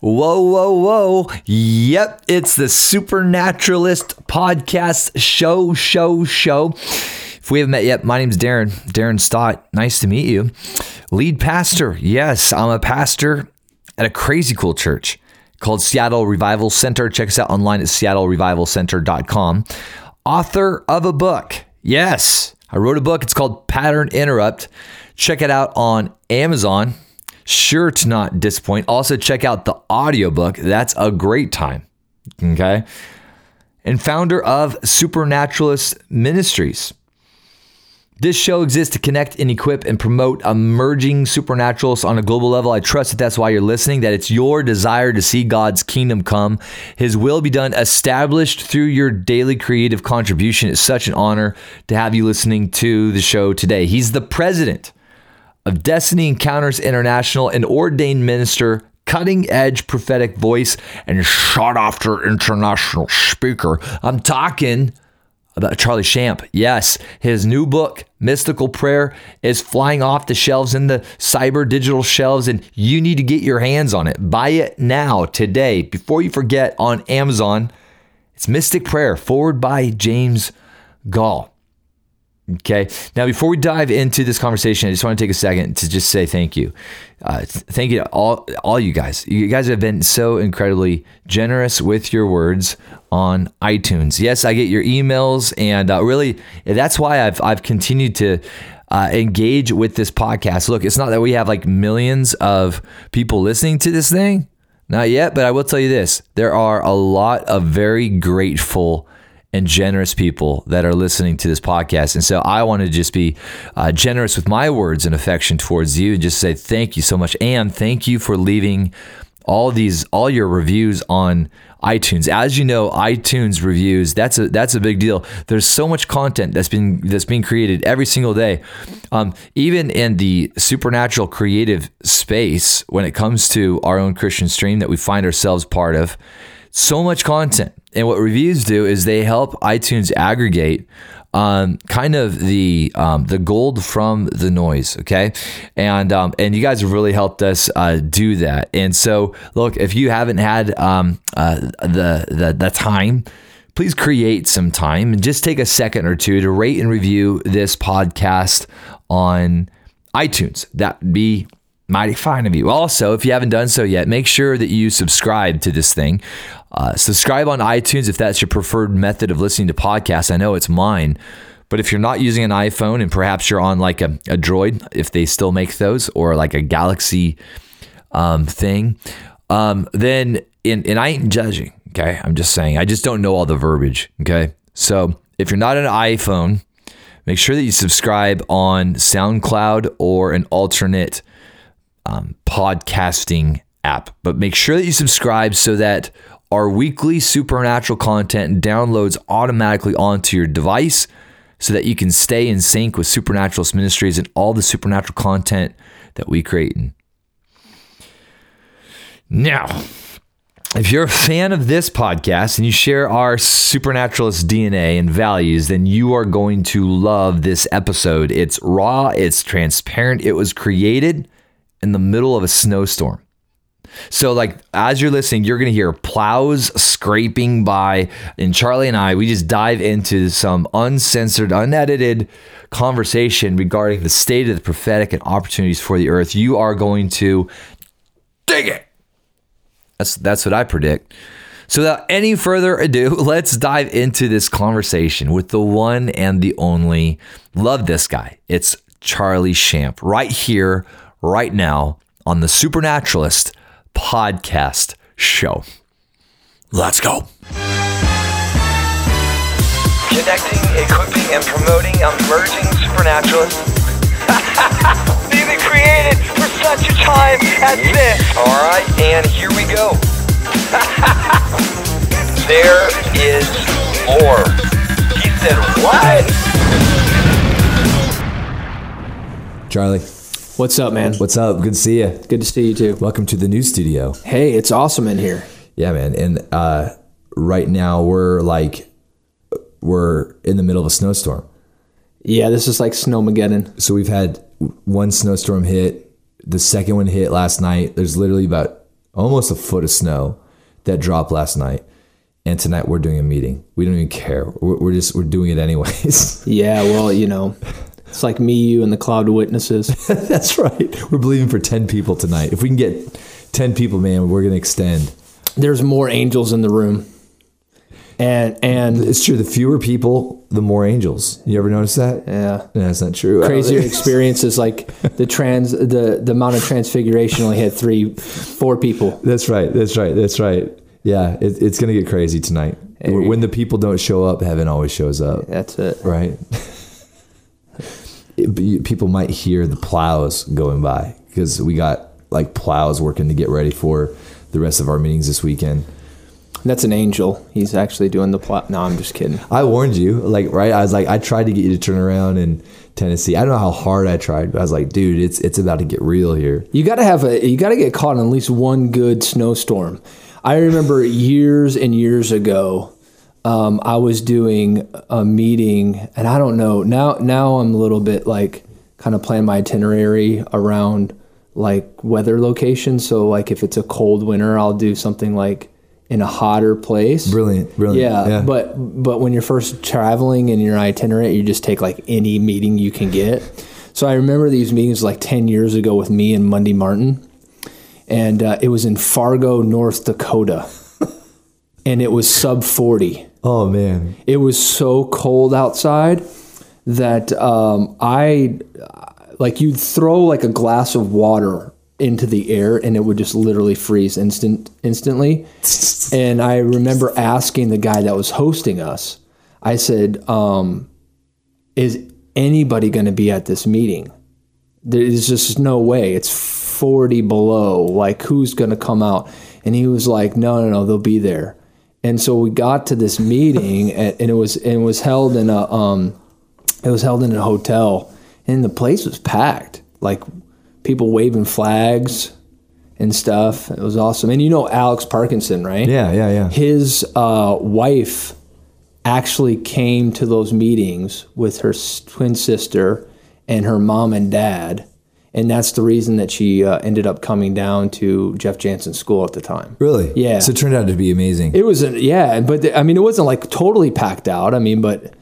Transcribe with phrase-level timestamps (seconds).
[0.00, 1.30] Whoa, whoa, whoa.
[1.46, 6.72] Yep, it's the Supernaturalist Podcast Show, Show, Show.
[6.76, 9.66] If we haven't met yet, my name's Darren, Darren Stott.
[9.72, 10.50] Nice to meet you.
[11.10, 11.96] Lead pastor.
[12.00, 13.48] Yes, I'm a pastor
[13.96, 15.18] at a crazy cool church
[15.58, 17.08] called Seattle Revival Center.
[17.08, 19.64] Check us out online at seattlerevivalcenter.com.
[20.24, 21.64] Author of a book.
[21.82, 23.24] Yes, I wrote a book.
[23.24, 24.68] It's called Pattern Interrupt.
[25.16, 26.94] Check it out on Amazon.
[27.48, 28.84] Sure to not disappoint.
[28.88, 30.58] Also, check out the audiobook.
[30.58, 31.86] That's a great time.
[32.42, 32.84] Okay.
[33.86, 36.92] And founder of Supernaturalist Ministries.
[38.20, 42.70] This show exists to connect and equip and promote emerging supernaturalists on a global level.
[42.70, 46.22] I trust that that's why you're listening, that it's your desire to see God's kingdom
[46.22, 46.58] come,
[46.96, 50.68] His will be done, established through your daily creative contribution.
[50.68, 53.86] It's such an honor to have you listening to the show today.
[53.86, 54.92] He's the president
[55.68, 63.06] of Destiny Encounters International, an ordained minister, cutting edge prophetic voice, and sought after international
[63.08, 63.78] speaker.
[64.02, 64.92] I'm talking
[65.56, 66.42] about Charlie Shamp.
[66.52, 72.02] Yes, his new book, Mystical Prayer, is flying off the shelves in the cyber digital
[72.02, 74.16] shelves, and you need to get your hands on it.
[74.30, 77.70] Buy it now, today, before you forget on Amazon.
[78.34, 80.52] It's Mystic Prayer, foreword by James
[81.10, 81.52] Goll.
[82.50, 82.88] Okay.
[83.14, 85.88] Now, before we dive into this conversation, I just want to take a second to
[85.88, 86.72] just say thank you.
[87.22, 89.26] Uh, thank you to all, all you guys.
[89.26, 92.78] You guys have been so incredibly generous with your words
[93.12, 94.18] on iTunes.
[94.18, 98.38] Yes, I get your emails, and uh, really, that's why I've I've continued to.
[98.90, 100.70] Uh, engage with this podcast.
[100.70, 102.80] Look, it's not that we have like millions of
[103.12, 104.48] people listening to this thing,
[104.88, 109.06] not yet, but I will tell you this there are a lot of very grateful
[109.52, 112.14] and generous people that are listening to this podcast.
[112.14, 113.36] And so I want to just be
[113.76, 117.16] uh, generous with my words and affection towards you and just say thank you so
[117.16, 117.36] much.
[117.40, 118.92] And thank you for leaving
[119.44, 121.48] all these, all your reviews on
[121.82, 122.28] iTunes.
[122.28, 125.24] As you know, iTunes reviews, that's a, that's a big deal.
[125.46, 128.60] There's so much content that's been, that's being created every single day.
[129.10, 134.80] Um, even in the supernatural creative space, when it comes to our own Christian stream
[134.80, 136.18] that we find ourselves part of,
[136.78, 137.72] so much content.
[137.94, 140.86] And what reviews do is they help iTunes aggregate
[141.34, 144.98] um, kind of the um, the gold from the noise.
[144.98, 145.32] Okay,
[145.76, 148.70] and um, and you guys have really helped us uh, do that.
[148.72, 153.24] And so, look, if you haven't had um, uh, the, the the time.
[153.74, 157.40] Please create some time and just take a second or two to rate and review
[157.44, 158.66] this podcast
[159.08, 159.68] on
[160.12, 160.66] iTunes.
[160.74, 161.46] That'd be
[161.88, 162.68] mighty fine of you.
[162.70, 166.20] Also, if you haven't done so yet, make sure that you subscribe to this thing.
[166.70, 170.30] Uh, subscribe on iTunes if that's your preferred method of listening to podcasts.
[170.30, 171.18] I know it's mine.
[171.68, 174.86] But if you're not using an iPhone and perhaps you're on like a, a Droid,
[174.92, 177.36] if they still make those, or like a Galaxy
[178.12, 178.98] um, thing,
[179.50, 181.72] um, then and, and I ain't judging.
[181.90, 184.10] Okay, I'm just saying I just don't know all the verbiage.
[184.20, 186.64] Okay, so if you're not an iPhone,
[187.26, 191.22] make sure that you subscribe on SoundCloud or an alternate
[192.06, 194.10] um, podcasting app.
[194.22, 196.10] But make sure that you subscribe so that
[196.50, 201.06] our weekly supernatural content downloads automatically onto your device
[201.58, 205.74] so that you can stay in sync with Supernaturalist Ministries and all the supernatural content
[206.14, 206.76] that we create.
[209.28, 209.66] Now,
[210.74, 215.68] if you're a fan of this podcast and you share our supernaturalist DNA and values,
[215.68, 218.30] then you are going to love this episode.
[218.30, 221.28] It's raw, it's transparent, it was created
[221.82, 223.22] in the middle of a snowstorm.
[224.10, 228.08] So, like, as you're listening, you're going to hear plows scraping by.
[228.36, 232.28] And Charlie and I, we just dive into some uncensored, unedited
[232.70, 236.34] conversation regarding the state of the prophetic and opportunities for the earth.
[236.34, 237.48] You are going to
[238.46, 238.86] dig it.
[239.98, 241.14] That's, that's what I predict.
[241.66, 246.54] So, without any further ado, let's dive into this conversation with the one and the
[246.56, 247.18] only.
[247.54, 248.38] Love this guy.
[248.48, 250.86] It's Charlie Shamp right here,
[251.20, 253.56] right now on the Supernaturalist
[253.94, 255.64] podcast show.
[256.72, 257.26] Let's go.
[260.08, 263.78] Connecting, equipping, and promoting emerging supernaturalists.
[265.30, 268.36] Being created for such a time as this.
[268.36, 269.92] All right, and here we go.
[272.48, 273.46] there is
[274.06, 274.44] more.
[275.22, 276.24] He said, What?
[279.70, 280.00] Charlie.
[280.58, 281.14] What's up, man?
[281.18, 281.62] What's up?
[281.62, 282.08] Good to see you.
[282.28, 282.96] Good to see you too.
[282.96, 284.12] Welcome to the new studio.
[284.24, 285.44] Hey, it's awesome in here.
[285.76, 286.16] Yeah, man.
[286.16, 286.96] And uh,
[287.36, 288.92] right now we're like
[289.80, 291.48] we're in the middle of a snowstorm.
[292.24, 293.80] Yeah, this is like snowmageddon.
[293.80, 294.44] So we've had
[294.84, 296.10] one snowstorm hit.
[296.44, 297.94] The second one hit last night.
[297.94, 298.82] There's literally about
[299.14, 300.40] almost a foot of snow
[300.84, 301.84] that dropped last night.
[302.44, 303.64] And tonight we're doing a meeting.
[303.76, 304.46] We don't even care.
[304.60, 306.44] We're, we're just we're doing it anyways.
[306.48, 307.54] Yeah, well, you know,
[308.18, 309.86] it's like me, you, and the cloud of witnesses.
[310.08, 310.96] That's right.
[311.12, 312.52] We're believing for ten people tonight.
[312.52, 313.16] If we can get
[313.52, 315.12] ten people, man, we're gonna extend.
[315.56, 317.06] There's more angels in the room,
[318.18, 319.36] and and It's true.
[319.36, 321.40] The fewer people, the more angels.
[321.46, 322.24] You ever notice that?
[322.26, 323.44] yeah, No, that's not true.
[323.46, 329.20] crazier experiences like the trans the the Mount of Transfiguration only had three, four people.
[329.22, 329.72] That's right.
[329.72, 330.16] That's right.
[330.16, 330.76] That's right.
[331.04, 332.76] Yeah, it, it's gonna get crazy tonight.
[333.00, 333.12] Hey.
[333.12, 335.46] When the people don't show up, heaven always shows up.
[335.46, 335.98] That's it.
[336.02, 336.36] Right.
[338.38, 343.34] It- people might hear the plows going by because we got like plows working to
[343.34, 344.10] get ready for
[344.52, 345.84] the rest of our meetings this weekend.
[346.64, 347.46] That's an angel.
[347.54, 348.68] He's actually doing the plot.
[348.68, 349.38] No, I'm just kidding.
[349.50, 350.72] I warned you, like, right?
[350.72, 352.62] I was like, I tried to get you to turn around in
[352.96, 353.36] Tennessee.
[353.36, 355.78] I don't know how hard I tried, but I was like, dude, it's it's about
[355.78, 356.66] to get real here.
[356.72, 357.46] You got to have a.
[357.46, 360.02] You got to get caught in at least one good snowstorm.
[360.42, 362.92] I remember years and years ago,
[363.44, 367.14] um, I was doing a meeting, and I don't know now.
[367.20, 368.64] Now I'm a little bit like
[368.96, 371.18] kind of plan my itinerary around
[371.54, 373.06] like weather locations.
[373.06, 375.70] So like if it's a cold winter, I'll do something like
[376.08, 377.30] in a hotter place.
[377.30, 378.28] Brilliant, brilliant.
[378.28, 382.38] Yeah, but but when you're first traveling in your itinerary, you just take like any
[382.38, 383.42] meeting you can get.
[383.92, 387.28] So I remember these meetings like ten years ago with me and Munday Martin,
[388.06, 390.68] and uh, it was in Fargo, North Dakota,
[391.84, 393.26] and it was sub forty.
[393.44, 396.22] Oh man, It was so cold outside
[396.86, 398.60] that um, I
[399.38, 403.34] like you'd throw like a glass of water into the air and it would just
[403.34, 405.46] literally freeze instant instantly.
[406.12, 409.18] and I remember asking the guy that was hosting us.
[409.62, 410.88] I said, um,
[411.74, 411.98] "Is
[412.36, 414.10] anybody going to be at this meeting?
[414.84, 416.14] There's just no way.
[416.14, 417.82] It's 40 below.
[417.82, 419.28] Like who's going to come out?"
[419.64, 421.57] And he was like, "No, no, no, they'll be there."
[422.02, 425.36] And so we got to this meeting, and, and it was and it was held
[425.36, 426.18] in a um,
[426.82, 428.12] it was held in a hotel,
[428.46, 430.22] and the place was packed, like
[430.84, 432.32] people waving flags
[432.98, 433.70] and stuff.
[433.70, 434.30] It was awesome.
[434.30, 435.88] And you know Alex Parkinson, right?
[435.88, 436.48] yeah, yeah, yeah.
[436.48, 438.34] His uh, wife
[439.04, 441.72] actually came to those meetings with her
[442.06, 443.08] twin sister
[443.46, 444.87] and her mom and dad.
[445.34, 449.24] And that's the reason that she uh, ended up coming down to Jeff Jansen's School
[449.24, 449.76] at the time.
[449.78, 450.12] Really?
[450.16, 450.38] Yeah.
[450.38, 451.54] So it turned out to be amazing.
[451.54, 454.54] It was, a, yeah, but the, I mean, it wasn't like totally packed out.
[454.54, 455.12] I mean, but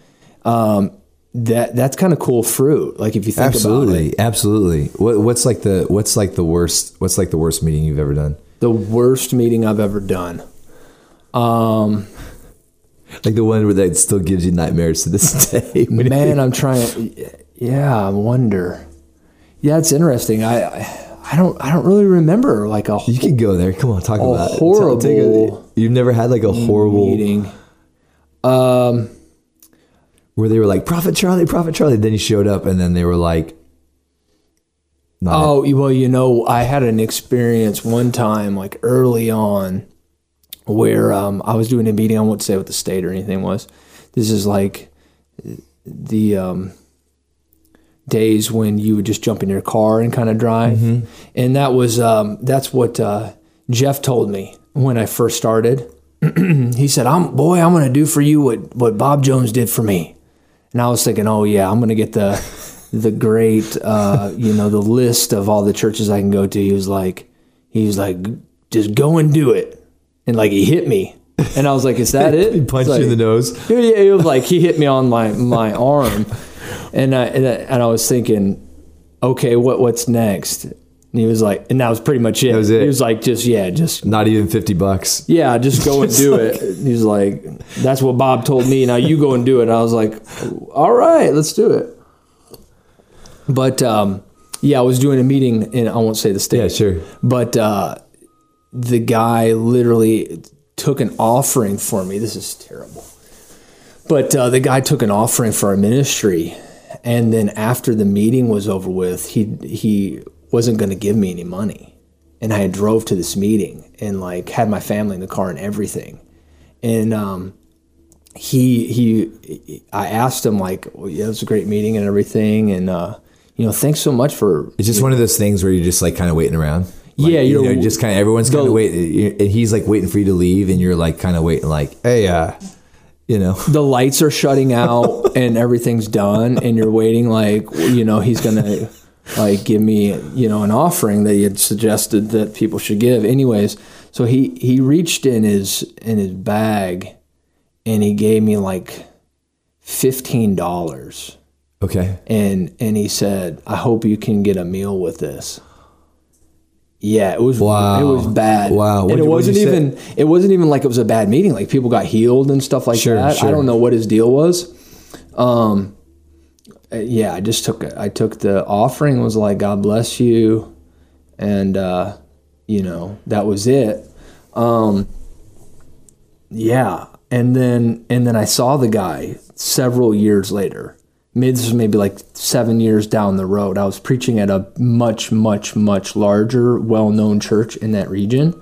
[0.45, 0.93] um,
[1.35, 2.99] that that's kind of cool fruit.
[3.01, 4.87] Like if you think about it, absolutely, absolutely.
[5.05, 6.95] What, what's like the what's like the worst?
[7.01, 8.37] What's like the worst meeting you've ever done?
[8.61, 10.43] the worst meeting I've ever done.
[11.35, 12.07] Um,
[13.25, 15.87] Like the one where that still gives you nightmares to this day.
[15.91, 17.15] Man, I'm trying.
[17.55, 18.86] Yeah, I wonder.
[19.61, 20.45] Yeah, it's interesting.
[20.45, 20.65] I,
[21.25, 23.73] I don't I don't really remember like a you could go there.
[23.73, 24.59] Come on, talk about it.
[24.59, 27.51] horrible Take a- you've never had like a horrible meeting.
[28.45, 29.11] Um,
[30.35, 31.97] where they were like Prophet Charlie, Prophet Charlie.
[31.97, 33.57] Then he showed up, and then they were like,
[35.25, 39.87] Oh, well, you know, I had an experience one time, like early on,
[40.67, 42.19] where um, I was doing a meeting.
[42.19, 43.67] I won't say what the state or anything was.
[44.13, 44.93] This is like
[45.85, 46.73] the um,
[48.09, 50.81] days when you would just jump in your car and kind of drive,
[51.35, 53.33] and that was um, that's what uh,
[53.71, 55.91] Jeff told me when I first started.
[56.37, 59.69] he said, "I'm boy, I'm going to do for you what what Bob Jones did
[59.69, 60.17] for me."
[60.73, 62.41] And I was thinking, "Oh yeah, I'm going to get the
[62.93, 66.63] the great, uh, you know, the list of all the churches I can go to."
[66.63, 67.31] He was like,
[67.69, 68.17] he was like,
[68.71, 69.85] "Just go and do it,"
[70.27, 71.15] and like he hit me,
[71.57, 73.53] and I was like, "Is that it?" he punched you in the nose.
[73.71, 76.25] Yeah, it was like he hit me on my my arm,
[76.97, 78.67] and I and I, and I was thinking,
[79.23, 80.65] okay, what what's next?
[80.65, 82.55] And he was like, and that was pretty much it.
[82.55, 82.81] was it.
[82.81, 85.25] He was like, just yeah, just Not even fifty bucks.
[85.29, 86.61] yeah, just go and do it.
[86.79, 87.43] He was like,
[87.77, 88.85] that's what Bob told me.
[88.87, 89.65] Now you go and do it.
[89.65, 90.21] And I was like,
[90.75, 91.93] all right, let's do it.
[93.49, 94.23] But um,
[94.61, 96.59] yeah, I was doing a meeting, and I won't say the state.
[96.63, 96.97] Yeah, sure.
[97.23, 97.97] But uh,
[98.73, 100.43] the guy literally
[100.77, 102.19] took an offering for me.
[102.19, 103.05] This is terrible.
[104.09, 106.57] But uh, the guy took an offering for our ministry,
[107.07, 110.23] and then after the meeting was over with, he he
[110.53, 111.97] wasn't going to give me any money,
[112.41, 115.59] and I drove to this meeting and like had my family in the car and
[115.59, 116.21] everything,
[116.83, 117.55] and um,
[118.35, 122.71] he he I asked him like, well, yeah, it was a great meeting and everything,
[122.73, 123.19] and uh,
[123.57, 126.03] you know, thanks so much for It's just one of those things where you're just
[126.03, 126.85] like kind of waiting around.
[127.19, 129.87] Like, Yeah, you you're- know, just kind of everyone's kind of waiting, and he's like
[129.87, 132.53] waiting for you to leave, and you're like kind of waiting, like, hey, uh,
[133.27, 138.05] you know, the lights are shutting out and everything's done and you're waiting like you
[138.05, 138.89] know he's gonna
[139.37, 143.25] like give me you know an offering that he had suggested that people should give.
[143.25, 143.77] Anyways,
[144.13, 147.17] so he he reached in his in his bag,
[147.85, 149.05] and he gave me like
[149.81, 151.37] fifteen dollars
[151.83, 152.19] Okay.
[152.29, 155.61] and and he said, "I hope you can get a meal with this."
[156.99, 158.01] Yeah, it was Wow.
[158.01, 158.73] it was bad.
[158.73, 159.09] Wow.
[159.09, 159.69] and it wasn't you say?
[159.69, 161.53] even it wasn't even like it was a bad meeting.
[161.53, 163.37] Like people got healed and stuff like Sure, that.
[163.37, 163.49] sure.
[163.49, 164.73] I don't know what his deal was.
[165.35, 165.95] Um,
[166.93, 167.93] uh, yeah, I just took it.
[167.97, 169.23] I took the offering.
[169.23, 170.75] Was like, God bless you,
[171.39, 172.17] and uh,
[172.67, 174.03] you know that was it.
[174.55, 175.07] Um,
[176.51, 180.96] yeah, and then and then I saw the guy several years later.
[181.39, 183.77] This was maybe like seven years down the road.
[183.77, 188.59] I was preaching at a much, much, much larger, well-known church in that region,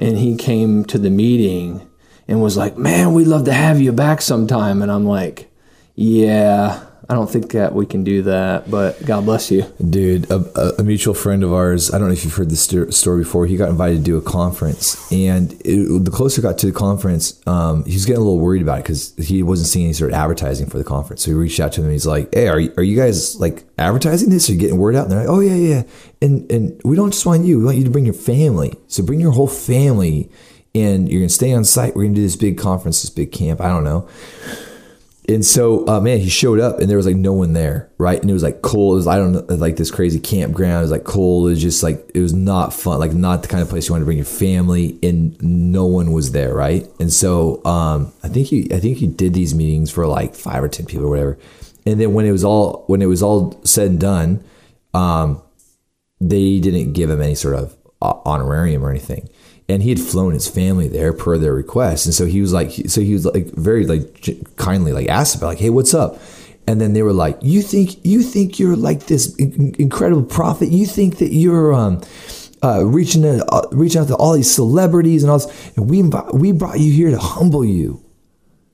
[0.00, 1.88] and he came to the meeting
[2.26, 5.48] and was like, "Man, we'd love to have you back sometime." And I'm like,
[5.94, 10.80] "Yeah, I don't think that we can do that, but God bless you." Dude, a,
[10.80, 13.56] a- mutual friend of ours, I don't know if you've heard this story before, he
[13.56, 15.10] got invited to do a conference.
[15.12, 18.40] And it, the closer it got to the conference, um, he was getting a little
[18.40, 21.22] worried about it because he wasn't seeing any sort of advertising for the conference.
[21.22, 23.38] So he reached out to them and he's like, Hey, are you, are you guys
[23.38, 24.48] like advertising this?
[24.48, 25.04] Are you getting word out?
[25.04, 25.82] And they're like, Oh, yeah, yeah.
[26.22, 28.74] And, and we don't just want you, we want you to bring your family.
[28.86, 30.30] So bring your whole family
[30.74, 31.94] and you're going to stay on site.
[31.94, 33.60] We're going to do this big conference, this big camp.
[33.60, 34.08] I don't know.
[35.28, 38.18] And so, uh, man, he showed up and there was like no one there, right?
[38.18, 38.94] And it was like cold.
[38.94, 40.78] It was, I don't know, like this crazy campground.
[40.78, 41.48] It was like cold.
[41.48, 43.92] It was just like, it was not fun, like not the kind of place you
[43.92, 46.86] want to bring your family and no one was there, right?
[46.98, 50.64] And so, um, I think he, I think he did these meetings for like five
[50.64, 51.38] or 10 people or whatever.
[51.84, 54.44] And then when it was all, when it was all said and done,
[54.94, 55.42] um,
[56.22, 59.28] they didn't give him any sort of uh, honorarium or anything.
[59.68, 62.06] And he had flown his family there per their request.
[62.06, 65.48] And so he was like, so he was like very like kindly like asked about
[65.48, 66.18] like, hey, what's up?
[66.66, 70.68] And then they were like, you think you think you're like this incredible prophet?
[70.68, 72.02] You think that you're um,
[72.62, 76.02] uh, reaching out, uh, reaching out to all these celebrities and all this, and we
[76.32, 78.04] we brought you here to humble you.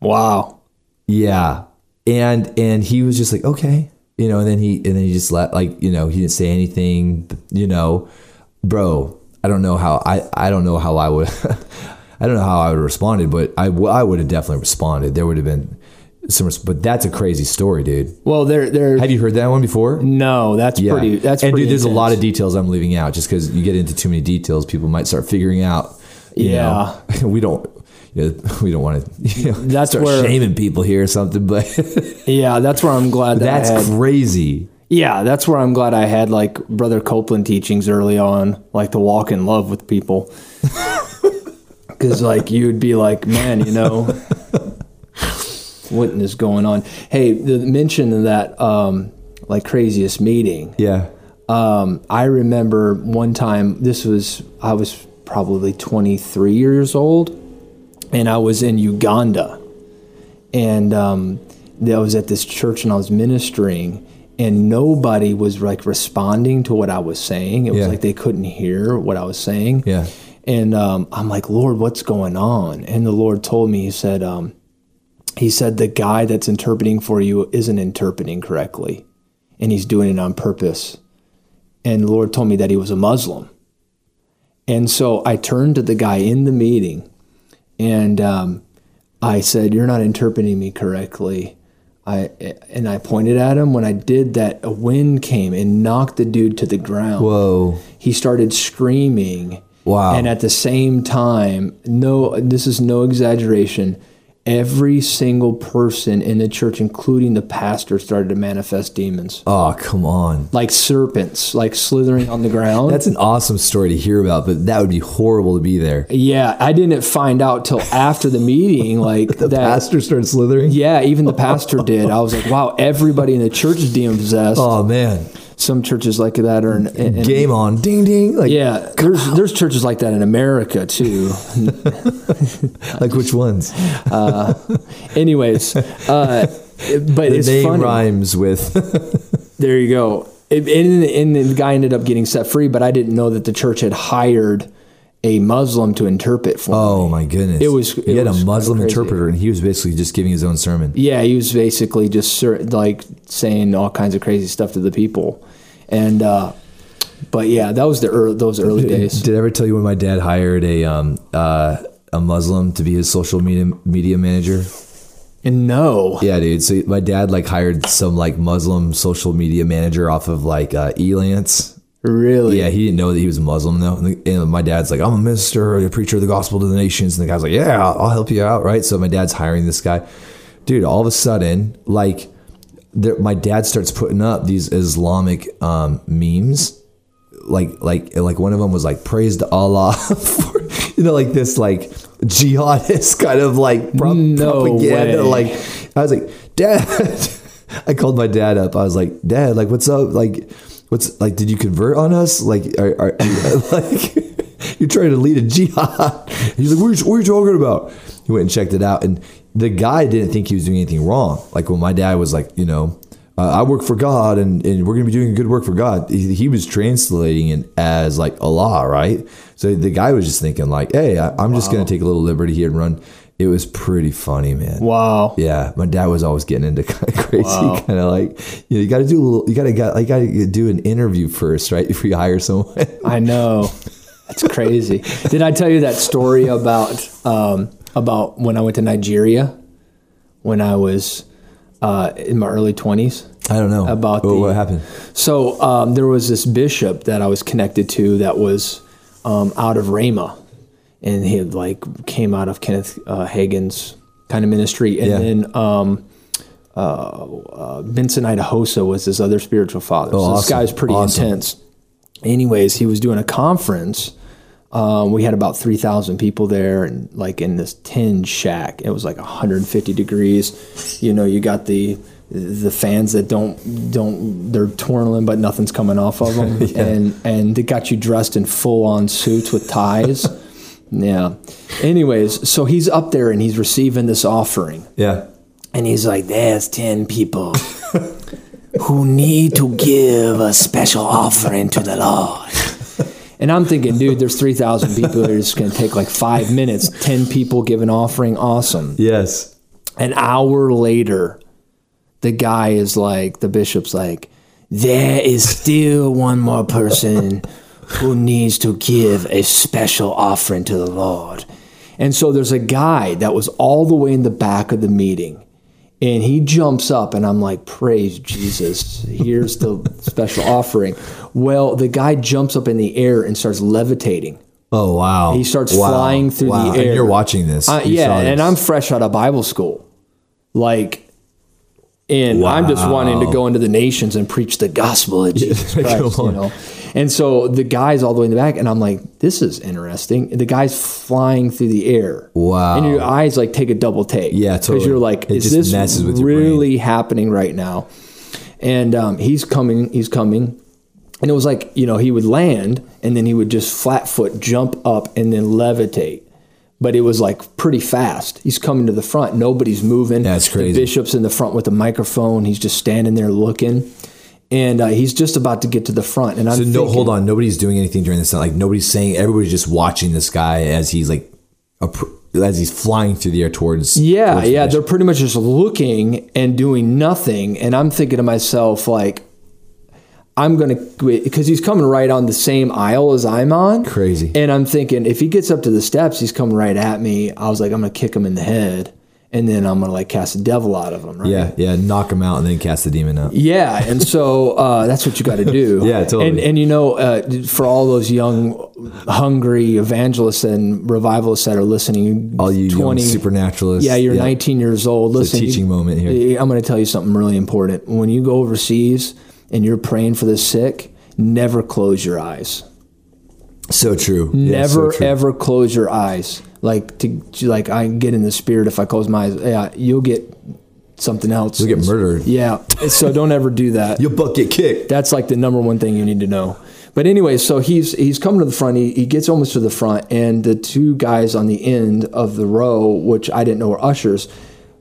[0.00, 0.60] Wow.
[1.06, 1.64] Yeah.
[2.06, 3.90] And and he was just like, okay.
[4.18, 6.32] You know, and then he and then he just let like, you know, he didn't
[6.32, 8.08] say anything, you know.
[8.62, 11.28] Bro, I don't know how I I don't know how I would
[12.20, 14.60] I don't know how I would have responded, but I, w- I would have definitely
[14.60, 15.14] responded.
[15.14, 15.76] There would have been
[16.30, 18.16] some res- but that's a crazy story, dude.
[18.24, 18.96] Well, there, there.
[18.96, 20.00] Have you heard that one before?
[20.02, 21.16] No, that's pretty.
[21.16, 23.62] That's and pretty dude, there's a lot of details I'm leaving out just because you
[23.62, 26.00] get into too many details, people might start figuring out.
[26.34, 26.62] Yeah.
[27.20, 27.68] know, we don't.
[28.14, 29.10] You know, we don't want to.
[29.40, 31.66] You know, That's start where- shaming people here or something, but
[32.26, 34.68] Yeah, that's where I'm glad that that's crazy.
[34.88, 38.98] Yeah, that's where I'm glad I had like Brother Copeland teachings early on, like to
[38.98, 40.32] walk in love with people.
[41.86, 44.02] Because like you would be like, man, you know,
[45.90, 46.82] what is going on?
[47.10, 49.12] Hey, the mention of that um,
[49.48, 50.74] like craziest meeting.
[50.76, 51.08] Yeah.
[51.48, 53.82] Um, I remember one time.
[53.82, 57.30] This was I was probably 23 years old,
[58.12, 59.60] and I was in Uganda,
[60.52, 61.40] and um,
[61.86, 64.03] I was at this church and I was ministering,
[64.38, 67.66] and nobody was like responding to what I was saying.
[67.66, 67.86] It was Yeah.
[67.88, 69.84] like they couldn't hear what I was saying.
[69.86, 70.06] Yeah.
[70.46, 72.84] And um, I'm like, Lord, what's going on?
[72.84, 74.52] And the Lord told me, He said, um,
[75.38, 79.04] He said, the guy that's interpreting for you isn't interpreting correctly,
[79.58, 80.98] and he's doing it on purpose.
[81.84, 83.50] And the Lord told me that he was a Muslim.
[84.66, 87.10] And so I turned to the guy in the meeting
[87.78, 88.62] and um,
[89.20, 91.56] I said, You're not interpreting me correctly.
[92.06, 92.30] I,
[92.68, 93.72] and I pointed at him.
[93.72, 97.78] When I did that, a wind came and knocked the dude to the ground Whoa.
[97.98, 99.62] he started screaming.
[99.84, 100.14] Wow.
[100.14, 104.00] And at the same time, no, this is no exaggeration.
[104.46, 110.04] Every single person in the church, including the pastor, started to manifest demons Oh, come
[110.04, 110.50] on.
[110.52, 112.92] like serpents, like slithering on the ground.
[112.92, 116.06] That's an awesome story to hear about, but that would be horrible to be there.
[116.10, 119.56] yeah, I didn't find out till after the meeting, like The that.
[119.56, 120.72] pastor started slithering.
[120.72, 122.10] Yeah, even the pastor did.
[122.10, 124.60] I was like, wow, everybody in the church is demon possessed.
[124.62, 125.24] Oh man.
[125.56, 127.80] Some churches like that are in, in, Game on.
[127.80, 128.36] Ding ding.
[128.36, 131.28] Like Yeah, there's there's churches like that in America too.
[133.00, 133.72] like which ones?
[134.10, 134.54] uh,
[135.14, 137.82] Anyways, uh, but The it's name funny.
[137.84, 138.72] rhymes with
[139.58, 140.28] There you go.
[140.50, 143.44] It, and, and the guy ended up getting set free, but I didn't know that
[143.44, 144.70] the church had hired
[145.24, 146.76] a Muslim to interpret for me.
[146.78, 147.10] Oh me.
[147.10, 147.60] my goodness.
[147.62, 148.90] It was- he had was a Muslim crazy.
[148.90, 150.92] interpreter and he was basically just giving his own sermon.
[150.94, 155.44] Yeah, he was basically just like saying all kinds of crazy stuff to the people,
[155.88, 156.52] and uh,
[157.30, 159.22] but yeah, that was the early, those early days.
[159.22, 161.78] Did I ever tell you when my dad hired a um uh
[162.12, 164.62] a Muslim to be his social media media manager?
[165.46, 166.18] And no.
[166.22, 166.62] Yeah, dude.
[166.62, 170.92] So my dad like hired some like Muslim social media manager off of like uh,
[170.96, 171.73] Elance.
[172.04, 172.58] Really?
[172.58, 173.96] Yeah, he didn't know that he was a Muslim though.
[173.96, 176.66] And, the- and my dad's like, I'm a minister, a preacher of the gospel to
[176.66, 177.18] the nations.
[177.18, 178.84] And the guy's like, Yeah, I'll, I'll help you out, right?
[178.84, 180.06] So my dad's hiring this guy,
[180.66, 180.84] dude.
[180.84, 182.28] All of a sudden, like,
[182.92, 186.78] there, my dad starts putting up these Islamic um, memes,
[187.46, 190.60] like, like, like one of them was like, "Praise to Allah," for,
[190.96, 195.22] you know, like this, like jihadist kind of like prop- No propaganda.
[195.24, 195.44] way.
[195.48, 196.86] Like, I was like, Dad.
[197.88, 198.76] I called my dad up.
[198.76, 200.10] I was like, Dad, like, what's up?
[200.12, 200.48] Like,
[200.94, 201.34] what's like?
[201.34, 202.40] Did you convert on us?
[202.40, 203.16] Like, are, are
[203.72, 204.14] like
[204.78, 206.30] you're trying to lead a jihad?
[206.56, 207.92] He's like, what are, you, what are you talking about?
[208.24, 209.20] He went and checked it out, and
[209.56, 211.44] the guy didn't think he was doing anything wrong.
[211.52, 212.98] Like when my dad was like, you know.
[213.36, 216.08] Uh, I work for God, and, and we're gonna be doing good work for God.
[216.08, 219.28] He, he was translating it as like Allah, right?
[219.56, 222.22] So the guy was just thinking like, "Hey, I, I'm just gonna take a little
[222.22, 223.02] liberty here and run."
[223.38, 224.80] It was pretty funny, man.
[224.80, 225.34] Wow.
[225.36, 228.30] Yeah, my dad was always getting into kind of crazy, kind of like
[228.70, 230.46] you know, you got to do a little, you got to got, you got to
[230.46, 232.76] do an interview first, right, before you hire someone.
[233.04, 233.70] I know.
[234.28, 234.98] That's crazy.
[235.28, 239.56] Did I tell you that story about um, about when I went to Nigeria
[240.42, 241.24] when I was
[241.82, 243.26] uh, in my early twenties?
[243.50, 244.80] I don't know About Oh, the- what happened.
[245.12, 248.80] So um, there was this bishop that I was connected to that was
[249.26, 250.38] um, out of Rhema,
[251.04, 253.94] and he had like came out of Kenneth uh, Hagin's
[254.28, 255.18] kind of ministry, and Yeah.
[255.18, 256.04] then um,
[256.76, 260.12] uh, uh, Benson Idahosa was his other spiritual father.
[260.12, 261.24] so this Oh, guy's pretty Awesome.
[261.24, 261.56] intense.
[262.24, 264.12] Anyways, he was doing a conference.
[264.72, 268.82] Um, we had about 3,000 people there and like in this tin shack.
[268.82, 270.98] It was like 150 degrees.
[271.00, 271.96] You know, you got the
[272.30, 273.56] the fans that don't
[273.92, 278.34] don't they're twirling but nothing's coming off of them and and they got you dressed
[278.34, 280.26] in full on suits with ties.
[281.02, 281.34] Yeah.
[281.82, 284.86] Anyways, so he's up there and he's receiving this offering.
[284.96, 285.26] Yeah,
[285.72, 287.54] And he's like, there's 10 people
[288.82, 292.50] who need to give a special offering to the Lord.
[293.40, 296.88] And I'm thinking, dude, there's 3,000 people are going to take like five minutes.
[297.04, 298.36] 10 people give an offering.
[298.38, 298.94] Awesome.
[298.98, 299.54] yes,
[299.98, 301.40] An hour later,
[302.22, 304.30] the guy is like, the bishop's like,
[304.70, 307.42] there is still one more person
[307.88, 311.44] who needs to give a special offering to the Lord.
[311.98, 314.88] And so there's a guy that was all the way in the back of the
[314.88, 315.40] meeting.
[316.02, 319.02] And he jumps up, and I'm like, Praise Jesus.
[319.04, 320.96] Here's the special offering.
[321.34, 324.38] Well, the guy jumps up in the air and starts levitating.
[324.72, 325.90] Oh wow, He starts Wow.
[325.90, 326.64] flying through Wow.
[326.72, 326.94] the And air.
[326.94, 328.44] you're watching this, Uh, You yeah, and this.
[328.46, 329.86] I'm fresh out of Bible school.
[330.52, 331.08] Like,
[332.08, 335.74] and I'm just wanting to go into the nations and preach the gospel of Jesus
[335.74, 336.52] Christ, you know.
[336.94, 339.58] And so the guy's all the way in the back, and I'm like, this is
[339.58, 340.28] interesting.
[340.28, 342.30] The guy's flying through the air.
[342.34, 342.76] Wow.
[342.76, 344.32] And your eyes like take a double take.
[344.32, 344.78] Yeah, totally.
[344.78, 347.88] Because you're like, It is this really happening right now?
[348.60, 350.60] And um, he's coming, he's coming.
[351.20, 354.08] And it was like, you know, he would land and then he would just flat
[354.08, 356.22] foot jump up and then levitate.
[356.80, 358.38] But it was like pretty fast.
[358.38, 359.34] He's coming to the front.
[359.34, 360.22] Nobody's moving.
[360.22, 360.72] That's crazy.
[360.72, 362.44] The bishop's in the front with the microphone.
[362.44, 363.90] He's just standing there looking.
[364.54, 366.38] And uh, he's just about to get to the front.
[366.38, 367.24] And I'm So no, thinking, hold on.
[367.24, 368.32] Nobody's doing anything during this.
[368.32, 369.16] Like nobody's saying.
[369.16, 371.28] Everybody's just watching this guy as he's like,
[372.34, 373.96] as he's flying through the air towards.
[373.96, 377.58] Yeah, towards yeah, they're pretty much just looking and doing nothing.
[377.58, 379.24] And I'm thinking to myself, like,
[380.36, 383.84] I'm gonna because he's coming right on the same aisle as I'm on.
[383.84, 384.30] Crazy.
[384.36, 387.32] And I'm thinking if he gets up to the steps, he's coming right at me.
[387.32, 388.93] I was like, I'm gonna kick him in the head,
[389.34, 391.18] and then I'm gonna like cast the devil out of them.
[391.18, 391.28] Right?
[391.28, 391.76] Yeah, yeah.
[391.76, 393.32] Knock them out and then cast the demon out.
[393.34, 395.84] Yeah, and so uh, that's what you got to do.
[395.84, 396.28] Yeah, totally.
[396.28, 398.72] And, and you know, uh, for all those young,
[399.08, 403.84] hungry evangelists and revivalists that are listening, All you young supernaturalists.
[403.86, 405.12] yeah, you're 19 years old.
[405.12, 406.40] Listen, teaching you- moment here.
[406.40, 407.88] I'm going to tell you something really important.
[407.88, 409.14] When you go overseas
[409.50, 412.62] and you're praying for the sick, never close your eyes.
[413.70, 414.30] So true.
[414.34, 415.06] Yeah, so Never true.
[415.06, 416.42] ever close your eyes.
[416.64, 419.34] Like to, to like I get in the spirit if I close my eyes.
[419.34, 420.34] Yeah, you'll get
[420.96, 421.60] something else.
[421.60, 422.22] You'll get murdered.
[422.24, 422.62] Yeah.
[422.88, 424.00] So don't ever do that.
[424.00, 424.88] Your butt get kicked.
[424.88, 426.56] That's like the number one thing you need to know.
[426.94, 428.78] But anyway, so he's he's coming to the front.
[428.78, 432.36] He, he gets almost to the front, and the two guys on the end of
[432.36, 434.26] the row, which I didn't know were ushers,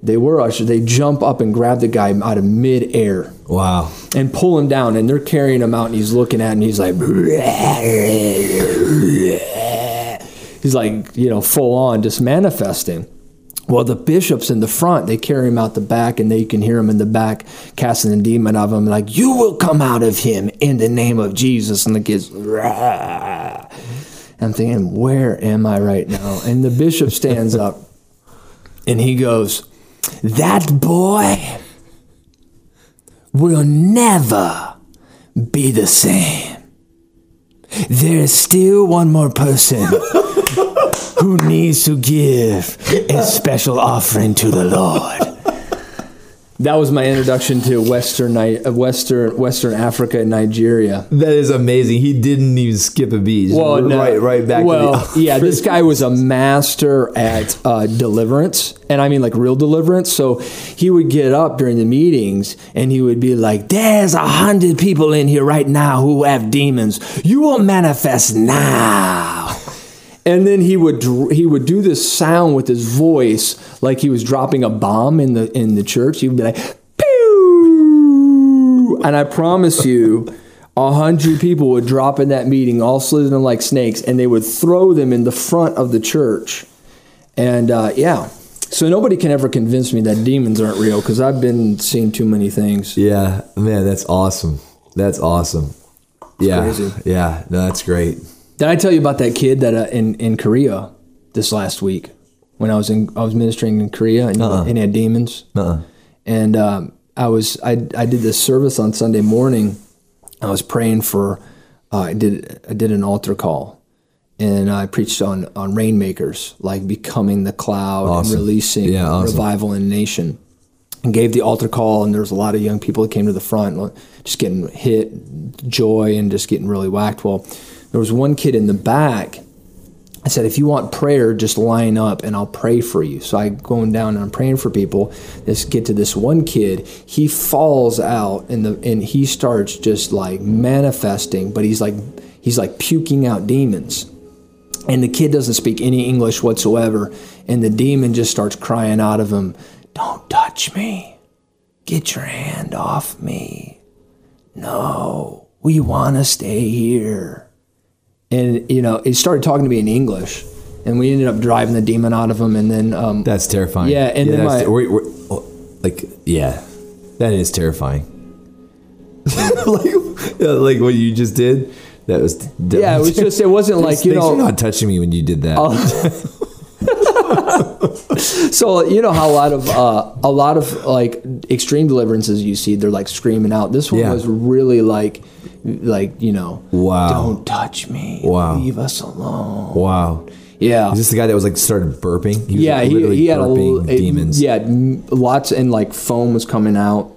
[0.02, 0.68] they were ushers.
[0.68, 3.92] They jump up and grab the guy out of midair Wow.
[4.16, 6.64] and pull him down, and they're carrying him out, and he's looking at, him, and
[6.64, 6.94] he's like,
[10.64, 13.06] he's like, you know, full on, just manifesting.
[13.68, 16.62] Well, the bishops in the front, they carry him out the back, and they can
[16.62, 17.46] hear him in the back
[17.76, 21.20] casting the demon of him, like, You will come out of him in the name
[21.20, 21.86] of Jesus.
[21.86, 23.68] And the kids, "Rah."
[24.42, 26.42] I'm thinking, Where am I right now?
[26.46, 27.78] And the bishop stands up
[28.86, 29.66] and he goes,
[30.22, 31.60] That boy
[33.32, 34.76] will never
[35.52, 36.53] be the same.
[37.90, 39.86] There is still one more person
[41.20, 42.78] who needs to give
[43.10, 45.33] a special offering to the Lord.
[46.60, 51.08] That was my introduction to Western uh, Western Western Africa and Nigeria.
[51.12, 52.00] That is amazing.
[52.00, 53.48] He didn't even skip a beat.
[53.48, 53.98] Just Well, no.
[53.98, 54.64] right, right back.
[54.64, 59.22] Well, to the, yeah, this guy was a master at uh, deliverance, and I mean
[59.22, 60.14] like real deliverance.
[60.14, 64.20] So he would get up during the meetings and he would be like, "There's a
[64.28, 67.00] hundred people in here right now who have demons.
[67.26, 69.53] You will manifest now."
[70.26, 74.24] And then he would he would do this sound with his voice like he was
[74.24, 76.22] dropping a bomb in the in the church.
[76.22, 76.58] He would be like,
[76.98, 80.34] "Pew!" and I promise you,
[80.78, 84.46] a hundred people would drop in that meeting, all slithering like snakes, and they would
[84.46, 86.66] throw them in the front of the church.
[87.36, 91.42] And uh, yeah, so nobody can ever convince me that demons aren't real because I've
[91.42, 92.98] been seeing too many things.
[92.98, 94.60] yeah, man, that's awesome.
[94.96, 95.74] That's awesome.
[96.40, 96.92] yeah, crazy.
[97.06, 98.20] yeah, no, that's great.
[98.58, 100.92] Did I tell you about that kid that uh, in in Korea
[101.34, 102.12] this last week
[102.58, 105.46] when I was in I was ministering in Korea and, and he had demons?
[105.56, 105.82] Uh-uh.
[106.26, 109.78] And um, I was I I did this service on Sunday morning.
[110.42, 111.40] I was praying for
[111.92, 113.82] uh, I did I did an altar call,
[114.40, 118.34] and I preached on on rainmakers like becoming the cloud Awesome.
[118.38, 119.32] and releasing Yeah, awesome.
[119.36, 120.38] revival in the nation.
[121.04, 123.26] And gave the altar call, and there was a lot of young people that came
[123.26, 125.12] to the front, just getting hit,
[125.68, 127.26] joy, and just getting really whacked.
[127.26, 127.46] Well,
[127.94, 129.40] there was one kid in the back
[130.26, 133.20] I said, if you want prayer, just line up and I'll pray for you.
[133.20, 135.14] So I going down and I'm praying for people.
[135.46, 136.88] Let's get to this one kid.
[136.88, 141.96] He falls out and the and he starts just like manifesting, but he's like
[142.42, 144.10] he's like puking out demons.
[144.88, 147.14] And the kid doesn't speak any English whatsoever.
[147.48, 149.56] And the demon just starts crying out of him,
[149.94, 151.18] Don't touch me.
[151.86, 153.82] Get your hand off me.
[154.56, 157.50] No, we want to stay here
[158.34, 160.44] and you know he started talking to me in english
[160.86, 163.90] and we ended up driving the demon out of him and then um, That's terrifying.
[163.90, 165.46] Yeah, and then that's my- we're, we're, oh,
[165.82, 166.62] like, yeah,
[167.20, 168.04] that is terrifying.
[169.26, 169.86] like,
[170.40, 171.74] yeah, like what you just did.
[172.08, 175.14] That was yeah it was just it wasn't like you know not touching me when
[175.14, 175.56] you did that.
[178.20, 182.56] so you know how a lot of uh, a lot of like extreme deliverances you
[182.56, 184.14] see they're like screaming out this one Yeah.
[184.14, 185.24] was really like
[185.64, 187.10] like you know Wow.
[187.10, 188.58] don't touch me Wow.
[188.58, 190.28] leave us alone wow.
[190.60, 192.48] yeah Is this the guy that was like started burping?
[192.50, 193.54] He was yeah like, he, he had a
[193.88, 194.42] it- demons.
[194.42, 197.12] yeah lots and like foam was coming out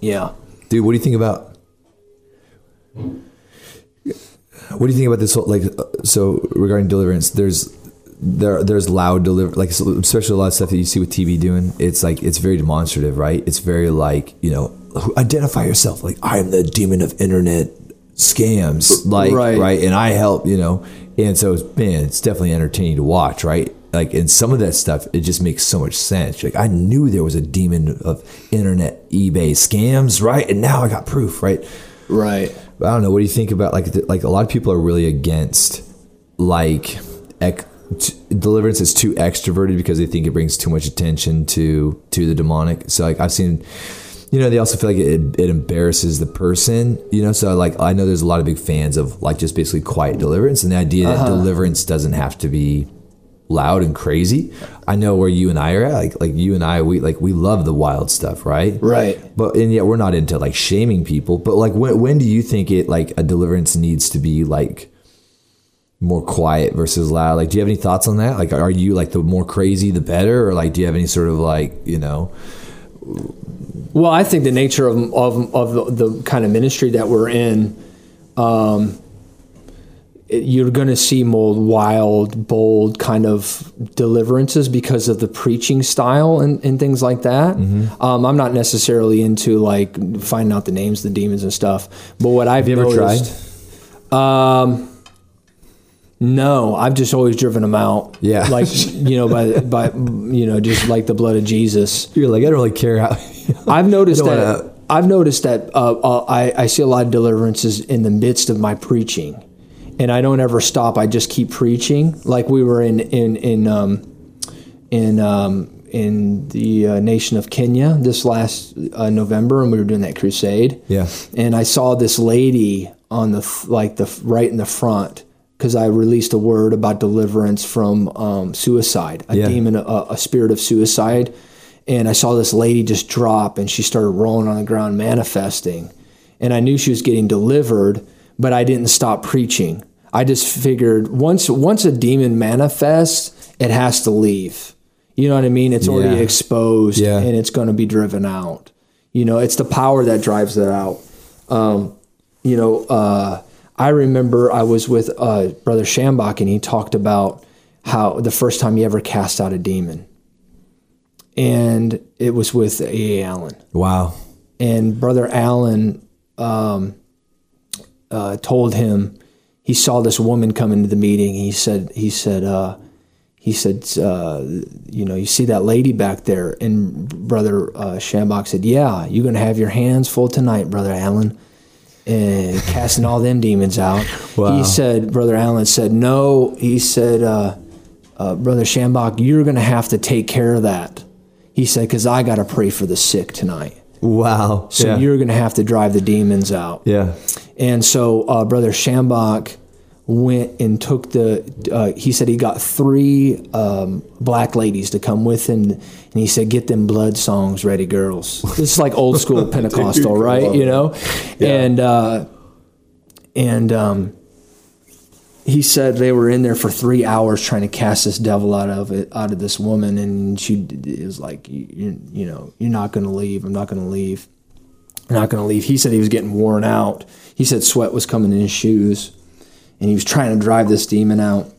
[0.00, 0.32] yeah
[0.68, 1.56] Dude, what do you think about?
[2.94, 5.62] What do you think about this whole like?
[5.78, 7.72] uh, So regarding deliverance, there's
[8.20, 11.38] there there's loud deliver like especially a lot of stuff that you see with TV
[11.38, 11.72] doing.
[11.78, 13.42] It's like it's very demonstrative, right?
[13.46, 14.76] It's very like you know
[15.16, 16.02] identify yourself.
[16.02, 17.68] Like I am the demon of internet
[18.14, 19.58] scams, like Right.
[19.58, 20.84] right, and I help you know.
[21.18, 23.74] And so man, it's definitely entertaining to watch, right?
[23.92, 26.42] Like and some of that stuff, it just makes so much sense.
[26.42, 30.48] Like I knew there was a demon of internet eBay scams, right?
[30.48, 31.64] And now I got proof, right?
[32.08, 33.10] right But I don't know.
[33.10, 35.82] What do you think about like the, like a lot of people are really against
[36.36, 36.98] like
[37.40, 37.64] ec-
[37.98, 42.26] t- deliverance is too extroverted because they think it brings too much attention to to
[42.26, 42.90] the demonic.
[42.90, 43.64] So like I've seen,
[44.30, 46.98] you know, they also feel like it, it embarrasses the person.
[47.12, 49.54] You know, so like I know there's a lot of big fans of like just
[49.54, 51.28] basically quiet deliverance and the idea that uh-huh.
[51.28, 52.88] deliverance doesn't have to be
[53.48, 54.52] loud and crazy.
[54.88, 55.92] I know where you and I are at.
[55.92, 58.78] Like like you and I, we like we love the wild stuff, right?
[58.82, 61.38] right But and yet we're not into like shaming people.
[61.38, 64.92] But like when when do you think it like a deliverance needs to be like
[66.00, 67.36] more quiet versus loud?
[67.36, 68.38] Like do you have any thoughts on that?
[68.38, 71.06] Like are you like the more crazy the better or like do you have any
[71.06, 72.32] sort of like, you know,
[73.96, 77.30] Well, I think the nature of of, of the, the kind of ministry that we're
[77.30, 77.74] in,
[78.36, 78.98] um,
[80.28, 85.82] it- you're going to see more wild, bold kind of deliverances because of the preaching
[85.82, 87.56] style and, and things like that.
[87.56, 91.88] Um, I'm not necessarily into like finding out the names of the demons and stuff,
[92.18, 94.90] but what I've you ever noticed, Um,
[96.18, 98.16] no, I've just always driven them out.
[98.20, 98.46] Yeah.
[98.48, 102.14] like you know by by you know just like the blood of Jesus.
[102.16, 103.16] you're like I don't really care how
[103.66, 104.56] I've noticed that.
[104.58, 108.10] wanna- I've noticed that uh, uh, I, I see a lot of deliverances in the
[108.10, 109.34] midst of my preaching,
[109.98, 110.96] and I don't ever stop.
[110.96, 112.20] I just keep preaching.
[112.24, 114.04] Like we were in in in um,
[114.92, 119.84] in um, in the uh, nation of Kenya this last uh, November, and we were
[119.84, 120.80] doing that crusade.
[120.86, 121.08] Yeah.
[121.36, 125.24] And I saw this lady on the like the right in the front
[125.56, 129.48] because I released a word about deliverance from um, suicide, a Yeah.
[129.48, 131.32] demon, a, a spirit of suicide.
[131.88, 135.90] and I saw this lady just drop, and she started rolling on the ground, manifesting,
[136.40, 138.04] and I knew she was getting delivered,
[138.38, 139.84] but I didn't stop preaching.
[140.12, 144.74] I just figured once once a demon manifests, it has to leave.
[145.14, 145.72] You know what I mean?
[145.72, 146.22] It's already Yeah.
[146.22, 147.18] exposed, Yeah.
[147.18, 148.72] and it's going to be driven out.
[149.12, 150.98] You know, it's the power that drives it out.
[151.48, 151.92] Um,
[152.42, 153.40] you know, uh,
[153.78, 157.44] I remember I was with uh, Brother Schambach, and he talked about
[157.84, 160.06] how the first time he ever cast out a demon,
[161.36, 163.20] and it was with A.
[163.20, 163.22] A.
[163.24, 164.14] Allen Wow.
[164.58, 166.06] and brother Allen
[166.38, 166.96] um,
[168.10, 169.18] uh, told him
[169.62, 171.34] he saw this woman come into the meeting.
[171.34, 172.76] He said, he said, uh,
[173.36, 174.42] he said, uh,
[174.86, 179.24] you know, you see that lady back there, and brother uh, Schambach said, yeah, you're
[179.24, 181.38] gonna have your hands full tonight, brother Allen.
[182.06, 184.06] And casting all them demons out.
[184.36, 184.56] Wow.
[184.56, 186.54] He said, Brother Allen said, No.
[186.56, 187.56] He said, uh,
[188.16, 191.04] uh, Brother Schambach, you're going to have to take care of that.
[191.52, 193.76] He said, Because I got to pray for the sick tonight.
[194.00, 194.68] Wow.
[194.70, 194.98] So yeah.
[194.98, 196.82] you're going to have to drive the demons out.
[196.84, 197.14] yeah.
[197.58, 199.56] And so uh, Brother Schambach
[200.06, 201.42] went and took the,
[201.72, 205.70] uh, he said he got three um, black ladies to come with him.
[205.72, 205.82] And
[206.14, 208.42] he said, get them blood songs ready, girls.
[208.42, 210.54] This is like old school Pentecostal, Dude, right?
[210.54, 210.94] You know?
[211.40, 212.26] And, uh,
[213.34, 214.16] and um,
[215.44, 218.70] he said they were in there for three hours trying to cast this devil out
[218.70, 219.98] of it, out of this woman.
[219.98, 220.68] And she
[221.04, 223.44] was like, you, you, you know, you're not going to leave.
[223.44, 224.28] I'm not going to leave
[225.10, 225.64] not going to leave.
[225.64, 227.04] He said he was getting worn out.
[227.34, 229.15] He said sweat was coming in his shoes,
[229.80, 231.52] and he was trying to drive this demon out.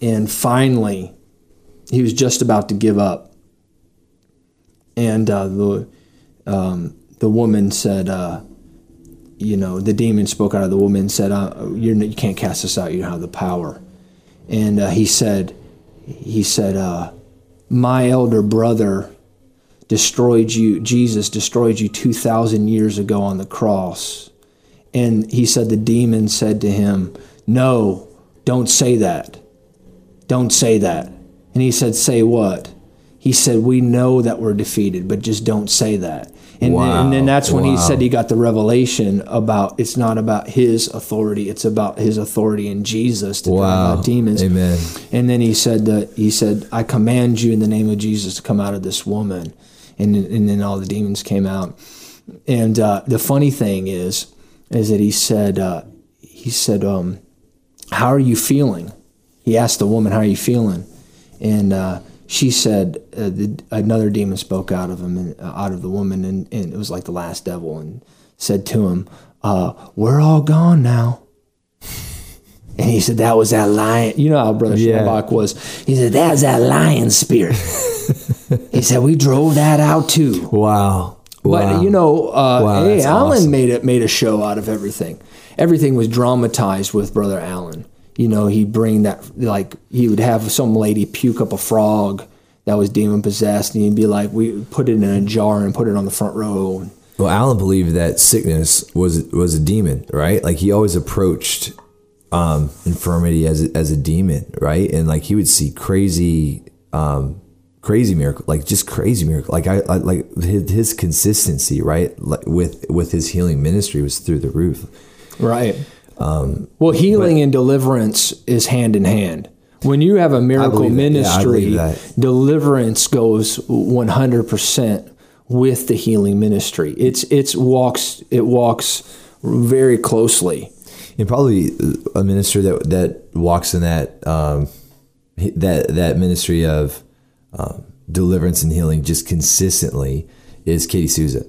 [0.00, 1.14] And finally,
[1.90, 3.32] he was just about to give up.
[4.96, 5.88] And uh, the
[6.46, 8.42] um, the woman said, uh,
[9.38, 12.62] you know, the demon spoke out of the woman said, uh, you're, "You can't cast
[12.62, 12.92] this out.
[12.92, 13.80] You don't have the power."
[14.48, 15.56] And uh, he said,
[16.06, 17.12] he said, uh,
[17.68, 19.10] "My elder brother."
[19.86, 24.30] destroyed you jesus destroyed you 2000 years ago on the cross
[24.94, 27.14] and he said the demon said to him
[27.46, 28.08] no
[28.44, 29.38] don't say that
[30.28, 32.72] don't say that and he said say what
[33.18, 36.30] he said we know that we're defeated but just don't say that
[36.60, 37.02] and, Wow.
[37.02, 40.88] and then that's when he said he got the revelation about it's not about his
[40.88, 43.92] authority it's about his authority in jesus to drive Wow.
[43.98, 44.78] out demons Amen.
[45.12, 48.36] and then he said that he said, "I command you in the name of Jesus
[48.36, 49.52] to come out of this woman,"
[49.98, 51.78] and and then all the demons came out.
[52.46, 54.26] And uh, the funny thing is,
[54.74, 55.82] is that he said, uh,
[56.20, 57.18] he said, um,
[57.90, 58.92] "How are you feeling?"
[59.44, 60.84] He asked the woman, "How are you feeling?"
[61.40, 65.72] And uh, she said, uh, the, another demon spoke out of him, and, uh, out
[65.72, 68.02] of the woman, and, and it was like the last devil, and
[68.36, 69.08] said to him,
[69.42, 71.20] uh, "We're all gone now."
[72.76, 74.14] And he said, That was that lion.
[74.16, 75.20] You know how Brother Yeah.
[75.30, 75.84] Was.
[75.84, 77.54] He said, That's that lion spirit.
[78.72, 80.48] he said, We drove that out too.
[80.50, 81.13] Wow.
[81.44, 81.82] But Wow.
[81.82, 83.50] you know, uh, Wow, hey, Allen awesome.
[83.50, 85.18] made it made a show out of everything.
[85.58, 87.84] Everything was dramatized with Brother Allen.
[88.16, 92.24] You know, he'd bring that like he would have some lady puke up a frog
[92.64, 95.74] that was demon possessed, and he'd be like, "We put it in a jar and
[95.74, 100.06] put it on the front row." Well, Allen believed that sickness was was a demon,
[100.12, 100.42] right?
[100.42, 101.72] Like he always approached
[102.32, 104.90] um, infirmity as a, as a demon, right?
[104.90, 107.40] And like he would see crazy, um,
[107.84, 109.52] crazy miracle, like just crazy miracle.
[109.52, 112.18] Like I, I like his, his consistency, right?
[112.18, 114.86] Like with with his healing ministry was through the roof.
[115.38, 115.76] Right.
[116.78, 119.50] well, healing and deliverance is hand in hand.
[119.82, 120.88] When you have a miracle that.
[120.88, 121.62] Yeah, ministry,
[122.18, 125.12] deliverance goes 100%
[125.48, 126.94] with the healing ministry.
[126.94, 129.02] It's it's walks it walks
[129.42, 130.70] very closely.
[131.18, 131.70] and probably
[132.14, 134.68] a minister that that walks in that um,
[135.36, 137.02] that that ministry of
[137.58, 140.28] um, deliverance and healing just consistently
[140.64, 141.44] is Katie Souza.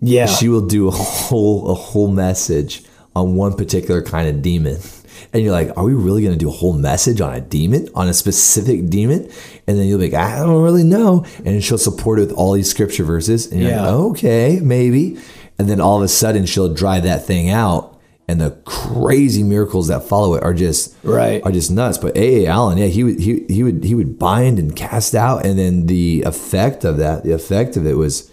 [0.00, 0.26] Yeah.
[0.26, 4.78] She will do a whole a whole message on one particular kind of demon.
[5.32, 7.88] And you're like, are we really going to do a whole message on a demon,
[7.94, 9.30] on a specific demon?
[9.66, 11.24] And then you'll be like, I don't really know.
[11.44, 13.50] And she'll support it with all these scripture verses.
[13.50, 13.82] And you're Yeah.
[13.82, 15.18] like, okay, maybe.
[15.58, 17.95] And then all of a sudden she'll dry that thing out.
[18.28, 21.40] And the crazy miracles that follow it are just Right.
[21.44, 21.96] are just nuts.
[21.96, 22.44] But A.
[22.44, 22.46] A.
[22.48, 25.86] Allen, yeah, he would he he would he would bind and cast out, and then
[25.86, 28.28] the effect of that, the effect of it was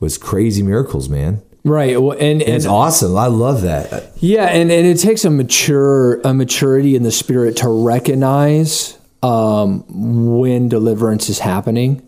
[0.00, 1.40] was crazy miracles, man.
[1.64, 2.00] right.
[2.00, 3.16] Well, and, And and it's awesome.
[3.16, 4.12] I love that.
[4.18, 9.84] Yeah, and, and it takes a mature a maturity in the spirit to recognize um,
[10.38, 12.02] when deliverance is happening.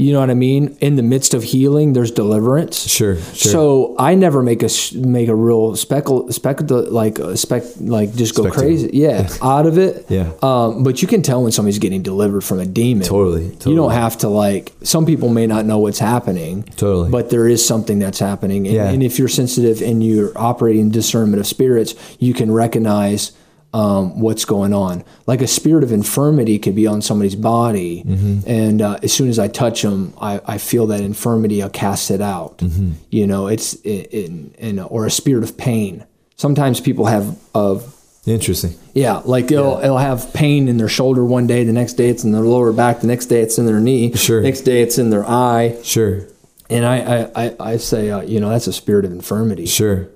[0.00, 0.76] You know what I mean?
[0.80, 2.88] In the midst of healing, there's deliverance.
[2.88, 3.52] Sure, sure.
[3.52, 8.34] So I never make a make a real speckle spec like a spec like just
[8.34, 8.62] go Spectacle.
[8.66, 8.90] crazy.
[8.94, 10.06] Yeah, out of it.
[10.08, 10.32] Yeah.
[10.42, 13.06] Um, but you can tell when somebody's getting delivered from a demon.
[13.06, 14.72] Totally, You don't have to like.
[14.82, 16.62] Some people may not know what's happening.
[16.76, 17.10] Totally.
[17.10, 18.88] But there is something that's happening, and, Yeah.
[18.88, 23.32] and if you're sensitive and you're operating discernment of spirits, you can recognize
[23.72, 25.04] um, what's going on.
[25.26, 28.40] Like a spirit of infirmity could be on somebody's body, Mm-hmm.
[28.50, 31.62] and uh, as soon as I touch them, I, I feel that infirmity.
[31.62, 32.58] I'll cast it out.
[32.58, 32.92] Mm-hmm.
[33.10, 36.04] You know, it's in, in, or a spirit of pain.
[36.36, 37.94] Sometimes people have of
[38.26, 38.74] Interesting.
[38.94, 42.22] yeah, like they'll, they'll have pain in their shoulder one day, the next day it's
[42.24, 44.42] in their lower back, the next day it's in their knee, Sure.
[44.42, 46.26] next day it's in their eye, Sure.
[46.68, 49.66] and I I, I, I say uh, you know that's a spirit of infirmity.
[49.66, 50.08] Sure.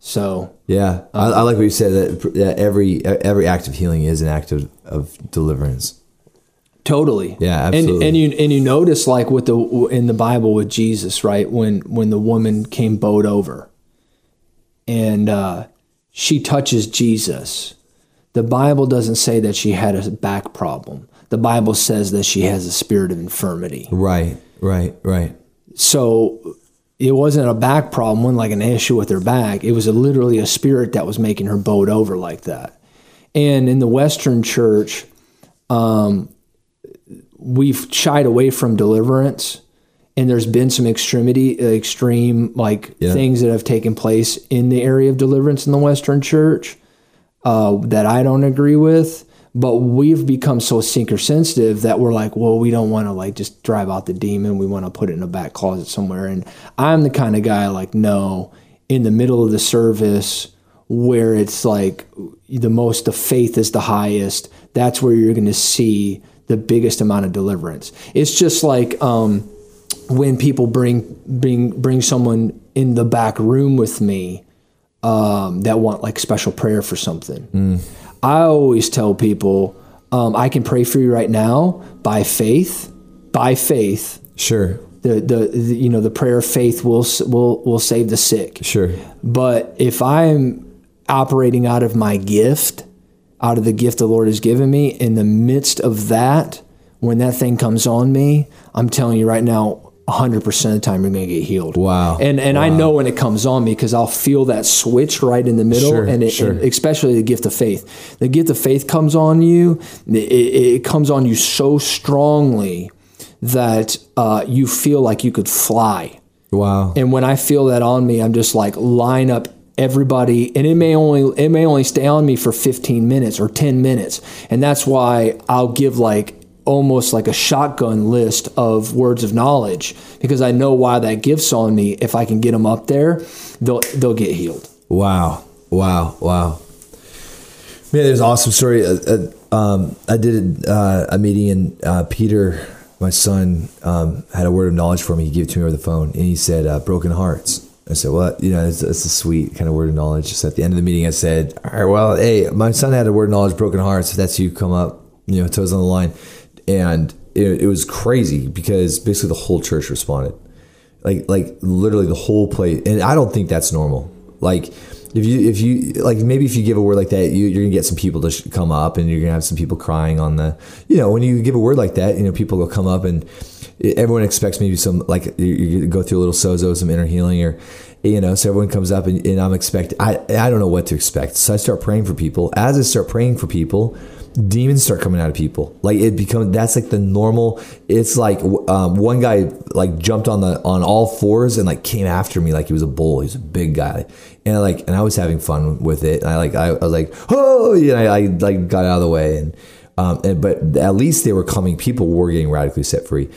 [0.00, 4.04] So Yeah, I, I like what you said that, that every every act of healing
[4.04, 6.00] is an act of, of deliverance.
[6.84, 8.06] totally, Yeah, And absolutely.
[8.08, 9.58] and you and you notice like with the
[9.90, 11.50] in the Bible with Jesus, right?
[11.50, 13.68] When when the woman came bowed over,
[14.86, 15.66] and uh,
[16.10, 17.74] she touches Jesus,
[18.32, 21.08] the Bible doesn't say that she had a back problem.
[21.30, 23.88] The Bible says that she has a spirit of infirmity.
[23.92, 24.38] Right.
[24.60, 24.94] Right.
[25.02, 25.36] Right.
[25.74, 26.56] So
[26.98, 29.62] it wasn't a back problem, wasn't like an issue with her back.
[29.64, 32.80] It was a, literally a spirit that was making her bowed over like that.
[33.34, 35.04] And in the Western church,
[35.70, 36.28] um,
[37.36, 39.60] we've shied away from deliverance.
[40.16, 43.12] And there's been some extremity, extreme like Yeah.
[43.12, 46.76] things that have taken place in the area of deliverance in the Western church
[47.44, 49.24] uh, that I don't agree with.
[49.54, 53.34] But we've become so seeker sensitive that we're like, well, we don't want to like
[53.34, 54.58] just drive out the demon.
[54.58, 56.26] We want to put it in a back closet somewhere.
[56.26, 56.44] And
[56.76, 58.52] I'm the kind of guy like, no,
[58.88, 60.48] in the middle of the service
[60.88, 62.06] where it's like
[62.48, 64.52] the most, the faith is the highest.
[64.74, 67.92] That's where you're going to see the biggest amount of deliverance.
[68.14, 69.40] It's just like um,
[70.08, 74.44] when people bring bring bring someone in the back room with me
[75.02, 77.80] um, that want like special prayer for something.
[78.22, 79.76] I always tell people,
[80.12, 82.92] um, I can pray for you right now by faith.
[83.32, 84.78] By faith, Sure.
[85.02, 88.58] the, the, the you know the prayer of faith will will will save the sick.
[88.62, 88.90] Sure.
[89.22, 90.64] But if I'm
[91.08, 92.84] operating out of my gift,
[93.40, 96.62] out of the gift the Lord has given me, in the midst of that,
[97.00, 101.02] when that thing comes on me, I'm telling you right now, 100% of the time
[101.02, 101.76] you're going to get healed.
[101.76, 102.16] Wow.
[102.18, 105.46] And and I know when it comes on me because I'll feel that switch right
[105.46, 106.50] in the middle, Sure, and, it, sure.
[106.50, 108.18] and especially the gift of faith.
[108.18, 109.80] The gift of faith comes on you.
[110.06, 112.90] It, it comes on you so strongly
[113.42, 116.20] that uh, you feel like you could fly.
[116.50, 116.94] Wow.
[116.96, 120.74] And when I feel that on me, I'm just like line up everybody and it
[120.74, 124.20] may only it may only stay on me for 15 minutes or 10 minutes.
[124.50, 126.34] And that's why I'll give like
[126.68, 131.50] almost like a shotgun list of words of knowledge because I know why that gift's
[131.54, 131.92] on me.
[131.94, 133.22] If I can get them up there,
[133.62, 134.68] they'll they'll get healed.
[134.90, 135.44] Wow.
[135.70, 136.16] Wow.
[136.20, 136.60] Wow.
[137.90, 138.84] Man, there's an awesome story.
[138.84, 142.66] Uh, uh, um, I did uh, a meeting and uh, Peter,
[143.00, 145.24] my son, um, had a word of knowledge for me.
[145.24, 147.66] He gave it to me over the phone and he said, uh, broken hearts.
[147.90, 150.28] I said, "Well, You know, it's, it's a sweet kind of word of knowledge.
[150.28, 152.92] Just at the end of the meeting, I said, all right, well, hey, my son
[152.92, 154.10] had a word of knowledge, broken hearts.
[154.10, 156.12] If that's you, come up, you know, toes on the line.
[156.68, 160.34] And it, it was crazy because basically the whole church responded.
[161.02, 164.12] Like like literally the whole place and i don't think that's normal.
[164.40, 164.72] Like
[165.14, 167.62] if you if you like maybe if you give a word like that you, you're
[167.62, 170.20] gonna get some people to sh- come up and you're gonna have some people crying
[170.20, 170.56] on the
[170.88, 173.04] you know when you give a word like that you know people will come up
[173.04, 173.24] and
[173.96, 177.42] everyone expects maybe some like you, you go through a little sozo some inner healing
[177.42, 177.58] or
[178.02, 180.86] you know so everyone comes up and, and i'm expect i i don't know what
[180.86, 181.36] to expect.
[181.36, 182.52] So i start praying for people.
[182.56, 183.96] As i start praying for people
[184.46, 188.40] demons start coming out of people like it becomes that's like the normal it's like
[188.68, 192.52] um, one guy like jumped on the on all fours and like came after me
[192.52, 194.04] like he was a bull he's a big guy
[194.46, 196.72] and I like and i was having fun with it and i like i, I
[196.72, 199.56] was like oh yeah I, I like got out of the way and
[199.96, 203.28] um and but at least they were coming people were getting radically set free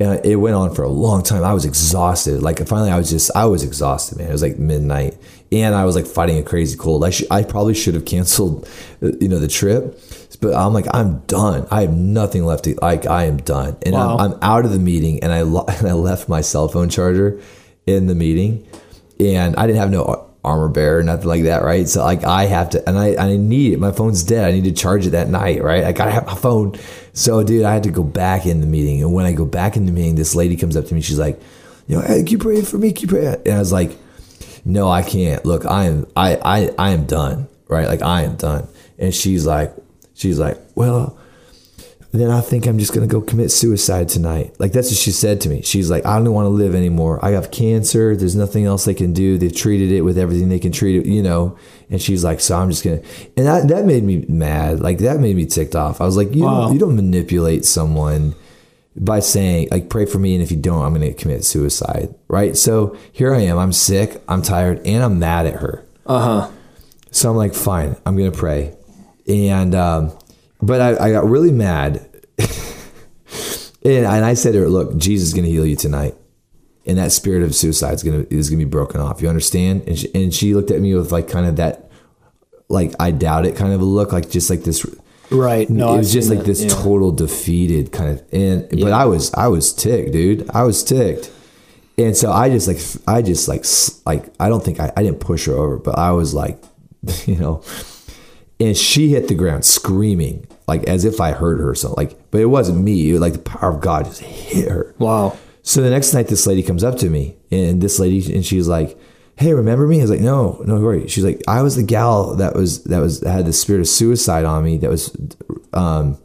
[0.00, 1.44] and it went on for a long time.
[1.44, 2.42] I was exhausted.
[2.42, 4.30] Like finally, I was just I was exhausted, man.
[4.30, 5.18] It was like midnight,
[5.52, 7.04] and I was like fighting a crazy cold.
[7.04, 8.66] I sh- I probably should have canceled,
[9.02, 10.00] uh, you know, the trip,
[10.36, 11.66] but I'm like I'm done.
[11.70, 13.06] I have nothing left to like.
[13.06, 14.16] I am done, and Wow.
[14.18, 15.22] I'm, I'm out of the meeting.
[15.22, 17.40] And I lo- and I left my cell phone charger
[17.86, 18.66] in the meeting,
[19.18, 21.86] and I didn't have no ar- armor bearer, nothing like that, right?
[21.88, 23.78] So like I have to, and I I need it.
[23.80, 24.48] My phone's dead.
[24.48, 25.84] I need to charge it that night, right?
[25.84, 26.76] I gotta have my phone.
[27.12, 29.76] So dude, I had to go back in the meeting, and when I go back
[29.76, 31.00] in the meeting, this lady comes up to me.
[31.00, 31.40] She's like,
[31.88, 33.36] you know, hey, keep praying for me, keep praying.
[33.44, 33.96] And I was like,
[34.64, 35.44] no, I can't.
[35.44, 37.88] Look, I am I I I am done, right?
[37.88, 38.68] Like I am done.
[38.98, 39.74] And she's like,
[40.20, 41.16] she's like, well
[42.12, 44.56] then I think I'm just gonna go commit suicide tonight.
[44.58, 45.62] Like that's what she said to me.
[45.62, 47.24] She's like, I don't want to live anymore.
[47.24, 48.16] I have cancer.
[48.16, 49.38] There's nothing else they can do.
[49.38, 51.56] They've treated it with everything they can treat it, you know.
[51.88, 53.00] And she's like, so I'm just gonna.
[53.36, 54.80] And that that made me mad.
[54.80, 56.00] Like that made me ticked off.
[56.00, 56.62] I was like, you Wow.
[56.62, 58.34] don't, you don't manipulate someone
[58.96, 62.12] by saying like pray for me and if you don't i'm going to commit suicide
[62.26, 66.50] right so here i am i'm sick i'm tired and i'm mad at her Uh-huh.
[67.12, 68.74] so I'm like, fine, I'm gonna pray.
[69.28, 70.12] And um,
[70.62, 72.06] but I, I got really mad,
[73.84, 76.14] and, and I said to her, "Look, Jesus is gonna heal you tonight,
[76.86, 79.22] and that spirit of suicide is gonna is gonna be broken off.
[79.22, 81.90] You understand?" And she, and she looked at me with like kind of that,
[82.68, 84.84] like I doubt it kind of a look, like just like this.
[85.30, 85.70] Right.
[85.70, 86.70] No, it I've was just like that, this yeah.
[86.70, 88.24] total defeated kind of.
[88.32, 90.50] And but I was I was ticked, dude.
[90.50, 91.30] I was ticked.
[91.96, 95.02] And so I just like I just like s- like I don't think I, I
[95.04, 96.58] didn't push her over, but I was like,
[97.26, 97.62] you know,
[98.60, 101.74] and she hit the ground screaming like as if I hurt her.
[101.74, 103.10] So like, but it wasn't me.
[103.10, 104.94] It was like the power of God just hit her.
[104.98, 105.36] Wow.
[105.62, 108.68] So the next night, this lady comes up to me, and this lady, and she's
[108.68, 108.98] like,
[109.36, 112.36] "Hey, remember me?" I was like, "No, no, worry." She's like, "I was the gal
[112.36, 114.78] that was that was that had the spirit of suicide on me.
[114.78, 115.14] That was
[115.72, 116.18] um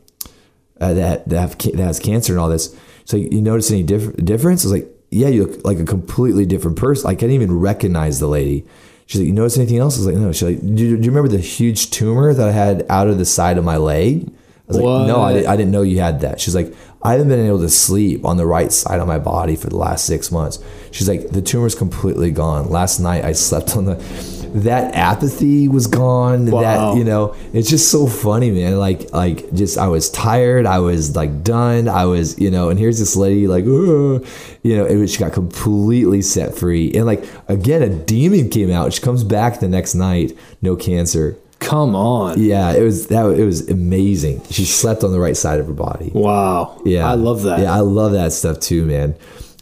[0.80, 2.76] uh, that that, have, that has cancer and all this.
[3.04, 6.46] So you notice any diff- difference?" I was like, "Yeah, you look like a completely
[6.46, 7.10] different person.
[7.10, 8.66] I can't even recognize the lady."
[9.06, 11.04] She's like, "You notice anything else?" I was like, "No." She's like, "Do you, do
[11.04, 14.28] you remember the huge tumor that I had out of the side of my leg?"
[14.28, 14.32] I
[14.68, 17.46] was like, "No, I, I didn't know you had that." She's like, "I haven't been
[17.46, 20.58] able to sleep on the right side of my body for the last six months."
[20.92, 22.70] She's like, "The tumor's completely gone.
[22.70, 26.50] Last night I slept on the." That apathy was gone.
[26.50, 26.62] Wow.
[26.62, 28.80] That you know, it's just so funny, man.
[28.80, 30.66] Like, like just I was tired.
[30.66, 31.90] I was like done.
[31.90, 34.26] I was, you know, and here's this lady like, "Ugh,"
[34.64, 38.72] you know, it was, she got completely set free, and like again, a demon came
[38.72, 38.94] out.
[38.94, 41.38] She comes back the next night, no cancer.
[41.60, 42.40] Come on.
[42.40, 43.26] Yeah, it was that.
[43.38, 44.42] It was amazing.
[44.52, 46.12] She slept on the right side of her body.
[46.14, 46.82] Wow.
[46.86, 47.60] Yeah, I love that.
[47.60, 49.16] Yeah, I love that stuff too, man.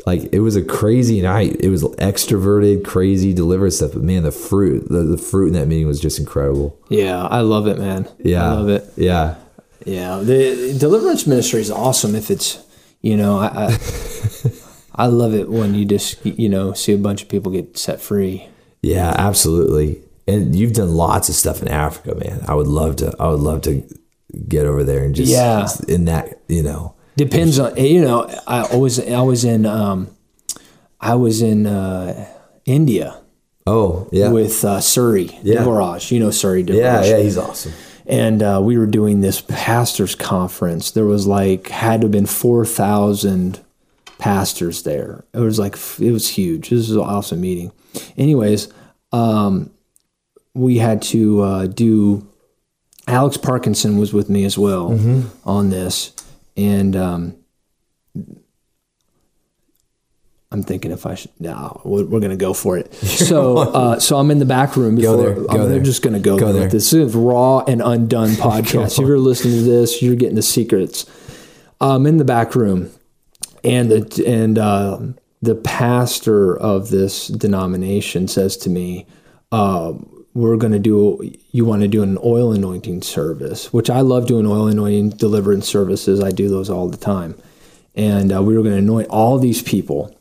[0.06, 1.58] Like it was a crazy night.
[1.62, 3.92] It was extroverted, crazy, deliberate stuff.
[3.94, 6.78] But man, the fruit, the, the fruit in that meeting was just incredible.
[6.90, 8.08] Yeah, I love it, man.
[8.20, 8.86] Yeah, I love it.
[8.98, 9.36] Yeah,
[9.86, 12.16] Yeah, the deliverance ministry is awesome.
[12.16, 12.62] If it's,
[13.02, 13.78] you know, I, I,
[14.96, 18.02] I love it when you just, you know, see a bunch of people get set
[18.02, 18.48] free.
[18.82, 20.02] yeah, absolutely.
[20.28, 22.44] And you've done lots of stuff in Africa, man.
[22.48, 23.14] I would love to.
[23.20, 23.84] I would love to
[24.48, 25.68] get over there and just Yeah.
[25.88, 26.96] in that, you know.
[27.16, 30.08] Depends on, you know, I was, I was in, um,
[31.00, 32.28] I was in uh,
[32.66, 33.20] India
[33.68, 35.62] Oh yeah, with uh, Surrey Yeah.
[35.62, 36.12] Devaraj.
[36.12, 36.76] You know Surrey Devaraj.
[36.78, 37.18] yeah, yeah.
[37.20, 37.72] He's awesome.
[38.06, 40.92] and uh, we were doing this pastors conference.
[40.92, 43.60] There was like had to have been four thousand
[44.18, 45.24] pastors there.
[45.34, 46.70] It was like it was huge.
[46.70, 47.72] This was an awesome meeting.
[48.18, 48.68] Anyways,
[49.12, 49.72] um,
[50.54, 52.28] we had to uh, do.
[53.08, 54.98] Alex Parkinson was with me as well
[55.46, 56.13] on this,
[56.58, 57.36] and um,
[60.52, 61.32] I'm thinking if I should.
[61.40, 62.94] No, we're, we're going to go for it.
[63.24, 64.96] So, uh, so I'm in the back room.
[64.96, 65.80] Before, there, go I'm there.
[65.82, 66.62] just going to go, Go there.
[66.64, 66.70] there.
[66.70, 69.00] This is raw and undone podcast.
[69.00, 71.06] if you're listening to this, you're getting the secrets.
[71.80, 72.92] I'm in the back room,
[73.64, 75.00] and the and uh,
[75.42, 79.08] the pastor of this denomination says to me,
[79.52, 79.94] uh,
[80.34, 81.32] "We're going to do.
[81.52, 85.68] You want to do an oil anointing service, which I love doing oil anointing deliverance
[85.68, 86.22] services.
[86.22, 87.36] I do those all the time,
[87.96, 90.18] and uh, we were going to anoint all these people."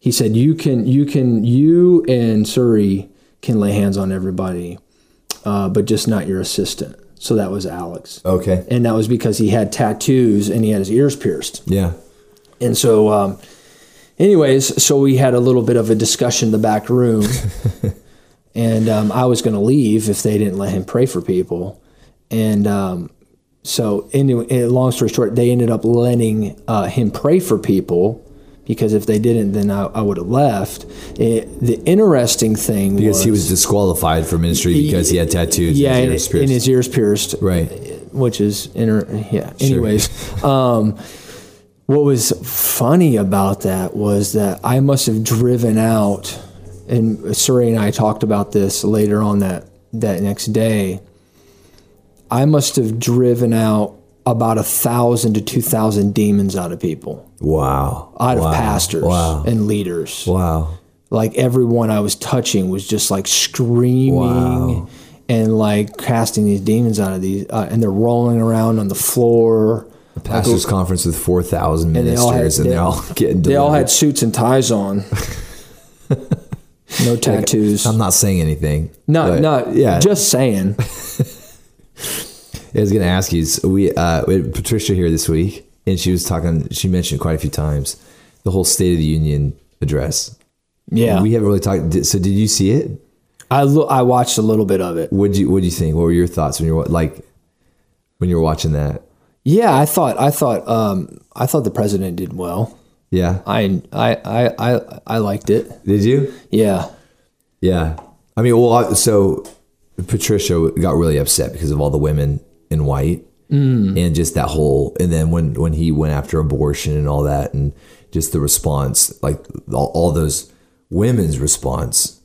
[0.00, 3.08] He said, "You can, you can, you and Surrey
[3.42, 4.78] can lay hands on everybody,
[5.44, 8.64] uh, but just not your assistant." So that was Alex Okay.
[8.70, 11.62] and that was because he had tattoos and he had his ears pierced.
[11.66, 11.94] Yeah.
[12.60, 13.38] And so, um,
[14.20, 17.24] anyways, so we had a little bit of a discussion in the back room,
[18.54, 21.82] and um, I was going to leave if they didn't let him pray for people,
[22.30, 23.10] and um,
[23.68, 28.24] so anyway, eh, long story short, they ended up letting uh, him pray for people.
[28.64, 30.84] Because if they didn't, then I, I would have left.
[31.18, 35.78] Eh, the interesting thing Because he was disqualified for ministry because he had tattoos.
[35.80, 36.52] yeah, and his ears and pierced.
[36.52, 37.68] his ears pierced right.
[38.12, 40.98] which is inter yeah anyways um
[41.86, 46.38] what was funny about that was that i must have driven out
[46.88, 51.00] and Surrey and i talked about this later on that that next day
[52.30, 53.94] i must have driven out
[54.26, 58.12] about a thousand to two thousand demons out of people Wow.
[58.20, 58.48] out wow.
[58.48, 59.44] of pastors Wow.
[59.46, 60.78] and leaders Wow.
[61.10, 64.14] like everyone I was touching was just like screaming
[64.80, 64.88] Wow.
[65.28, 68.94] and like casting these demons out of these, uh, and they're rolling around on the
[68.94, 69.86] floor.
[70.16, 73.42] A Pastors conference with four thousand they all had- ministers, and they- all getting.
[73.42, 75.04] They all had suits and ties on,
[77.04, 77.86] no tattoos.
[77.86, 78.90] I'm not saying anything.
[79.28, 79.98] but, not, yeah.
[80.00, 80.74] just saying.
[82.74, 83.44] I was going to ask you.
[83.44, 86.68] So we, uh, we had Patricia here this week, and she was talking.
[86.70, 88.02] She mentioned quite a few times
[88.44, 90.36] the whole State of the Union address.
[90.90, 92.06] Yeah, we haven't really talked.
[92.06, 92.90] So, did you see it?
[93.50, 95.12] I lo- I watched a little bit of it.
[95.12, 95.94] What you What do you think?
[95.96, 97.24] What were your thoughts when you were like
[98.18, 99.02] when you were watching that?
[99.44, 102.77] Yeah, I thought I thought um, I thought the president did well.
[103.10, 105.84] Yeah, I I I I, I liked it.
[105.84, 106.32] did you?
[106.50, 106.90] Yeah,
[107.60, 107.98] Yeah,
[108.36, 109.44] I mean, well, so
[110.06, 112.40] Patricia got really upset because of all the women
[112.70, 113.98] in white mm.
[113.98, 117.54] and just that whole, and then when when he went after abortion and all that,
[117.54, 117.72] and
[118.12, 120.52] just the response, like all, all those
[120.90, 122.17] women's response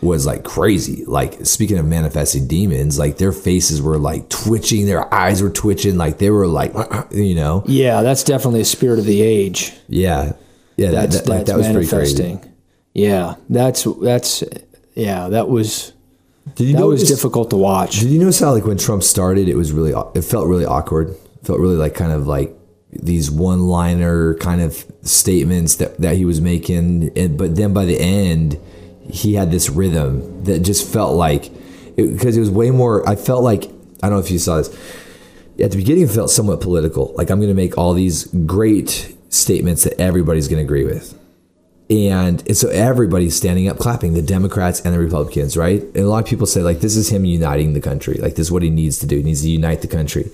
[0.00, 1.04] was like crazy.
[1.04, 5.96] Like speaking of manifesting demons, like their faces were like twitching, their eyes were twitching,
[5.96, 6.72] like they were like,
[7.10, 9.72] you know, yeah, that's definitely a spirit of the age.
[9.88, 10.32] yeah,
[10.76, 12.40] yeah, that, That's that, that's that was pretty crazy.
[12.92, 14.42] Yeah, that's that's
[14.94, 15.92] yeah, that was
[16.54, 18.00] Did you know that was difficult to watch.
[18.00, 21.10] Did you notice how like when Trump started, it was really it felt really awkward.
[21.10, 22.54] It felt really like kind of like
[22.90, 27.84] these one liner kind of statements that that he was making, and but then by
[27.84, 28.58] the end,
[29.10, 31.50] he had this rhythm that just felt like
[31.96, 33.08] because it, was way more.
[33.08, 33.64] I felt like
[34.02, 34.68] I don't know if you saw this
[35.58, 36.04] at the beginning.
[36.04, 37.14] It felt somewhat political.
[37.16, 41.18] Like I'm going to make all these great statements that everybody's going to agree with
[41.88, 45.82] and, and so everybody's standing up clapping the democrats and the republicans right?
[45.82, 48.14] And a lot of people say like this is him uniting the country.
[48.14, 49.18] Like this is what he needs to do.
[49.18, 50.30] He needs to unite the country.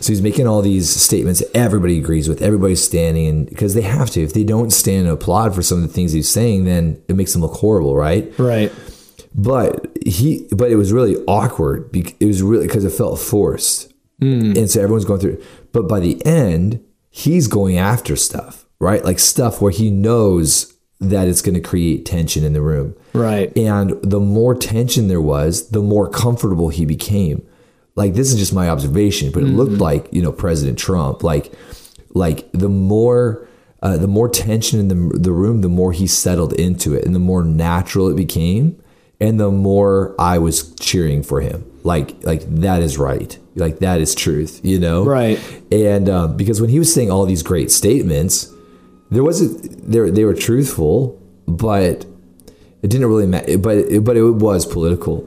[0.00, 4.10] So he's making all these statements everybody agrees with everybody's standing and because they have
[4.10, 4.22] to.
[4.22, 7.16] If they don't stand and applaud for some of the things he's saying then it
[7.16, 8.30] makes them look horrible right?
[8.38, 8.72] Right.
[9.34, 13.92] but he but it was really awkward it was really because it felt forced.
[14.20, 14.54] Mm.
[14.54, 15.42] And so everyone's going through
[15.72, 19.04] but by the end he's going after stuff right?
[19.04, 22.94] Like stuff where he knows that it's going to create tension in the room.
[23.12, 23.56] Right.
[23.56, 27.44] and the more tension there was the more comfortable he became.
[27.96, 31.22] Like this is just my observation but it looked like you know president trump.
[31.22, 31.52] Like
[32.14, 33.46] like the more
[33.82, 37.14] uh, the more tension in the, the room the more he settled into it and
[37.14, 38.80] the more natural it became
[39.20, 41.64] and the more i was cheering for him.
[41.82, 43.36] Like like that is right.
[43.56, 45.04] Like that is truth you know?
[45.04, 45.40] Right.
[45.72, 48.52] and um, because when he was saying all these great statements
[49.10, 52.06] there wasn't they they were truthful but
[52.82, 55.26] it didn't really matter but it, but it was political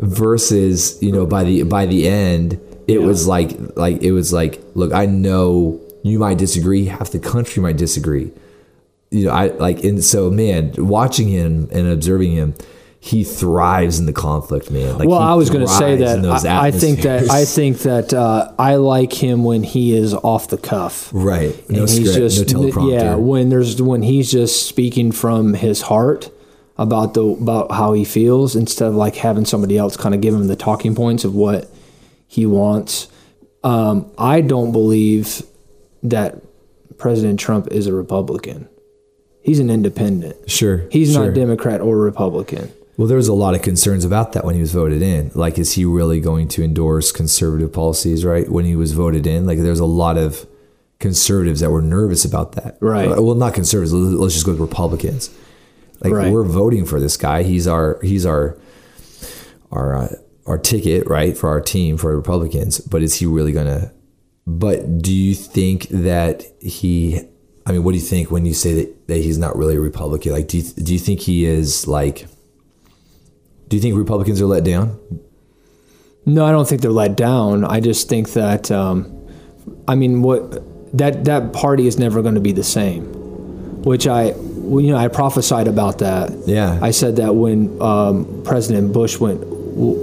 [0.00, 4.60] versus you know by the by the end it was like like it was like
[4.74, 8.32] look i know you might disagree half the country might disagree.
[9.10, 12.54] You know i like and so man watching him and observing him
[13.02, 14.98] he thrives in the conflict man.
[14.98, 18.12] Like Well, I was going to say that I, I think that I think that
[18.12, 21.08] uh, I like him when he is off the cuff.
[21.14, 21.56] right.
[21.70, 22.92] No and he's script just no teleprompter.
[22.92, 26.30] yeah when there's when he's just speaking from his heart
[26.76, 30.34] about the about how he feels instead of like having somebody else kind of give
[30.34, 31.70] him the talking points of what
[32.28, 33.08] he wants.
[33.64, 35.42] Um, i don't believe
[36.02, 36.42] that
[36.98, 38.68] president trump is a republican.
[39.42, 40.50] He's an independent.
[40.50, 41.26] Sure he's sure.
[41.26, 44.60] not democrat or republican Well, there was a lot of concerns about that when he
[44.60, 45.30] was voted in.
[45.34, 48.46] Like, is he really going to endorse conservative policies, right?
[48.50, 50.46] When he was voted in, like, there's a lot of
[50.98, 52.76] conservatives that were nervous about that.
[52.80, 53.08] Right.
[53.10, 53.92] Uh, Well, not conservatives.
[53.94, 55.30] let's- just go with Republicans.
[56.02, 56.30] Like, Right.
[56.32, 57.42] we're voting for this guy.
[57.42, 58.58] He's our, he's our,
[59.72, 60.14] our, uh,
[60.46, 62.80] our ticket, right, for our team, for Republicans.
[62.80, 63.90] But is he really going to,
[64.46, 67.20] but do you think that he,
[67.64, 69.80] I mean, what do you think when you say that, that he's not really a
[69.80, 70.32] Republican?
[70.32, 72.26] Like, do you, do you think he is like,
[73.70, 74.98] do you think Republicans are let down?
[76.26, 77.64] No, I don't think they're let down.
[77.64, 79.26] I just think that, um,
[79.88, 80.62] I mean, what
[80.98, 83.04] that that party is never going to be the same.
[83.82, 86.30] Which I, you know, I prophesied about that.
[86.46, 86.78] Yeah.
[86.82, 89.42] I said that when um, President Bush went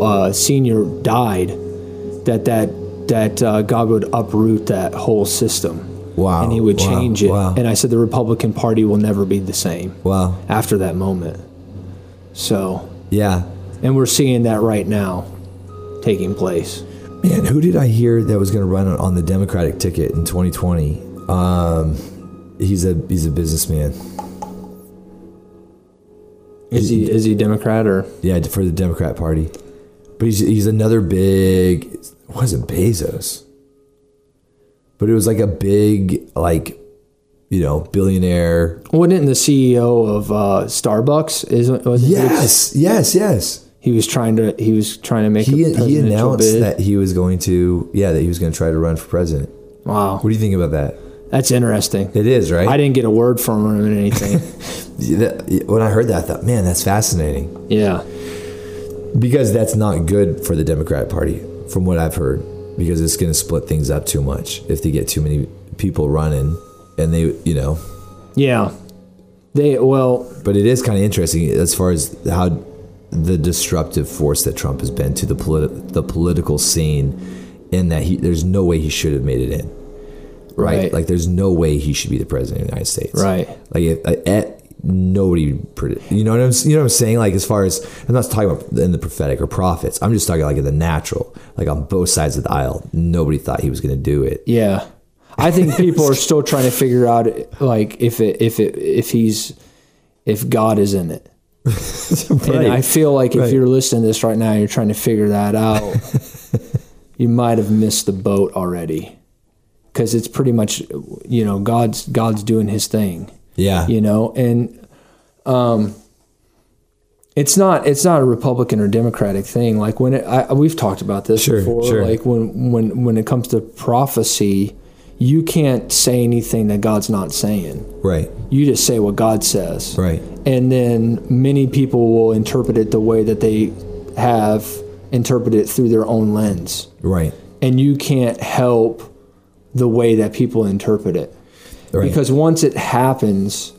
[0.01, 1.49] uh, senior died,
[2.25, 2.69] that that
[3.09, 6.15] that uh, God would uproot that whole system.
[6.15, 6.43] Wow.
[6.43, 6.87] And he would Wow.
[6.87, 7.29] change it.
[7.29, 7.53] Wow.
[7.55, 10.35] And I said the Republican Party will never be the same Wow.
[10.49, 11.39] after that moment.
[12.33, 13.43] So, Yeah.
[13.83, 15.25] And we're seeing that right now
[16.01, 16.83] taking place.
[17.23, 20.23] Man, who did I hear that was going to run on the Democratic ticket in
[20.23, 21.01] 2020?
[21.27, 21.95] Um,
[22.59, 23.91] he's a he's a businessman.
[26.69, 29.49] Is he is he Democrat or Yeah, for the Democrat Party.
[30.19, 31.97] But he's he's another big.
[32.27, 33.45] Wasn't Bezos,
[34.97, 36.79] but it was like a big like,
[37.49, 38.81] you know, billionaire.
[38.91, 41.49] wasn't the CEO of uh, Starbucks?
[41.51, 41.69] Is
[42.01, 43.66] Yes, yes, yes.
[43.87, 46.61] He was trying to he was trying to make He a he announced bid.
[46.63, 49.07] that he was going to yeah that he was going to try to run for
[49.07, 49.49] president.
[49.85, 50.91] Wow, What do you think about that?
[51.31, 52.11] that's interesting.
[52.13, 52.67] It is right.
[52.67, 54.39] I didn't get a word from him or anything.
[55.67, 58.01] When I heard that, I thought, man, that's fascinating yeah,
[59.17, 61.39] because that's not good for the Democrat Party,
[61.71, 62.41] from what I've heard.
[62.77, 66.09] because it's going to split things up too much if they get too many people
[66.09, 66.57] running
[66.97, 67.77] and they, you know.
[68.35, 68.71] Yeah.
[69.53, 72.49] They well, but it is kind of interesting as far as how
[73.11, 78.03] the disruptive force that Trump has been to the politi- the political scene in that
[78.03, 79.77] he there's no way he should have made it in.
[80.55, 80.77] Right?
[80.77, 80.93] Right.
[80.93, 83.21] Like there's no way he should be the president of the United States.
[83.21, 83.47] Right.
[83.73, 84.51] Like if, uh, eh,
[84.83, 85.59] nobody
[86.09, 88.25] you know what I'm you know what I'm saying like as far as I'm not
[88.25, 90.01] talking about in the prophetic or prophets.
[90.01, 91.35] I'm just talking like in the natural.
[91.55, 94.43] Like on both sides of the aisle, nobody thought he was going to do it.
[94.45, 94.87] yeah.
[95.39, 97.27] I think people are still trying to figure out
[97.61, 99.53] like if it if it if he's
[100.25, 101.31] if God is in it.
[102.47, 105.29] And I feel like if you're listening to this right now, you're trying to figure
[105.29, 105.95] that out.
[107.17, 109.17] you might have missed the boat already,
[109.91, 110.81] because it's pretty much,
[111.25, 113.87] you know, God's God's doing His thing, yeah.
[113.87, 114.87] you know, and
[115.45, 115.95] um,
[117.35, 119.77] it's not it's not a Republican or Democratic thing.
[119.77, 121.85] Like when it, I, we've talked about this Sure, before.
[121.85, 122.05] sure.
[122.05, 124.75] Like when when when it comes to prophecy,
[125.19, 127.83] you can't say anything that God's not saying.
[128.03, 128.29] Right.
[128.51, 130.21] You just say what God says Right.
[130.45, 133.73] and then many people will interpret it the way that they
[134.15, 134.65] have
[135.11, 137.33] interpreted it through their own lens Right.
[137.61, 139.01] and you can't help
[139.73, 141.33] the way that people interpret it
[141.91, 142.07] Right.
[142.07, 143.73] because once it happens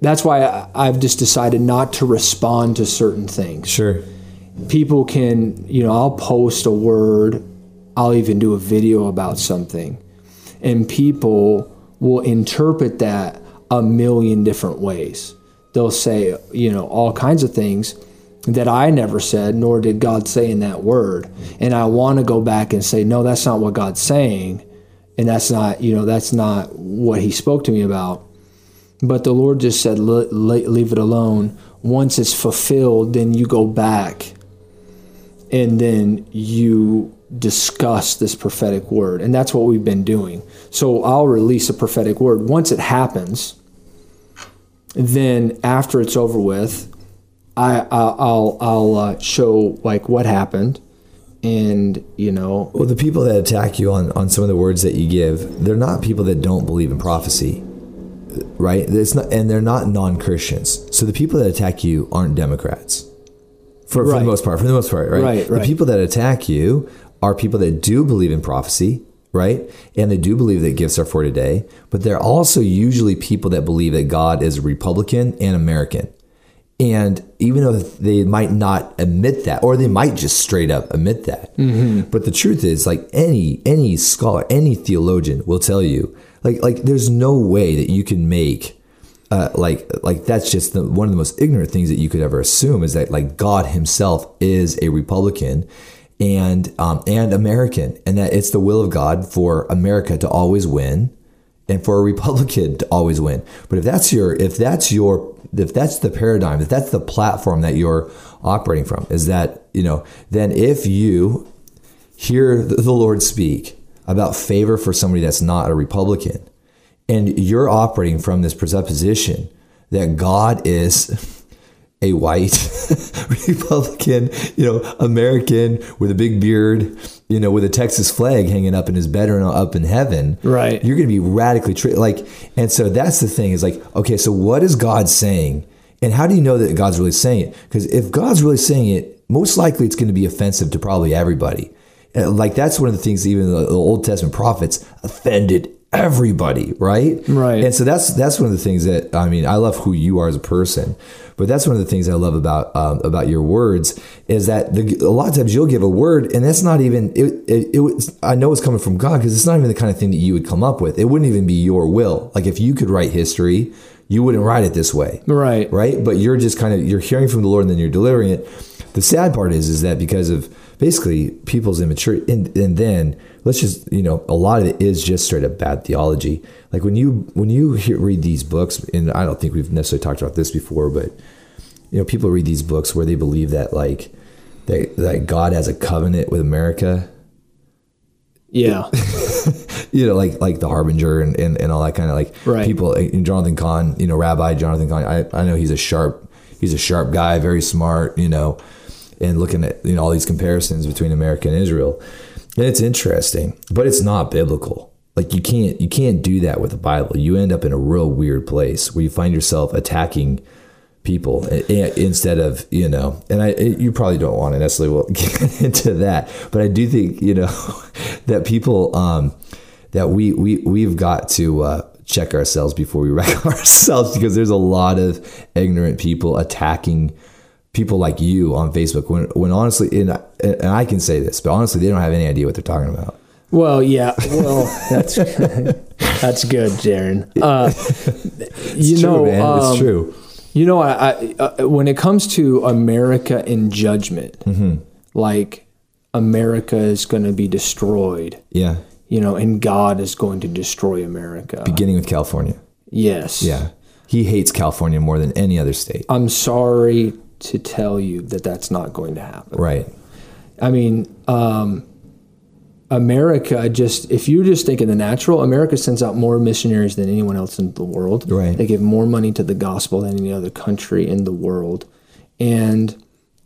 [0.00, 4.00] that's why i've just decided not to respond to certain things sure.
[4.68, 7.42] people can you know i'll post a word
[7.96, 9.98] i'll even do a video about something.
[10.60, 11.70] And people
[12.00, 13.40] will interpret that
[13.70, 15.34] a million different ways.
[15.72, 17.94] They'll say you know all kinds of things
[18.46, 21.28] that i never said nor did god say in that word.
[21.60, 24.64] And i want to go back and say no that's not what god's saying
[25.16, 28.26] and that's not you know that's not what he spoke to me about.
[29.02, 31.58] But the Lord just said, "Le- le- leave it alone.
[31.82, 34.32] Once it's fulfilled, then you go back
[35.52, 39.20] and then you discuss this prophetic word.
[39.20, 40.42] And that's what we've been doing.
[40.70, 42.42] So I'll release a prophetic word.
[42.42, 43.56] Once it happens,
[44.94, 46.90] then after it's over with,
[47.56, 50.80] I, I'll I'll uh, show like what happened,
[51.42, 54.82] and you know Well, the people that attack you on, on some of the words
[54.82, 57.62] that you give, they're not people that don't believe in prophecy,
[58.58, 58.84] right?
[58.88, 60.84] It's not, and they're not non Christians.
[60.96, 63.08] So the people that attack you aren't Democrats,
[63.86, 64.58] for, for the most part.
[64.58, 65.22] For the most part, right?
[65.22, 65.66] Right, The right.
[65.66, 66.90] people that attack you
[67.24, 69.02] are people that do believe in prophecy,
[69.32, 69.68] right?
[69.96, 73.64] And they do believe that gifts are for today, but they're also usually people that
[73.64, 76.12] believe that God is Republican and American.
[76.78, 81.24] And even though they might not admit that, or they might just straight up admit
[81.24, 81.56] that,
[82.10, 86.82] but the truth is, like any any scholar, any theologian will tell you, like like
[86.82, 88.82] there's no way that you can make,
[89.30, 92.20] uh, like like that's just the, one of the most ignorant things that you could
[92.20, 95.68] ever assume is that like God Himself is a Republican,
[96.20, 100.66] and um, and American, and that it's the will of God for America to always
[100.66, 101.16] win,
[101.68, 103.42] and for a Republican to always win.
[103.68, 107.60] But if that's your if that's your if that's the paradigm, if that's the platform
[107.62, 108.10] that you're
[108.42, 111.52] operating from, is that you know then if you
[112.16, 116.48] hear the Lord speak about favor for somebody that's not a Republican,
[117.08, 119.48] and you're operating from this presupposition
[119.90, 121.33] that God is
[122.04, 122.52] a white
[123.48, 126.96] Republican, you know, American with a big beard,
[127.28, 130.84] you know, with a Texas flag hanging up in his bedroom up in heaven, Right.
[130.84, 132.26] You're going to be radically tri- like,
[132.56, 135.66] and so that's the thing is like, okay, so what is God saying,
[136.02, 137.56] and how do you know that God's really saying it?
[137.64, 141.14] Because if God's really saying it, most likely it's going to be offensive to probably
[141.14, 141.70] everybody.
[142.14, 147.20] Like that's one of the things even the Old Testament prophets offended everybody, right?
[147.28, 147.64] Right.
[147.64, 150.18] And so that's that's one of the things that I mean I love who you
[150.18, 150.96] are as a person,
[151.36, 154.74] but that's one of the things I love about um, about your words is that
[154.74, 157.48] the, a lot of times you'll give a word and that's not even it.
[157.48, 159.90] it, it was, I know it's coming from God because it's not even the kind
[159.90, 160.98] of thing that you would come up with.
[160.98, 162.30] It wouldn't even be your will.
[162.34, 163.72] Like if you could write history,
[164.08, 165.72] you wouldn't write it this way, Right.
[165.72, 166.02] Right.
[166.04, 168.46] But you're just kind of you're hearing from the Lord and then you're delivering it.
[168.92, 173.60] The sad part is is that because of basically people's immaturity and, and then let's
[173.60, 176.42] just you know a lot of it is just straight up bad theology
[176.72, 180.02] like when you when you hear, read these books and i don't think we've necessarily
[180.02, 181.06] talked about this before but
[181.90, 184.12] you know people read these books where they believe that like
[184.66, 187.08] that, that god has a covenant with america
[188.50, 188.88] yeah
[189.94, 192.66] you know, like like the Harbinger and, and, and all that kind of like Right.
[192.66, 192.92] people.
[192.94, 195.04] And Jonathan Cahn, you know, Rabbi Jonathan Cahn.
[195.04, 196.28] I, I know he's a sharp
[196.60, 198.58] he's a sharp guy, very smart, you know,
[199.20, 202.02] and looking at you know all these comparisons between America and Israel,
[202.56, 204.92] it's interesting, but it's not biblical.
[205.16, 207.16] Like you can't you can't do that with the Bible.
[207.16, 210.44] You end up in a real weird place where you find yourself attacking
[211.04, 215.60] people instead of you know and i you probably don't want to necessarily well get
[215.60, 217.46] into that but i do think you know
[218.26, 219.34] that people um
[219.90, 224.48] that we we we've got to uh check ourselves before we wreck ourselves because there's
[224.48, 227.14] a lot of ignorant people attacking
[227.74, 231.40] people like you on facebook when when honestly and, I- and i can say this
[231.42, 233.18] but honestly they don't have any idea what they're talking about
[233.50, 234.14] Well, yeah.
[234.30, 235.14] Well, that's
[236.20, 237.30] that's good, Darren.
[237.40, 237.70] Uh,
[238.74, 240.14] you it's know, true man um, it's true
[240.54, 244.74] You know, I, I uh, when it comes to America in judgment, Mm-hmm.
[245.14, 245.66] like
[246.12, 248.40] America is going to be destroyed.
[248.50, 248.76] yeah
[249.08, 251.62] You know, and God is going to destroy America.
[251.64, 252.56] beginning with california
[252.90, 253.42] yes.
[253.42, 253.70] yeah
[254.06, 258.70] he hates california more than any other state I'm sorry to tell you that that's
[258.70, 259.58] not going to happen.
[259.58, 259.88] right
[260.60, 261.86] I mean, um,
[262.90, 267.36] America just if you're just thinking the natural, America sends out more missionaries than anyone
[267.36, 268.30] else in the world.
[268.30, 268.56] Right.
[268.56, 271.86] They give more money to the gospel than any other country in the world,
[272.38, 273.02] and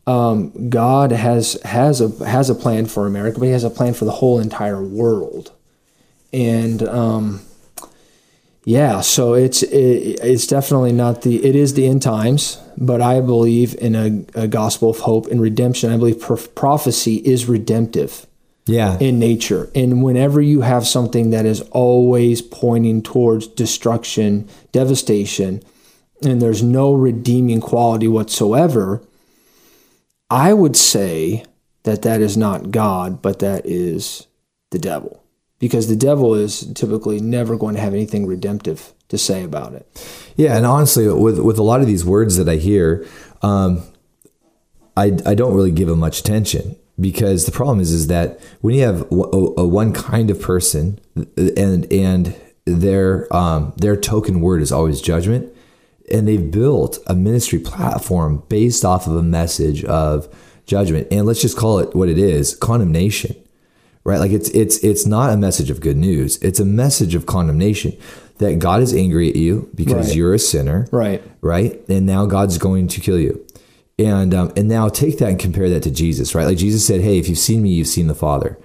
[0.06, 3.94] um, God has has a has a plan for America, but He has a plan
[3.94, 5.52] for the whole entire world,
[6.32, 6.82] and.
[6.82, 7.40] Um,
[8.68, 13.22] yeah, so it's it, it's definitely not the it is the end times, but I
[13.22, 15.90] believe in a, a gospel of hope and redemption.
[15.90, 18.26] I believe prof- prophecy is redemptive
[18.66, 25.62] yeah in nature, and whenever you have something that is always pointing towards destruction, devastation,
[26.22, 29.02] and there's no redeeming quality whatsoever,
[30.28, 31.42] I would say
[31.84, 34.26] that that is not God, but that is
[34.72, 35.24] the devil.
[35.58, 39.86] Because the devil is typically never going to have anything redemptive to say about it.
[40.36, 43.06] Yeah, and honestly, with with a lot of these words that I hear,
[43.42, 43.82] um,
[44.96, 46.76] I I don't really give them much attention.
[47.00, 50.98] Because the problem is is that when you have a, a one kind of person
[51.36, 52.34] and and
[52.64, 55.54] their um, their token word is always judgment,
[56.10, 60.28] and they've built a ministry platform based off of a message of
[60.66, 63.36] judgment, and let's just call it what it is: condemnation
[64.04, 64.18] right?
[64.20, 66.36] Like it's it's it's not a message of good news.
[66.42, 67.96] It's a message of condemnation
[68.38, 70.16] that god is angry at you because Right.
[70.16, 71.22] you're a sinner Right.
[71.40, 71.80] right?
[71.88, 73.44] And now god's going to kill you.
[73.98, 76.46] And um, and now take that and compare that to jesus right?
[76.46, 78.56] Like jesus said hey if you've seen me you've seen the father.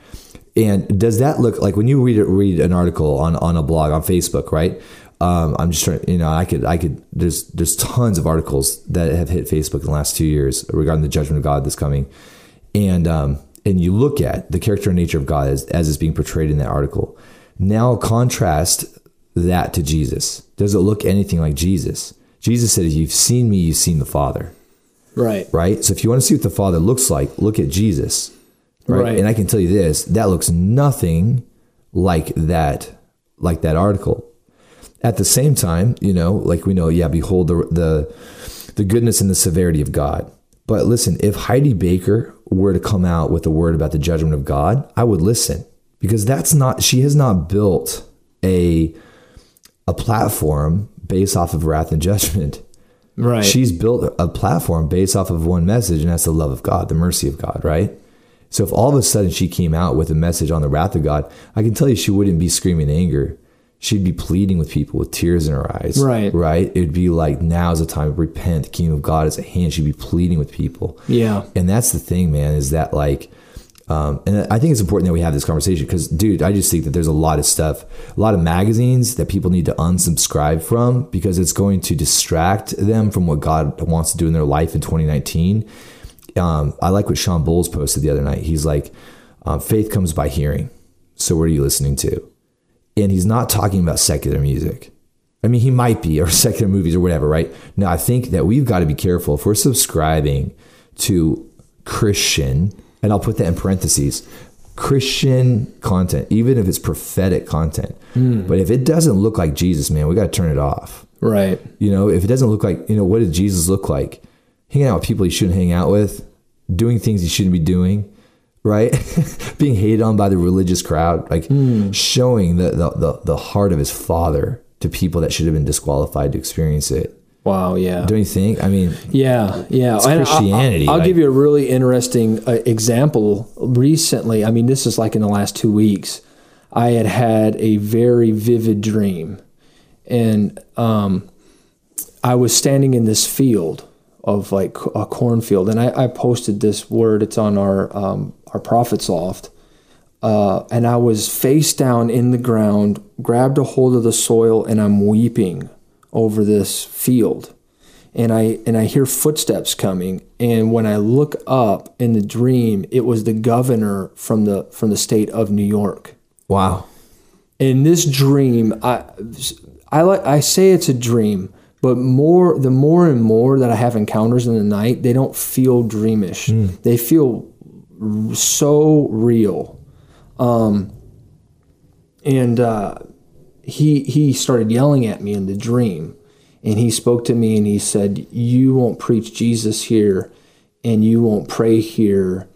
[0.56, 3.64] And does that look like when you read it, read an article on on a
[3.64, 4.80] blog on facebook right?
[5.22, 7.02] Um, I'm just trying, you know, I could, I could.
[7.14, 11.02] There's, there's tons of articles that have hit Facebook in the last two years regarding
[11.02, 12.08] the judgment of God that's coming,
[12.76, 15.98] and um, and you look at the character and nature of God as, as is
[15.98, 17.18] being portrayed in that article.
[17.58, 18.86] Now contrast
[19.36, 20.42] that to Jesus.
[20.58, 22.14] Does it look anything like Jesus?
[22.40, 24.52] Jesus said, "If you've seen me, you've seen the Father."
[25.16, 25.48] Right.
[25.52, 25.84] Right.
[25.84, 28.32] So if you want to see what the Father looks like, look at Jesus.
[28.88, 29.04] Right.
[29.04, 29.20] Right.
[29.20, 31.44] And I can tell you this: that looks nothing
[31.94, 32.92] like that,
[33.38, 34.26] like that article.
[35.02, 38.14] At the same time, you know, like we know, yeah, behold the the
[38.76, 40.32] the goodness and the severity of God.
[40.66, 44.34] But listen, if Heidi Baker were to come out with a word about the judgment
[44.34, 45.66] of God, I would listen
[46.00, 48.08] because that's not she has not built
[48.44, 48.94] a
[49.88, 52.62] a platform based off of wrath and judgment.
[53.16, 53.46] Right.
[53.46, 56.90] She's built a platform based off of one message, and that's the love of God,
[56.90, 57.92] the mercy of God, right?
[58.50, 60.96] So if all of a sudden she came out with a message on the wrath
[60.96, 63.38] of God, I can tell you she wouldn't be screaming anger.
[63.84, 66.02] She'd be pleading with people with tears in her eyes.
[66.02, 66.34] Right.
[66.34, 66.72] Right.
[66.74, 68.64] It'd be like, now's the time to repent.
[68.64, 69.74] The kingdom of God is at hand.
[69.74, 70.98] She'd be pleading with people.
[71.10, 71.46] yeah.
[71.54, 73.30] And that's the thing, man, is that like,
[73.90, 76.72] um, and I think it's important that we have this conversation because, dude, I just
[76.72, 77.84] think that there's a lot of stuff,
[78.16, 82.78] a lot of magazines that people need to unsubscribe from because it's going to distract
[82.78, 85.70] them from what God wants to do in their life in 2019.
[86.38, 88.44] Um, I like what Shawn Bolz posted the other night.
[88.44, 88.94] He's like,
[89.46, 90.70] um, faith comes by hearing.
[91.16, 92.30] So what are you listening to?
[92.96, 94.92] And he's not talking about secular music.
[95.44, 97.54] I mean, he might be, or secular movies or whatever, right?
[97.76, 100.54] Now, I think that we've got to be careful if we're subscribing
[101.00, 101.50] to
[101.86, 102.72] Christian,
[103.02, 104.28] and I'll put that in parentheses,
[104.76, 107.96] Christian content, even if it's prophetic content.
[108.14, 108.48] Hmm.
[108.48, 111.06] But if it doesn't look like Jesus, man, we got to turn it off.
[111.22, 111.62] Right.
[111.80, 114.24] You know, if it doesn't look like, you know, what did Jesus look like?
[114.70, 116.28] Hanging out with people he shouldn't hang out with,
[116.74, 118.13] doing things he shouldn't be doing,
[118.64, 118.92] right?
[119.58, 121.44] Being hated on by the religious crowd, like
[121.94, 125.66] showing the, the, the, the heart of his father to people that should have been
[125.66, 127.18] disqualified to experience it.
[127.44, 127.76] Wow.
[127.76, 128.06] Yeah.
[128.06, 128.64] Don't you think?
[128.64, 129.98] I mean, Yeah, yeah.
[129.98, 133.52] I- Christianity, I'll, like- give you a really interesting uh, example.
[133.58, 136.22] Recently, I mean, this is like in the last two weeks.
[136.72, 139.40] I had had a very vivid dream,
[140.08, 141.30] and um,
[142.24, 143.88] I was standing in this field
[144.24, 147.24] of like a cornfield, and I, I posted this word.
[147.24, 149.50] It's on our um, our prophets loft,
[150.22, 154.66] uh, and I was face down in the ground, grabbed a hold of the soil,
[154.66, 155.70] and I'm weeping
[156.12, 157.54] over this field
[158.16, 160.22] and I and I hear footsteps coming.
[160.40, 164.90] And when I look up in the dream, it was the governor from the from
[164.90, 166.16] the state of New York.
[166.48, 166.86] Wow.
[167.60, 169.06] In this dream, I
[169.92, 171.54] I like I say it's a dream,
[171.84, 175.36] but more the more and more that I have encounters in the night, they don't
[175.36, 176.48] feel dreamish.
[176.84, 177.46] They feel
[178.02, 179.78] r- so real.
[180.40, 180.94] Um,
[182.24, 183.00] and uh,
[183.64, 186.16] he he started yelling at me in the dream,
[186.64, 190.32] and he spoke to me and he said, "You won't preach Jesus here,
[190.86, 192.48] and you won't pray here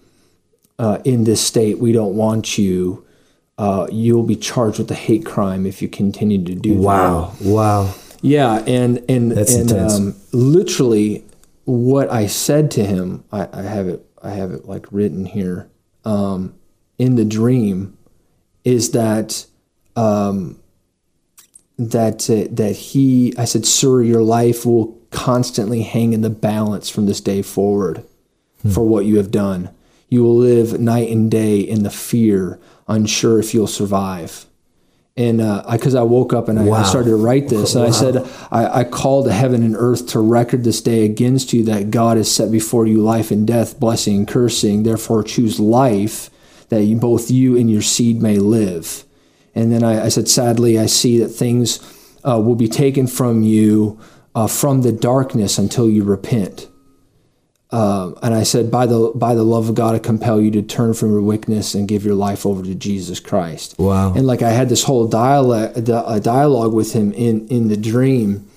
[0.80, 1.80] uh, in this state.
[1.80, 3.04] We don't want you."
[3.58, 6.80] Uh, you'll be charged with a hate crime if you continue to do that.
[6.80, 7.34] Wow.
[7.42, 7.94] Wow.
[8.22, 11.24] Yeah, and and That's and um, literally,
[11.66, 15.70] what I said to him, I, I have it, I have it like written here,
[16.04, 16.56] um,
[16.98, 17.96] in the dream,
[18.64, 19.46] is that,
[19.96, 20.60] um,
[21.78, 26.90] that uh, that he, I said, sir, your life will constantly hang in the balance
[26.90, 28.04] from this day forward,
[28.74, 29.70] for what you have done.
[30.10, 34.47] You will live night and day in the fear, unsure if you'll survive
[35.18, 35.40] and
[35.72, 38.18] because I, woke up and I, I started to write this, and I said,
[38.52, 42.18] I, I call to heaven and earth to record this day against you that God
[42.18, 44.84] has set before you life and death, blessing and cursing.
[44.84, 46.30] Therefore, choose life
[46.70, 49.06] that you, both you and your seed may live.
[49.56, 51.80] And then I, I said, sadly, I see that things
[52.24, 54.00] uh, will be taken from you
[54.36, 56.68] uh, from the darkness until you repent.
[57.70, 60.62] Um, and I said, by the by the love of God, I compel you to
[60.62, 63.76] turn from your wickedness and give your life over to Jesus Christ.
[63.78, 64.14] Wow.
[64.14, 68.48] And like I had this whole dialogue, a dialogue with him in in the dream,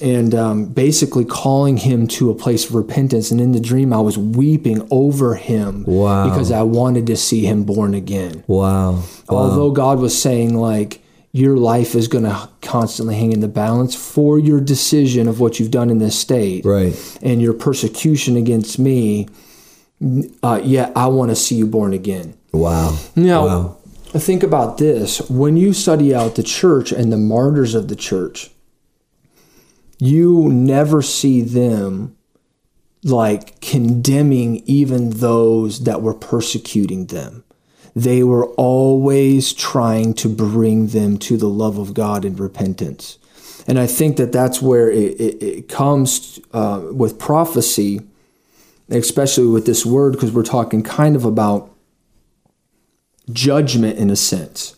[0.00, 3.32] and um, basically calling him to a place of repentance.
[3.32, 6.28] And in the dream, I was weeping over him Wow.
[6.28, 8.44] because I wanted to see him born again.
[8.46, 8.92] Wow.
[8.92, 9.02] Wow.
[9.28, 11.01] Although God was saying like
[11.32, 15.58] your life is going to constantly hang in the balance for your decision of what
[15.58, 16.94] you've done in this state Right.
[17.22, 19.28] and your persecution against me,
[20.42, 22.34] uh, yeah, I want to see you born again.
[22.52, 22.98] Wow.
[23.16, 23.76] Now, Wow.
[24.12, 25.22] think about this.
[25.30, 28.50] When you study out the church and the martyrs of the church,
[29.98, 32.14] you never see them
[33.04, 37.44] like condemning even those that were persecuting them.
[37.94, 43.18] They were always trying to bring them to the love of God and repentance.
[43.66, 48.00] And I think that that's where it, it, it comes uh, with prophecy,
[48.88, 51.70] especially with this word, because we're talking kind of about
[53.30, 54.76] judgment in a sense.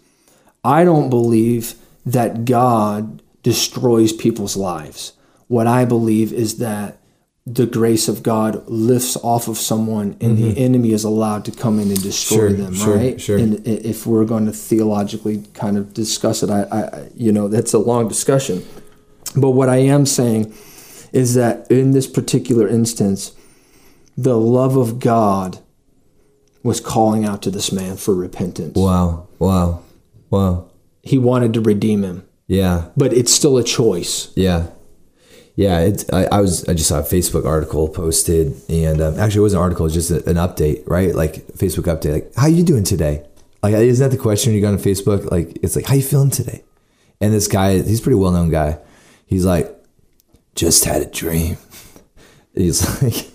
[0.64, 5.12] I don't believe that God destroys people's lives.
[5.48, 6.98] What I believe is that
[7.46, 11.78] the grace of God lifts off of someone and the enemy is allowed to come
[11.78, 12.56] in and destroy Mm-hmm.
[12.56, 13.20] Sure, them, sure, right?
[13.20, 13.36] sure.
[13.38, 17.74] And if we're going to theologically kind of discuss it, I, I, you know, that's
[17.74, 18.64] a long discussion.
[19.36, 20.54] But what I am saying
[21.12, 23.32] is that in this particular instance,
[24.16, 25.58] the love of God
[26.62, 28.74] was calling out to this man for repentance.
[28.78, 29.26] Wow.
[29.38, 29.82] Wow.
[30.30, 30.70] Wow.
[31.02, 32.86] He wanted to redeem him, Yeah.
[32.96, 34.32] but it's still a choice.
[34.34, 34.68] Yeah.
[35.56, 39.38] Yeah, it's, I, I was I just saw a Facebook article posted, and um, actually
[39.38, 41.14] it wasn't an article, it was just a, an update, right?
[41.14, 43.24] Like Facebook update, like how you doing today?
[43.62, 45.30] Like isn't that the question you go on Facebook?
[45.30, 46.64] Like it's like how you feeling today?
[47.20, 48.78] And this guy, he's a pretty well known guy.
[49.26, 49.74] He's like,
[50.54, 51.56] just had a dream.
[52.54, 53.26] He's like,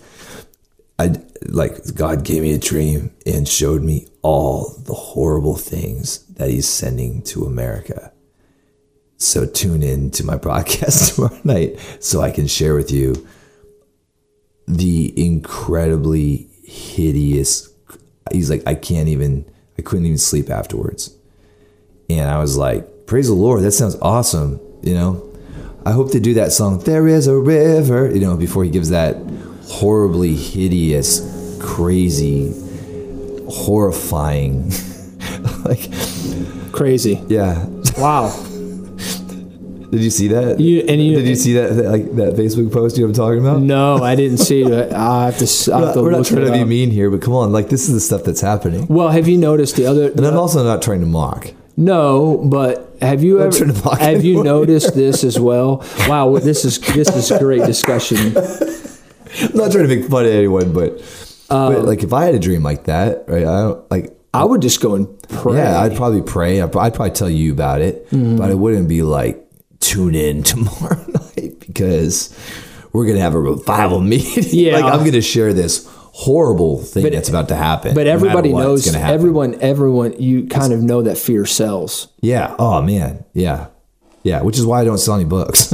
[0.98, 6.48] I like God gave me a dream and showed me all the horrible things that
[6.48, 8.12] He's sending to America.
[9.20, 13.26] So tune in to my broadcast tomorrow night so I can share with you
[14.66, 17.68] the incredibly hideous.
[18.32, 19.44] He's like, I can't even,
[19.78, 21.14] I couldn't even sleep afterwards.
[22.08, 24.58] And I was like, praise the Lord, that sounds awesome.
[24.82, 25.38] You know,
[25.84, 28.88] I hope to do that song, There is a River, you know, before he gives
[28.88, 29.16] that
[29.64, 32.54] horribly hideous, crazy,
[33.50, 34.70] horrifying,
[35.64, 35.90] like,
[36.72, 37.22] Crazy.
[37.28, 37.66] yeah.
[37.98, 38.46] Wow.
[39.90, 40.60] Did you see that?
[40.60, 43.14] You- and you- did you see that, that like that Facebook post you know I'm
[43.14, 43.60] talking about?
[43.60, 44.92] No, I didn't see it.
[44.92, 45.44] I have to.
[45.72, 47.20] I We're have not, to we're not look trying it to be mean here, but
[47.22, 48.86] come on, like this is the stuff that's happening.
[48.88, 50.10] Well, have you noticed the other?
[50.12, 51.52] And I'm also not trying to mock.
[51.76, 55.84] No, but have you ever trying to mock have you noticed this as well?
[56.08, 58.18] Wow, this is this is great discussion.
[58.36, 58.36] I'm
[59.54, 61.00] not trying to make fun of anyone, but,
[61.48, 63.42] Um, but like if I had a dream like that, right?
[63.46, 64.16] I don't like.
[64.32, 65.56] I would just go and pray.
[65.56, 66.60] Yeah, I'd probably pray.
[66.60, 68.36] I'd, I'd probably tell you about it, Mm-hmm.
[68.36, 69.44] but I wouldn't be like
[69.90, 72.36] tune in tomorrow night because
[72.92, 74.44] we're gonna have a revival meeting.
[74.50, 74.78] Yeah.
[74.78, 77.94] like I'm gonna share this horrible thing that's about to happen.
[77.94, 78.94] but no everybody what, knows.
[78.94, 82.08] Everyone, everyone, you kind of know that fear sells.
[82.20, 82.54] Yeah.
[82.58, 83.24] Oh man.
[83.32, 83.68] Yeah.
[84.22, 84.42] Yeah.
[84.42, 85.72] Which is why I don't sell any books.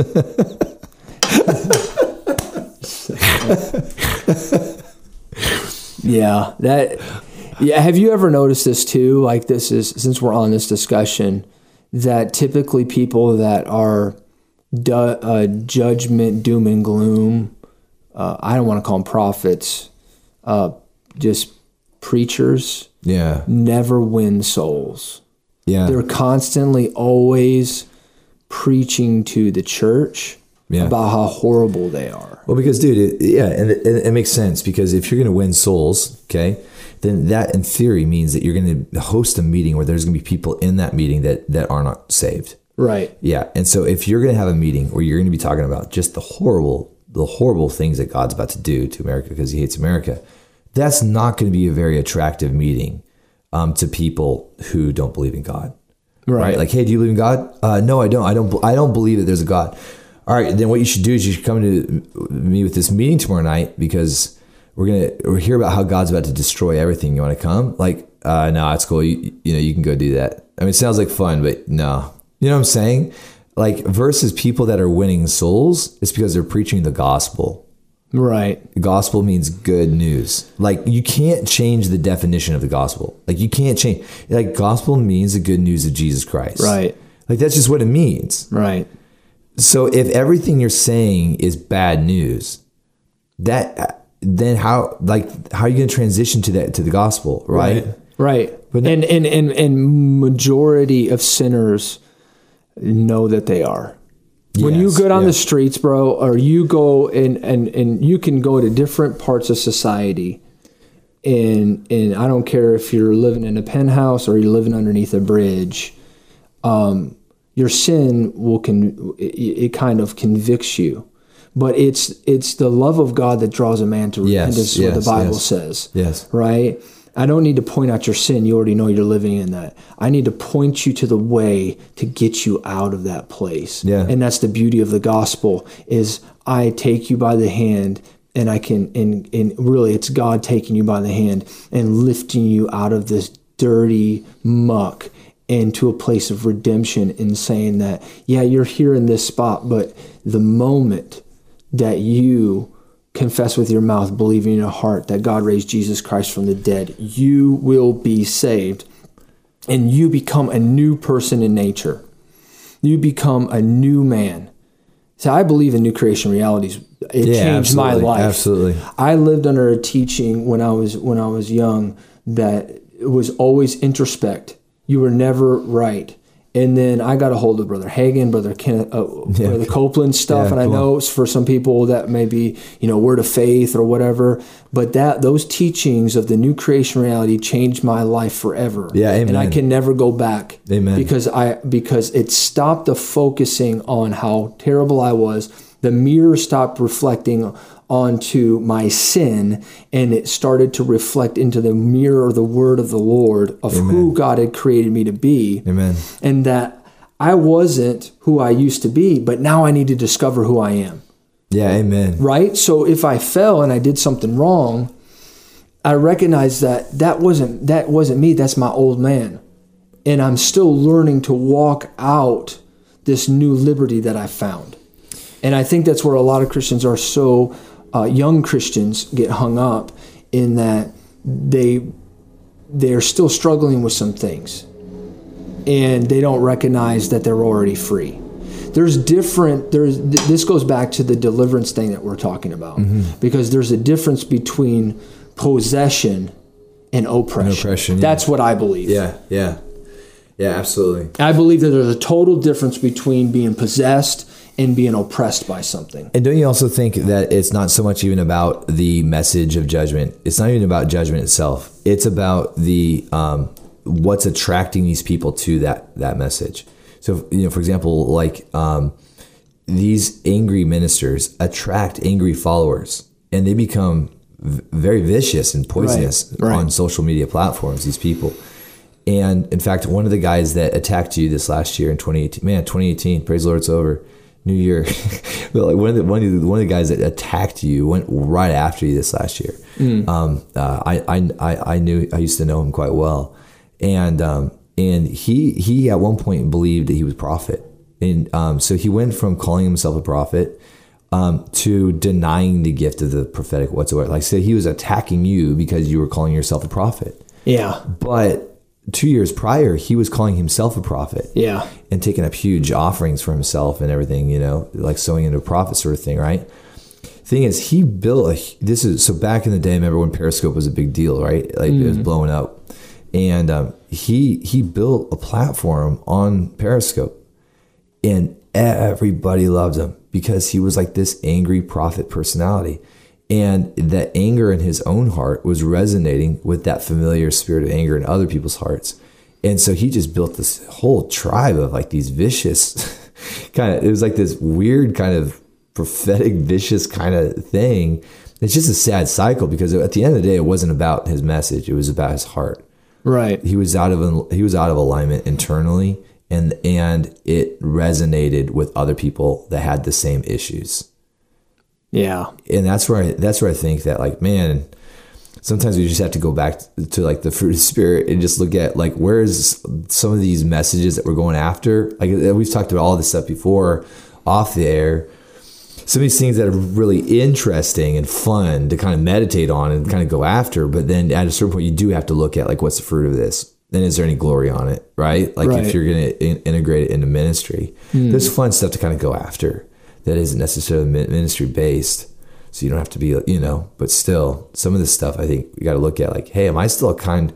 [6.03, 7.23] yeah, that.
[7.59, 9.23] Yeah, have you ever noticed this too?
[9.23, 11.47] Like this is since we're on this discussion,
[11.93, 14.17] that typically people that are
[14.75, 17.55] du- uh, judgment, doom and gloom.
[18.15, 19.91] Uh, I don't want to call them prophets,
[20.45, 20.71] uh,
[21.19, 21.53] just
[22.01, 22.89] preachers.
[23.03, 23.43] Yeah.
[23.47, 25.21] Never win souls.
[25.67, 25.87] Yeah.
[25.87, 27.87] They're constantly always
[28.49, 30.87] preaching to the church Yeah.
[30.87, 32.43] about how horrible they are.
[32.47, 35.33] Well, because dude, it, yeah, and it, it makes sense because if you're going to
[35.33, 36.57] win souls, okay,
[37.03, 40.15] then that in theory means that you're going to host a meeting where there's going
[40.17, 42.57] to be people in that meeting that that are not saved.
[42.77, 43.17] Right.
[43.21, 45.39] Yeah, and so if you're going to have a meeting where you're going to be
[45.39, 49.31] talking about just the horrible, the horrible things that God's about to do to America
[49.31, 50.21] because He hates America,
[50.75, 53.03] that's not going to be a very attractive meeting
[53.53, 55.73] um, to people who don't believe in God.
[56.27, 56.59] Right.
[56.59, 57.57] Like, hey, do you believe in God?
[57.63, 58.25] Uh, no, I don't.
[58.25, 58.65] I don't.
[58.65, 59.79] I don't believe that there's a God.
[60.27, 62.91] All right, then what you should do is you should come to me with this
[62.91, 64.37] meeting tomorrow night because
[64.77, 67.17] we're gonna we're hear about how God's about to destroy everything.
[67.17, 67.77] You want to come?
[67.79, 69.03] Like, uh, no, it's cool.
[69.03, 70.47] You, you know, you can go do that.
[70.59, 72.13] I mean, it sounds like fun, but no.
[72.41, 73.15] You know what I'm saying?
[73.57, 77.67] Like versus people that are winning souls, it's because they're preaching the gospel.
[78.13, 78.73] Right.
[78.75, 80.51] The gospel means good news.
[80.59, 83.21] Like you can't change the definition of the gospel.
[83.27, 84.07] Like you can't change.
[84.29, 86.63] Like gospel means the good news of Jesus Christ.
[86.63, 86.97] Right.
[87.29, 88.47] Like that's just what it means.
[88.51, 88.87] Right.
[89.57, 92.61] So if everything you're saying is bad news,
[93.39, 97.45] that then how like how are you going to transition to that to the gospel,
[97.49, 97.87] right?
[98.19, 98.53] Right.
[98.73, 101.99] But- and, and and and majority of sinners
[102.77, 103.97] know that they are.
[104.59, 105.29] when you Yes, go down yeah.
[105.29, 109.49] the streets, bro, or you go and and and you can go to different parts
[109.51, 110.41] of society
[111.25, 115.13] and and I don't care if you're living in a penthouse or you're living underneath
[115.15, 115.93] a bridge,
[116.65, 117.17] um,
[117.55, 121.09] your sin will con it, it kind of convicts you.
[121.57, 124.85] But it's it's the love of God that draws a man to Yes, repentance, is
[124.85, 125.45] what the Bible yes.
[125.45, 126.29] says Yes.
[126.33, 126.79] right?
[127.19, 128.45] I don't need to point out your sin.
[128.45, 129.75] You already know you're living in that.
[129.99, 133.83] I need to point you to the way to get you out of that place.
[133.83, 134.07] Yeah.
[134.07, 138.03] And that's the beauty of the gospel is I take you by the hand
[138.35, 142.45] and I can and and really it's God taking you by the hand and lifting
[142.45, 145.09] you out of this dirty muck
[145.49, 149.97] into a place of redemption and saying that yeah, you're here in this spot, but
[150.25, 151.23] the moment
[151.79, 152.73] that you
[153.15, 156.55] confess with your mouth, believing in your heart that God raised Jesus Christ from the
[156.55, 158.85] dead, you will be saved
[159.69, 162.05] and you become a new person in nature.
[162.83, 164.51] You become a new man.
[165.17, 166.79] So I believe in new creation realities.
[167.13, 168.21] It Yeah, changed my life.
[168.21, 168.77] absolutely.
[168.99, 171.97] I lived under a teaching when I was when I was young
[172.27, 172.71] that
[173.01, 174.57] it was always introspect.
[174.87, 176.15] You were never right.
[176.57, 180.47] And then I got a hold of Brother Hagin, Brother Kenneth, uh, Brother Copeland stuff,
[180.47, 183.29] Yeah, and I know it's for some people that may be you know word of
[183.29, 184.43] faith or whatever.
[184.73, 188.91] But that those teachings of the new creation reality changed my life forever.
[188.95, 190.59] Yeah, And I can never go back.
[190.73, 190.97] Amen.
[190.97, 195.49] Because I because it stopped the focusing on how terrible I was.
[195.83, 197.55] The mirror stopped reflecting
[197.89, 202.99] onto my sin and it started to reflect into the mirror the word of the
[202.99, 205.63] Lord of who God had created me to be.
[205.67, 205.95] Amen.
[206.23, 206.85] And that
[207.21, 210.73] I wasn't who I used to be, but now I need to discover who I
[210.73, 211.03] am
[211.51, 212.19] Yeah, amen.
[212.19, 212.57] right?
[212.57, 214.93] So if I fell and I did something wrong,
[215.85, 218.33] I recognize that that wasn't that wasn't me.
[218.35, 219.39] That's my old man,
[220.05, 222.59] and I'm still learning to walk out
[223.05, 224.77] this new liberty that I found.
[225.45, 227.55] And I think that's where a lot of Christians are so
[227.95, 229.93] uh, young Christians get hung up
[230.33, 230.93] in that
[231.25, 231.87] they
[232.69, 234.65] they're still struggling with some things
[235.67, 238.19] and they don't recognize that they're already free.
[238.73, 239.73] There's different.
[239.73, 242.79] There's th- this goes back to the deliverance thing that we're talking about
[243.21, 245.01] because there's a difference between
[245.35, 246.31] possession
[246.93, 247.53] and oppression.
[247.53, 248.03] oppression, yeah.
[248.03, 248.91] That's what I believe.
[248.91, 249.59] Yeah, yeah,
[250.37, 251.09] yeah, absolutely.
[251.25, 256.11] I believe that there's a total difference between being possessed and being oppressed by something.
[256.15, 259.67] And don't you also think that it's not so much even about the message of
[259.67, 260.15] judgment?
[260.25, 261.71] It's not even about judgment itself.
[261.85, 263.55] It's about the um,
[263.85, 266.67] what's attracting these people to that that message.
[267.01, 268.93] So you know, for example, like um,
[269.67, 276.51] these angry ministers attract angry followers, and they become v- very vicious and poisonous Right,
[276.51, 276.57] right.
[276.57, 277.85] on social media platforms.
[277.85, 278.33] These people.
[279.09, 282.45] And in fact, one of the guys that attacked you this last year in 2018,
[282.45, 284.05] man, 2018, praise the Lord, it's over.
[284.47, 284.87] New year.
[285.55, 288.05] Like one of the one of the, one of the guys that attacked you went
[288.09, 289.55] right after you this last year.
[290.07, 293.35] Um, uh, I, I I knew I used to know him quite well,
[293.81, 297.65] and um, and he he at one point believed that he was a prophet,
[298.03, 300.61] and um, so he went from calling himself a prophet
[301.13, 304.09] um, to denying the gift of the prophetic whatsoever.
[304.09, 307.21] Like, say he was attacking you because you were calling yourself a prophet.
[307.45, 307.81] Yeah.
[308.01, 308.46] But
[308.93, 311.27] two years prior, he was calling himself a prophet.
[311.35, 311.69] Yeah.
[311.91, 315.43] And taking up huge offerings for himself and everything, you know, like sowing into a
[315.43, 316.49] prophet sort of thing, right?
[317.25, 318.65] Thing is, he built a.
[318.65, 319.75] This is so back in the day.
[319.75, 321.45] Remember when Periscope was a big deal, right?
[321.57, 321.83] Like mm.
[321.83, 322.61] it was blowing up,
[323.13, 327.21] and um, he he built a platform on Periscope,
[328.05, 332.79] and everybody loved him because he was like this angry prophet personality.
[333.29, 337.97] And that anger in his own heart was resonating with that familiar spirit of anger
[337.97, 339.01] in other people's hearts.
[339.43, 343.11] And so he just built this whole tribe of like these vicious
[343.53, 345.41] kind of, it was like this weird kind of
[345.75, 348.03] prophetic, vicious kind of thing.
[348.41, 351.09] It's just a sad cycle because at the end of the day, it wasn't about
[351.09, 351.69] his message.
[351.69, 352.65] It was about his heart.
[353.03, 353.43] Right.
[353.45, 355.99] He was out of, he was out of alignment internally
[356.31, 360.91] and, and it resonated with other people that had the same issues.
[361.97, 362.31] Yeah.
[362.51, 364.67] And that's where I, that's where I think that like, man,
[365.41, 368.39] sometimes we just have to go back to like the fruit of spirit and just
[368.39, 371.93] look at like where's some of these messages that we're going after.
[371.99, 373.87] Like uh, we've talked about all this stuff before
[374.27, 375.09] off the air.
[375.87, 379.71] Some of these things that are really interesting and fun to kind of meditate on
[379.71, 382.15] and kind of go after, but then at a certain point you do have to
[382.15, 384.91] look at like what's the fruit of this then is there any glory on it
[384.97, 385.65] right like right.
[385.65, 388.11] if you're going to in- integrate it into ministry mm.
[388.11, 389.67] there's fun stuff to kind of go after
[390.07, 392.09] that isn't necessarily ministry based.
[392.53, 395.27] So you don't have to be, you know, but still, some of this stuff I
[395.27, 397.35] think you got to look at like, hey, am I still a kind?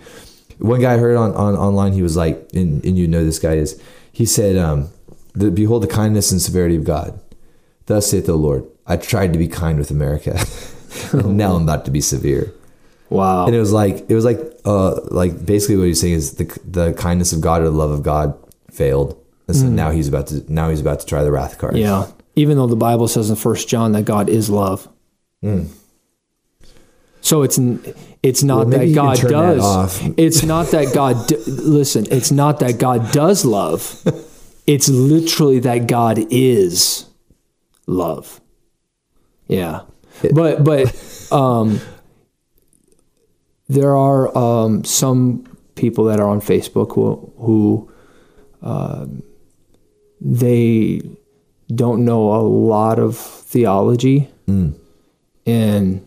[0.59, 3.41] One guy I heard on, on online, he was like, and, and you know this
[3.41, 4.89] guy is, he said, um,
[5.35, 7.21] the, behold the kindness and severity of God.
[7.87, 10.39] Thus saith the Lord, I tried to be kind with America.
[11.13, 12.55] now I'm about to be severe.
[13.11, 13.47] Wow.
[13.47, 16.61] And it was like, it was like, uh, like basically what he's saying is the,
[16.65, 18.39] the kindness of God or the love of God
[18.71, 19.21] failed.
[19.49, 19.71] And so mm.
[19.73, 21.77] now he's about to, now he's about to try the wrath card.
[21.77, 22.07] Yeah
[22.41, 24.89] even though the Bible says in First John that God is love.
[25.45, 25.69] Mm.
[27.21, 27.59] So it's
[28.23, 30.01] it's not well, that God does.
[30.01, 31.29] That it's not that God.
[31.29, 34.03] Do, listen, it's not that God does love.
[34.67, 37.07] It's literally that God is
[37.89, 38.41] love.
[39.49, 39.81] Yeah,
[40.33, 41.81] but but um,
[43.69, 47.91] there are um, some people that are on Facebook who who
[48.63, 49.07] uh,
[50.21, 51.03] they
[51.75, 54.29] don't know a lot of theology.
[54.47, 54.75] Mm.
[55.47, 56.07] And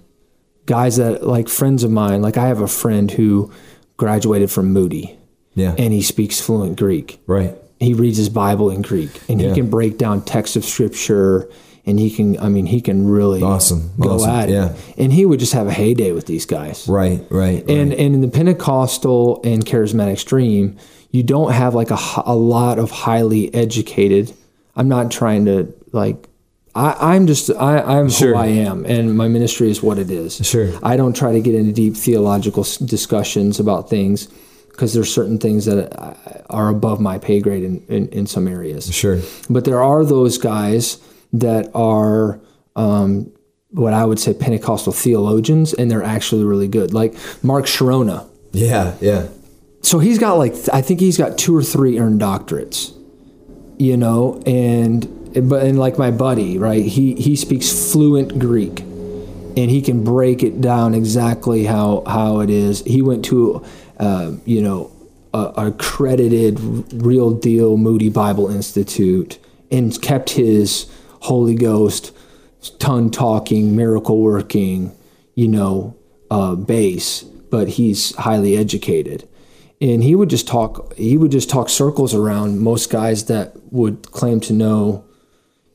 [0.65, 3.51] guys that like friends of mine, like I have a friend who
[3.97, 5.17] graduated from Moody.
[5.55, 5.75] Yeah.
[5.77, 7.21] And he speaks fluent Greek.
[7.27, 7.55] Right.
[7.79, 9.49] He reads his Bible in Greek and yeah.
[9.49, 11.49] he can break down texts of scripture
[11.85, 14.29] and he can I mean he can really awesome go awesome.
[14.29, 14.53] at it.
[14.53, 14.75] Yeah.
[14.97, 16.87] And he would just have a heyday with these guys.
[16.87, 17.55] Right, right.
[17.55, 17.69] right.
[17.69, 20.77] And and in the Pentecostal and charismatic stream,
[21.11, 24.33] you don't have like a, a lot of highly educated
[24.75, 26.27] I'm not trying to like
[26.75, 28.33] I, am just I, I'm sure.
[28.33, 30.37] who I am, and my ministry is what it is.
[30.45, 30.71] Sure.
[30.81, 34.27] I don't try to get into deep theological discussions about things
[34.69, 35.95] because there's certain things that
[36.49, 38.93] are above my pay grade in, in, in, some areas.
[38.93, 39.19] Sure.
[39.47, 40.97] But there are those guys
[41.33, 42.39] that are
[42.75, 43.31] um,
[43.69, 46.91] what I would say Pentecostal theologians, and they're actually really good.
[46.91, 47.13] Like
[47.43, 48.27] Mark Chironna.
[48.51, 49.27] Yeah, yeah.
[49.83, 52.97] So he's got like I think he's got two or three earned doctorates
[53.77, 55.01] you know, and
[55.33, 56.85] but and like my buddy, right?
[56.85, 62.49] He he speaks fluent Greek, and he can break it down exactly how how it
[62.49, 62.83] is.
[62.85, 63.65] He went to,
[63.99, 64.91] uh, you know,
[65.33, 66.59] a, accredited,
[66.93, 69.39] real deal Moody Bible Institute,
[69.71, 70.89] and kept his
[71.21, 72.15] Holy Ghost,
[72.79, 74.95] tongue talking, miracle working,
[75.35, 75.95] you know,
[76.29, 77.23] uh, base.
[77.23, 79.27] But he's highly educated
[79.83, 84.11] and he would just talk he would just talk circles around most guys that would
[84.11, 85.03] claim to know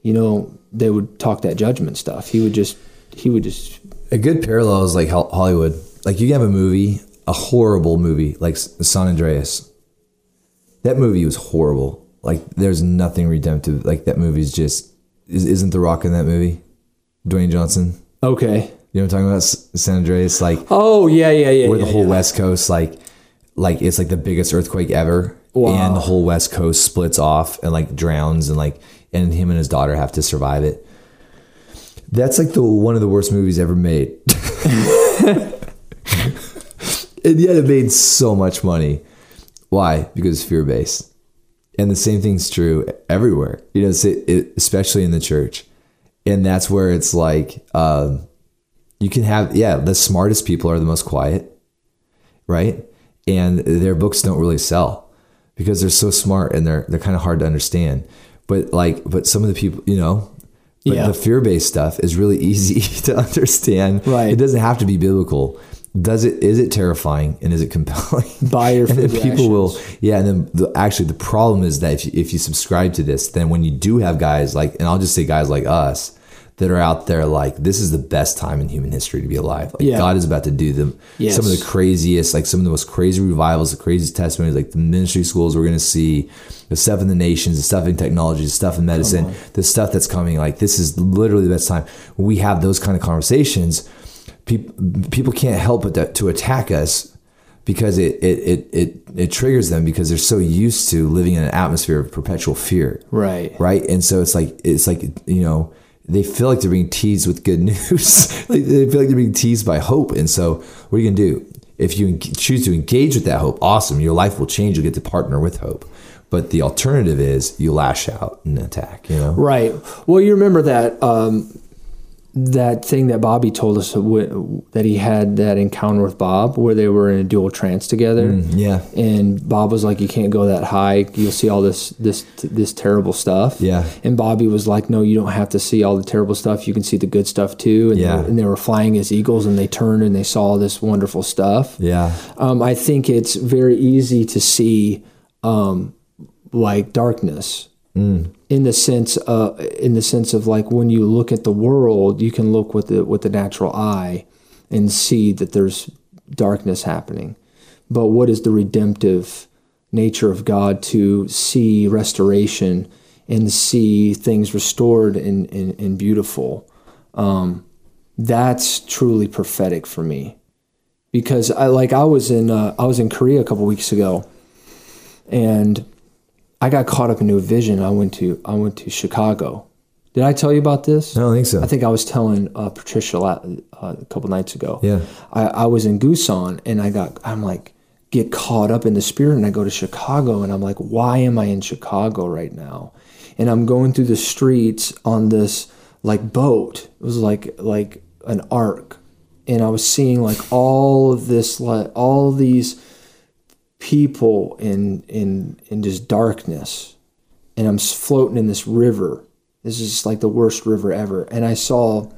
[0.02, 2.28] you know they would talk that judgment stuff.
[2.28, 2.78] He would just
[3.14, 5.74] he would just a good parallel is like hollywood.
[6.04, 9.70] Like you have a movie a horrible movie like san andreas.
[10.84, 12.06] That movie was horrible.
[12.22, 13.84] Like there's nothing redemptive.
[13.84, 14.92] Like that movie's just
[15.26, 16.62] isn't the rock in that movie?
[17.26, 18.00] Dwayne johnson.
[18.22, 18.70] Okay.
[18.92, 19.42] You know what i'm talking about?
[19.42, 22.10] San andreas like oh yeah yeah yeah where yeah, the whole yeah.
[22.10, 22.98] west coast like
[23.56, 25.70] like it's like the biggest earthquake ever wow.
[25.70, 28.80] and the whole west coast splits off and like drowns and like
[29.12, 30.86] and him and his daughter have to survive it.
[32.10, 34.18] That's like the one of the worst movies ever made.
[37.24, 39.02] And yet it made so much money.
[39.70, 40.08] Why?
[40.14, 41.12] Because it's fear based
[41.78, 43.88] and the same thing's true everywhere you know
[44.56, 45.64] especially in the church.
[46.26, 48.28] And that's where it's like um,
[49.00, 51.54] you can have yeah the smartest people are the most quiet
[52.48, 52.84] right?
[53.26, 55.07] And their books don't really sell
[55.58, 58.08] because they're so smart and they're they're kind of hard to understand.
[58.46, 60.30] But like, but some of the people, you know,
[60.86, 61.06] But Yeah.
[61.08, 64.06] the fear based stuff is really easy to understand.
[64.06, 64.30] Right.
[64.32, 65.60] It doesn't have to be biblical.
[66.00, 66.42] Does it?
[66.44, 68.26] Is it terrifying and is it compelling?
[68.50, 69.76] Buy your and then people will.
[70.00, 73.02] Yeah, and then the, actually the problem is that if you, if you subscribe to
[73.02, 76.12] this, then when you do have guys like, and I'll just say guys like us
[76.58, 79.36] that are out there like this is the best time in human history to be
[79.36, 79.72] alive.
[79.74, 79.98] Like Yeah.
[79.98, 81.36] God is about to do them Yes.
[81.36, 84.72] some of the craziest, like some of the most crazy revivals, the craziest testimonies, like
[84.72, 86.28] the ministry schools we're going to see,
[86.68, 89.92] the stuff in the nations, the stuff in technology, the stuff in medicine, the stuff
[89.92, 90.36] that's coming.
[90.36, 91.86] Like this is literally the best time.
[92.16, 93.88] When we have those kind of conversations,
[94.44, 94.74] people
[95.10, 97.16] people can't help but to, to attack us
[97.64, 101.42] because it, it it it it triggers them because they're so used to living in
[101.42, 103.54] an atmosphere of perpetual fear Right.
[103.60, 103.82] right?
[103.88, 105.72] And so it's like it's like you know
[106.08, 108.48] they feel like they're being teased with good news.
[108.48, 110.12] like they feel like they're being teased by hope.
[110.12, 110.56] And so
[110.88, 113.58] what are you gonna do if you choose to engage with that hope?
[113.62, 114.76] Awesome, your life will change.
[114.76, 115.84] You'll get to partner with hope.
[116.30, 119.08] But the alternative is you lash out and attack.
[119.08, 119.74] You know, Right.
[120.06, 121.58] Well, you remember that um,
[122.34, 126.86] that thing that Bobby told us that he had that encounter with Bob where they
[126.86, 128.30] were in a dual trance together.
[128.50, 131.06] yeah, And Bob was like, "You can't go that high.
[131.14, 133.84] You'll see all this this this terrible stuff." Yeah.
[134.04, 136.68] And Bobby was like, "No, you don't have to see all the terrible stuff.
[136.68, 138.22] You can see the good stuff too." And, Yeah.
[138.22, 141.22] they, and they were flying as eagles, and they turned and they saw this wonderful
[141.22, 141.76] stuff.
[141.80, 145.02] yeah, Um, I think it's very easy to see
[145.42, 145.94] um,
[146.52, 151.44] like darkness in the sense uh, in the sense of like when you look at
[151.44, 154.26] the world, you can look with the with the natural eye
[154.70, 155.90] and see that there's
[156.30, 157.36] darkness happening.
[157.90, 159.46] But what is the redemptive
[159.92, 162.90] nature of God to see restoration
[163.26, 166.70] and see things restored and, and, and beautiful?
[167.14, 167.64] Um,
[168.16, 170.36] that's truly prophetic for me
[171.12, 174.28] because I like I was in uh, I was in Korea a couple weeks ago,
[175.28, 175.84] and
[176.60, 177.80] I got caught up into a vision.
[177.80, 179.66] I went to I went to Chicago.
[180.14, 181.16] Did I tell you about this?
[181.16, 181.62] I don't think so.
[181.62, 183.40] I think I was telling uh, Patricia la-
[183.80, 184.80] uh, a couple nights ago.
[184.82, 185.00] Yeah.
[185.32, 187.74] I, I was in Gusan and I got I'm like
[188.10, 191.18] get caught up in the spirit and I go to Chicago and I'm like why
[191.18, 192.92] am I in Chicago right now?
[193.36, 195.70] And I'm going through the streets on this
[196.02, 196.88] like boat.
[197.00, 198.96] It was like like an ark
[199.46, 202.84] and I was seeing like all of this like all these
[203.78, 206.96] people in in in just darkness
[207.58, 209.24] and I'm floating in this river.
[209.64, 211.24] This is like the worst river ever.
[211.24, 212.08] And I saw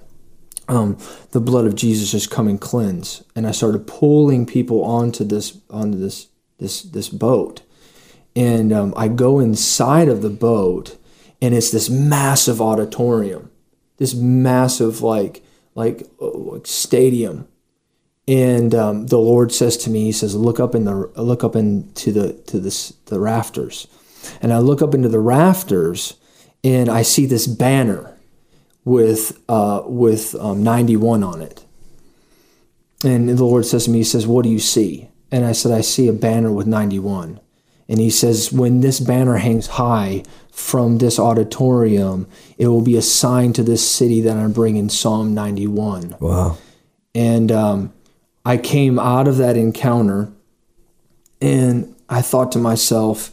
[0.69, 0.99] um,
[1.31, 3.25] the blood of Jesus just come and cleanse.
[3.35, 6.29] And I started pulling people onto this onto this
[6.59, 7.63] this this boat.
[8.37, 10.99] And um, I go inside of the boat,
[11.41, 13.51] and it's this massive auditorium,
[13.97, 15.43] this massive like
[15.75, 17.49] like, uh, like stadium.
[18.31, 21.57] And um, the Lord says to me, He says, "Look up in the look up
[21.57, 23.89] into the to this the rafters."
[24.41, 26.15] And I look up into the rafters,
[26.63, 28.17] and I see this banner
[28.85, 31.65] with uh, with um, 91 on it.
[33.03, 35.09] And the Lord says to me, He says, What do you see?
[35.33, 37.41] And I said, I see a banner with 91.
[37.89, 42.29] And He says, When this banner hangs high from this auditorium,
[42.59, 46.17] it will be a sign to this city that I'm bringing Psalm 91.
[46.21, 46.59] wow.
[47.13, 47.93] And um,
[48.45, 50.33] I came out of that encounter
[51.41, 53.31] and I thought to myself,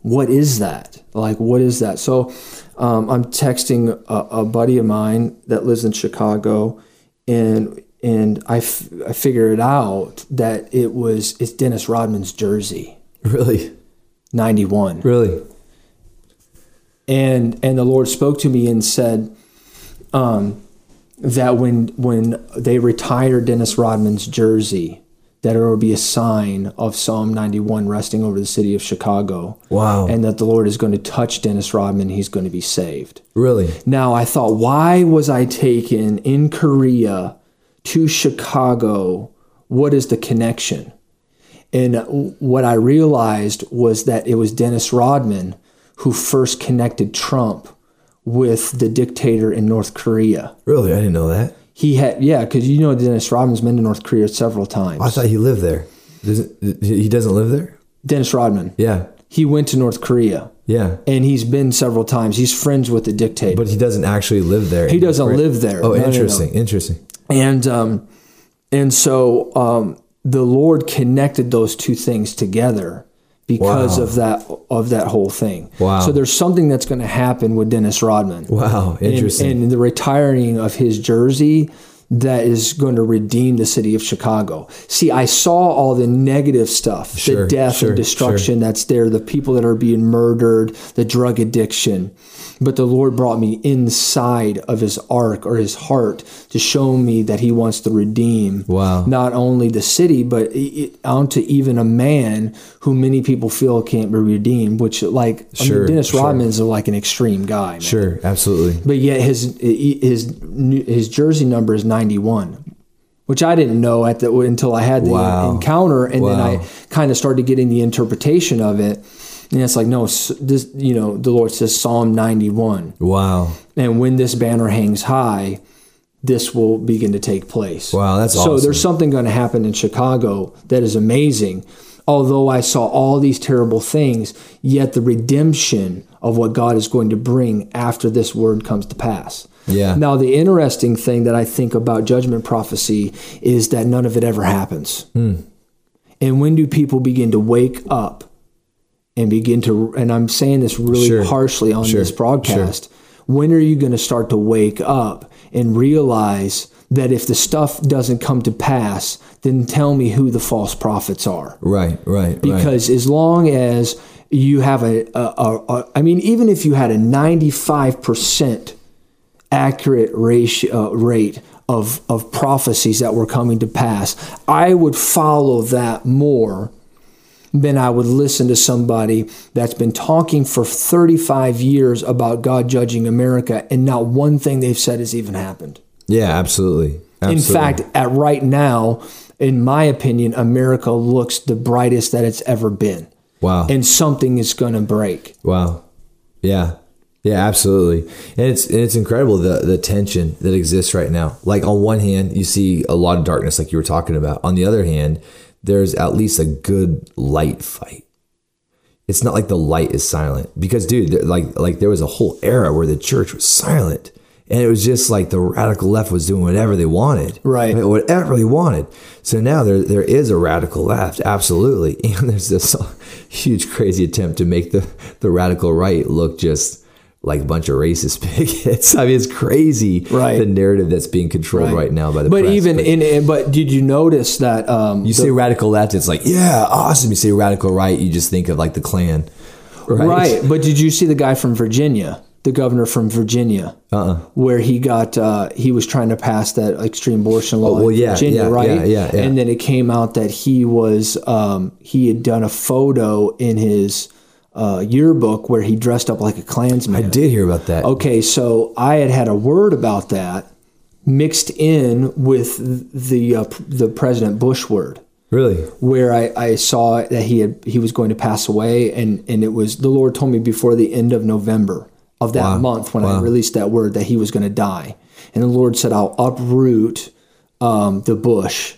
[0.00, 1.02] what is that?
[1.14, 1.98] Like, what is that?
[1.98, 2.32] So
[2.76, 6.80] um, I'm texting a, a buddy of mine that lives in Chicago,
[7.28, 13.76] and and I, f- I figured out that it was it's Dennis Rodman's jersey, Really,
[14.32, 15.42] 91 really.
[17.06, 19.34] and and the Lord spoke to me and said
[20.12, 20.62] um,
[21.22, 25.02] that when when they retire Dennis Rodman's jersey,
[25.42, 29.58] that it will be a sign of Psalm 91 resting over the city of Chicago.
[29.68, 30.06] Wow.
[30.06, 33.22] And that the Lord is going to touch Dennis Rodman, he's going to be saved.
[33.34, 33.72] Really?
[33.86, 37.36] Now I thought, why was I taken in Korea
[37.84, 39.30] to Chicago?
[39.68, 40.92] What is the connection?
[41.72, 45.54] And what I realized was that it was Dennis Rodman
[45.96, 47.68] who first connected Trump
[48.24, 50.54] with the dictator in North Korea.
[50.64, 50.92] Really?
[50.92, 51.54] I didn't know that.
[51.74, 55.00] He had, yeah, because you know Dennis Rodman's been to North Korea several times.
[55.00, 55.86] I thought he lived there.
[56.24, 57.78] Doesn't he doesn't live there?
[58.06, 59.06] Dennis Rodman, Yeah.
[59.28, 60.96] he went to North Korea Yeah.
[61.06, 62.36] and he's been several times.
[62.36, 63.56] He's friends with the dictator.
[63.56, 64.88] But he doesn't actually live there.
[64.88, 65.80] he doesn't live there.
[65.84, 66.06] Oh, No, no, no.
[66.06, 66.50] interesting.
[66.54, 66.98] Interesting.
[67.30, 68.06] and um,
[68.70, 73.04] and so um, the Lord connected those two things together
[73.58, 74.04] because Wow.
[74.04, 75.68] of that of that whole thing.
[75.78, 76.00] Wow.
[76.00, 78.46] So there's something that's going to happen with Dennis Rodman.
[78.48, 78.96] Wow.
[79.00, 79.62] And- Interesting.
[79.62, 81.70] And, the retiring of his jersey,
[82.12, 84.68] that is going to redeem the city of Chicago.
[84.86, 89.08] See, I saw all the negative stuff, Sure, the death sure, and destruction that's there,
[89.08, 92.10] the people that are being murdered, the drug addiction.
[92.60, 97.22] But the Lord brought me inside of his ark or his heart to show me
[97.22, 99.04] that he wants to redeem Wow.
[99.06, 103.82] not only the city, but i- i- onto even a man who many people feel
[103.82, 106.22] can't be redeemed, which, like, I Sure, mean, Dennis sure.
[106.22, 107.72] Rodman's is like an extreme guy.
[107.72, 107.80] Man.
[107.80, 108.76] Sure, absolutely.
[108.84, 110.32] But yet his his
[110.86, 112.74] his jersey number is 91,
[113.26, 115.52] which I didn't know at the until I had the Wow.
[115.52, 116.60] encounter, and then I
[116.90, 118.98] kind of started getting the interpretation of it.
[119.52, 123.52] And it's like, no, this you know, the Lord says Psalm 91, Wow.
[123.76, 125.60] and when this banner hangs high,
[126.24, 127.92] this will begin to take place.
[127.92, 128.62] Wow, that's so awesome.
[128.64, 131.64] there's something going to happen in Chicago that is amazing.
[132.08, 137.10] Although I saw all these terrible things, yet the redemption of what God is going
[137.10, 139.46] to bring after this word comes to pass.
[139.66, 139.94] Yeah.
[139.94, 144.24] Now, the interesting thing that I think about judgment prophecy is that none of it
[144.24, 145.04] ever happens.
[145.12, 145.36] Hmm.
[146.20, 148.24] And when do people begin to wake up
[149.16, 151.24] and begin to, and I'm saying this really Sure.
[151.24, 152.00] harshly on Sure.
[152.00, 152.90] this broadcast,
[153.26, 157.80] when are you going to start to wake up and realize that if the stuff
[157.82, 161.56] doesn't come to pass, then tell me who the false prophets are?
[161.60, 162.42] Right, right, right.
[162.42, 163.96] because as long as
[164.30, 168.74] you have a, a, a, a I mean, even if you had a 95%
[169.52, 174.16] accurate ratio, uh, rate of, of prophecies that were coming to pass,
[174.48, 176.72] I would follow that more
[177.54, 183.06] than I would listen to somebody that's been talking for 35 years about God judging
[183.06, 185.80] America and not one thing they've said has even happened.
[186.06, 187.00] Yeah, absolutely.
[187.20, 189.02] In fact, at right now,
[189.38, 193.06] in my opinion, America looks the brightest that it's ever been.
[193.40, 193.66] wow.
[193.68, 195.36] And something is going to break.
[195.44, 195.84] Wow.
[196.40, 196.76] Yeah.
[197.22, 198.10] Yeah, absolutely.
[198.36, 201.36] And it's and it's incredible the the tension that exists right now.
[201.44, 204.40] Like on one hand, you see a lot of darkness like you were talking about.
[204.42, 205.22] On the other hand,
[205.62, 208.04] there's at least a good light fight.
[209.06, 212.40] It's not like the light is silent because dude, like like there was a whole
[212.42, 214.10] era where the church was silent.
[214.50, 217.38] And it was just like the radical left was doing whatever they wanted.
[217.42, 217.70] Right.
[217.70, 218.86] I mean, whatever they wanted.
[219.22, 222.00] So now there there is a radical left, absolutely.
[222.18, 222.74] And there's this
[223.28, 224.86] huge crazy attempt to make the,
[225.20, 226.81] the radical right look just
[227.24, 228.96] like a bunch of racist bigots.
[228.96, 230.38] I mean, it's crazy Right.
[230.38, 232.54] the narrative that's being controlled right, now by the But press.
[232.54, 236.08] even But in, in but did you notice that um you say radical left, it's
[236.08, 237.10] like, yeah, awesome.
[237.10, 239.24] You say radical right, you just think of like the Klan.
[239.88, 240.06] Right.
[240.06, 240.40] right.
[240.48, 244.16] But did you see the guy from Virginia, the governor from Virginia, Uh-uh.
[244.34, 247.96] where he got uh, he was trying to pass that extreme abortion law well, in
[247.96, 248.68] yeah, Virginia, yeah, right?
[248.68, 249.22] yeah, yeah, yeah.
[249.22, 253.56] And then it came out that he was um, he had done a photo in
[253.56, 254.08] his
[254.54, 257.04] uh, yearbook where he dressed up like a Klansman.
[257.04, 257.84] I did hear about that.
[257.84, 260.46] Okay, so I had had a word about that
[261.06, 262.58] mixed in with
[262.92, 265.00] the uh, the President Bush word,
[265.30, 265.56] Really?
[265.80, 269.42] where I, I saw that he had he was going to pass away, and and
[269.42, 271.88] it was the Lord told me before the end of November
[272.20, 272.58] of that Wow.
[272.58, 274.96] month when I released that word that he was going to die,
[275.34, 277.10] and the Lord said I'll uproot
[277.60, 278.74] um, the bush,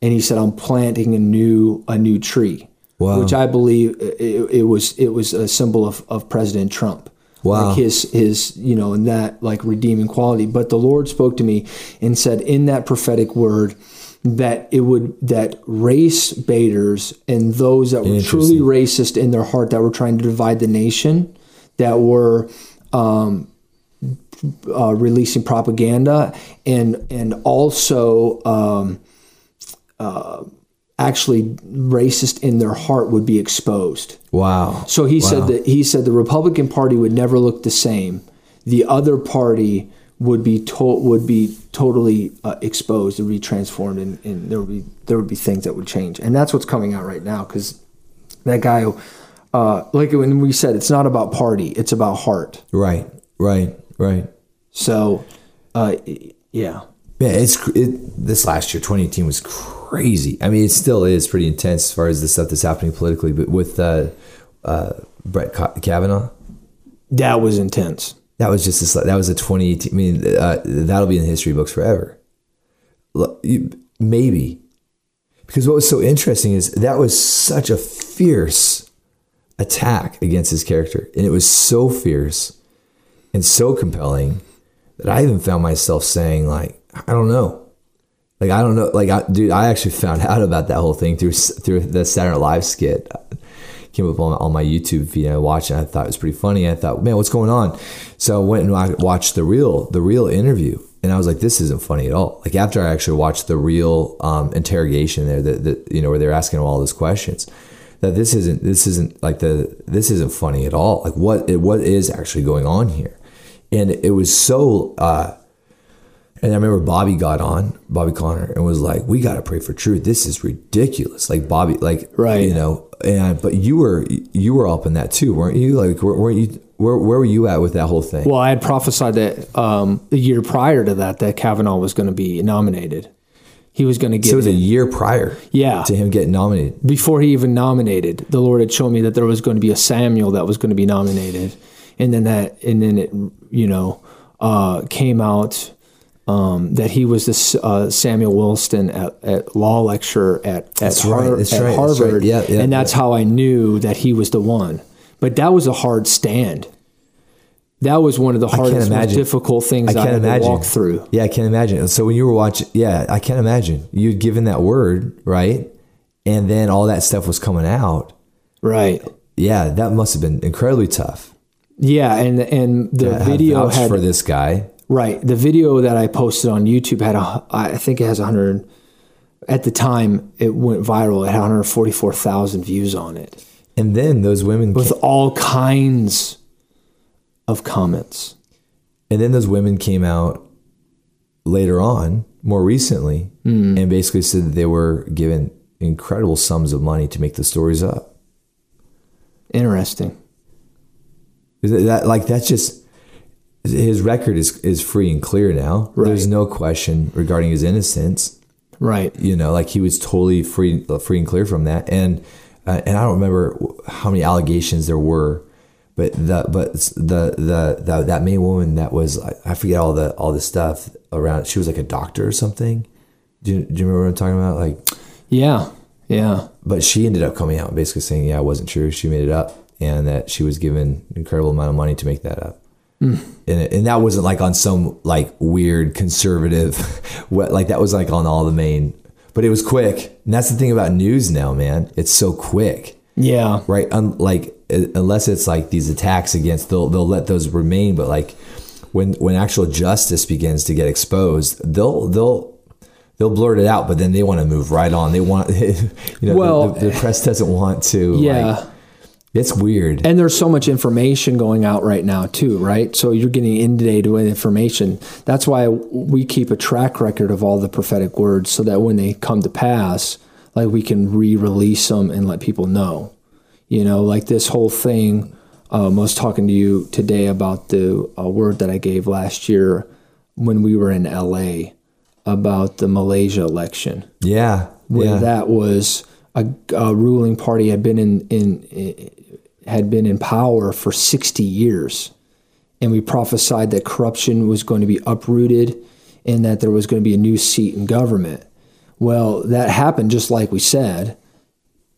[0.00, 2.67] and He said I'm planting a new a new tree.
[2.98, 3.20] Wow.
[3.20, 7.10] Which I believe it, it was it was a symbol of, of President Trump
[7.44, 7.68] Wow.
[7.68, 11.44] like his his you know in that like redeeming quality but the lord spoke to
[11.44, 11.66] me
[12.00, 13.76] and said in that prophetic word
[14.24, 19.70] that it would that race baiters and those that were truly racist in their heart
[19.70, 21.36] that were trying to divide the nation
[21.76, 22.50] that were
[22.92, 23.46] um,
[24.68, 28.98] uh, releasing propaganda and and also um,
[30.00, 30.42] uh,
[30.98, 34.84] actually racist in their heart would be exposed Wow.
[34.88, 35.28] so he Wow.
[35.28, 38.20] said that he said the Republican Party would never look the same.
[38.66, 39.88] The other party
[40.18, 44.68] would be to, would be totally uh, exposed, and be transformed, and, and there would
[44.68, 46.18] be there would be things that would change.
[46.18, 47.80] And that's what's coming out right now because
[48.44, 48.84] that guy,
[49.54, 52.62] uh, like when we said, it's not about party, it's about heart.
[52.72, 53.06] Right.
[53.38, 53.78] Right.
[53.96, 54.28] Right.
[54.72, 55.24] So,
[55.74, 55.96] uh,
[56.52, 56.82] yeah,
[57.20, 59.77] Yeah, it's it, this last year, 2018 was crazy.
[60.42, 63.32] I mean, it still is pretty intense as far as the stuff that's happening politically.
[63.32, 64.08] But with uh,
[64.64, 64.92] uh,
[65.24, 66.30] Brett Ka- Kavanaugh,
[67.10, 68.14] that was intense.
[68.38, 69.92] that was just this, that was a 2018.
[69.92, 72.18] I mean, uh, that'll be in the history books forever.
[74.00, 74.60] Maybe
[75.46, 78.88] because what was so interesting is that was such a fierce
[79.58, 82.56] attack against his character, and it was so fierce
[83.34, 84.40] and so compelling
[84.98, 87.67] that I even found myself saying, like, I don't know.
[88.40, 91.16] Like I don't know, like I, dude, I actually found out about that whole thing
[91.16, 93.10] through through the Saturday Night Live skit.
[93.92, 95.74] Came up on, on my YouTube feed and I watched it.
[95.76, 96.68] I thought it was pretty funny.
[96.68, 97.76] I thought, man, what's going on?
[98.16, 101.40] So I went and I watched the real the real interview, and I was like,
[101.40, 102.40] this isn't funny at all.
[102.44, 106.18] Like after I actually watched the real um, interrogation there, that, that you know where
[106.18, 107.50] they're asking all those questions,
[108.00, 111.02] that this isn't this isn't like the this isn't funny at all.
[111.04, 113.18] Like what it, what is actually going on here,
[113.72, 114.94] and it was so.
[114.96, 115.37] Uh,
[116.42, 119.60] and I remember Bobby got on, Bobby Conner, and was like, "We got to pray
[119.60, 120.04] for truth.
[120.04, 122.48] This is ridiculous." Like Bobby, like Right.
[122.48, 122.84] you know.
[123.04, 125.74] And but you were you were up in that too, weren't you?
[125.80, 126.60] Like weren't you?
[126.78, 128.24] Where where were you at with that whole thing?
[128.28, 132.08] Well, I had prophesied that um, a year prior to that that Kavanaugh was going
[132.08, 133.08] to be nominated.
[133.72, 135.84] He was going to get so it was a year prior, Yeah.
[135.84, 136.84] to him getting nominated.
[136.84, 138.26] before he even nominated.
[138.28, 140.56] The Lord had shown me that there was going to be a Samuel that was
[140.56, 141.54] going to be nominated,
[141.96, 143.10] and then that and then it
[143.50, 144.02] you know
[144.40, 145.72] uh, came out
[146.28, 151.04] um, that he was this uh, Samuel Williston at, at law lecture at at, That's
[151.04, 152.06] right, Har- that's at right, that's right.
[152.06, 154.82] Harvard, Yeah, yeah, and that's how I knew that he was the one.
[155.20, 156.68] But that was a hard stand.
[157.80, 160.60] That was one of the hardest, most difficult things I I, can't imagine.
[160.62, 161.08] through.
[161.12, 161.86] Yeah, I can't imagine.
[161.88, 163.88] So when you were watching, yeah, I can't imagine.
[163.92, 165.68] You'd given that word, right?
[166.26, 168.12] And then all that stuff was coming out.
[168.62, 169.02] Right.
[169.36, 171.32] Yeah, that must have been incredibly tough.
[171.78, 174.68] Yeah, and and the video had for this guy.
[174.88, 175.20] Right.
[175.20, 178.66] The video that I posted on YouTube had a, I think it has 100,
[179.48, 181.26] at the time it went viral.
[181.26, 183.44] It had 144,000 views on it
[183.76, 186.38] And then those women with came, all kinds
[187.46, 188.34] of comments.
[189.10, 190.42] and then those women came out
[191.44, 193.76] later on, more recently, Hmm.
[193.78, 195.50] and basically said that they were given
[195.80, 198.16] incredible sums of money to make the stories up.
[199.54, 200.16] Interesting.
[201.62, 202.82] Is that like that's just
[203.72, 205.92] his record is is free and clear now.
[205.96, 208.38] There's no question regarding his innocence.
[208.80, 209.14] Right.
[209.18, 211.88] You know, like he was totally free free and clear from that.
[211.90, 212.24] And
[212.66, 215.42] uh, and I don't remember how many allegations there were,
[215.96, 220.12] but the but the the, the that main woman that was I forget all the
[220.12, 221.46] all the stuff around.
[221.46, 222.86] She was like a doctor or something.
[223.42, 224.56] Do you, do you remember what I'm talking about?
[224.58, 224.78] Like,
[225.28, 225.70] Yeah.
[226.08, 226.48] Yeah.
[226.64, 228.90] but she ended up coming out and basically saying, yeah, it wasn't true.
[228.90, 232.06] She made it up, and that she was given an incredible amount of money to
[232.06, 232.60] make that up.
[233.48, 236.76] And, and that wasn't like on some like weird conservative,
[237.30, 238.92] like that was like on all the main,
[239.34, 240.18] but it was quick.
[240.24, 241.90] And that's the thing about news now, man.
[241.96, 243.62] It's so quick, Yeah.
[243.66, 243.86] right?
[243.92, 247.94] Un- like unless it's like these attacks against, they'll they'll let those remain.
[247.96, 248.32] But like
[248.92, 252.54] when when actual justice begins to get exposed, they'll they'll
[253.16, 253.88] they'll blurt it out.
[253.88, 255.12] But then they want to move right on.
[255.12, 255.88] They want, you
[256.22, 258.16] know, Well, the, the, the press doesn't want to.
[258.20, 258.46] Yeah.
[258.46, 258.68] like,
[259.34, 260.06] it's weird.
[260.06, 262.94] And there's so much information going out right now too, right?
[262.96, 264.98] So you're getting inundated with information.
[265.24, 268.96] That's why we keep a track record of all the prophetic words, so that when
[268.96, 270.18] they come to pass,
[270.54, 273.12] like we can re-release them and let people know.
[273.68, 275.34] You know, like this whole thing.
[275.70, 279.50] Um, I was talking to you today about the uh, word that I gave last
[279.50, 279.86] year
[280.34, 281.72] when we were in LA
[282.24, 285.18] about the Malaysia election yeah, where yeah.
[285.18, 289.10] that was a, a ruling party had been in, in
[289.68, 292.12] had been in power for 60 years
[292.80, 295.76] and we prophesied that corruption was going to be uprooted
[296.24, 298.44] and that there was going to be a new seat in government
[298.98, 301.16] well that happened just like we said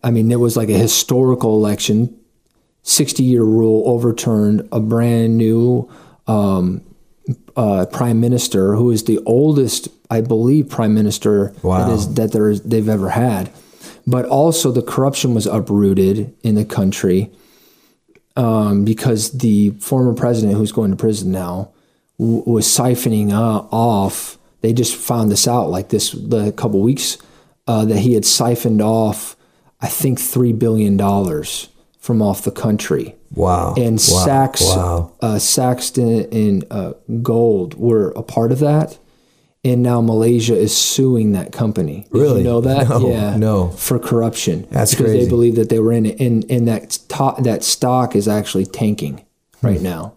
[0.02, 2.16] i mean it was like a historical election
[2.82, 5.90] 60 year rule overturned a brand new
[6.26, 6.82] um,
[7.56, 11.86] uh, prime minister who is the oldest, I believe, prime minister Wow.
[11.86, 13.50] that is that there is, they've ever had.
[14.06, 17.30] But also the corruption was uprooted in the country
[18.36, 21.70] um, because the former president, who's going to prison now,
[22.18, 24.38] w- was siphoning uh, off.
[24.60, 27.18] They just found this out like this a couple weeks
[27.66, 29.36] uh, that he had siphoned off,
[29.80, 33.74] I think, three billion dollars from off the country wow.
[33.76, 34.24] and wow.
[34.24, 35.12] Sachs, Wow.
[35.20, 38.98] uh, Saxton and uh, Gold were a part of that,
[39.64, 42.06] and now Malaysia is suing that company.
[42.12, 42.38] Did Really?
[42.40, 42.88] you know that?
[42.88, 43.68] No, yeah, no.
[43.68, 44.66] for corruption.
[44.70, 45.24] That's because crazy.
[45.24, 48.66] they believe that they were in it, and and that to- that stock is actually
[48.66, 49.22] tanking
[49.60, 49.66] Hmm.
[49.66, 50.14] right now.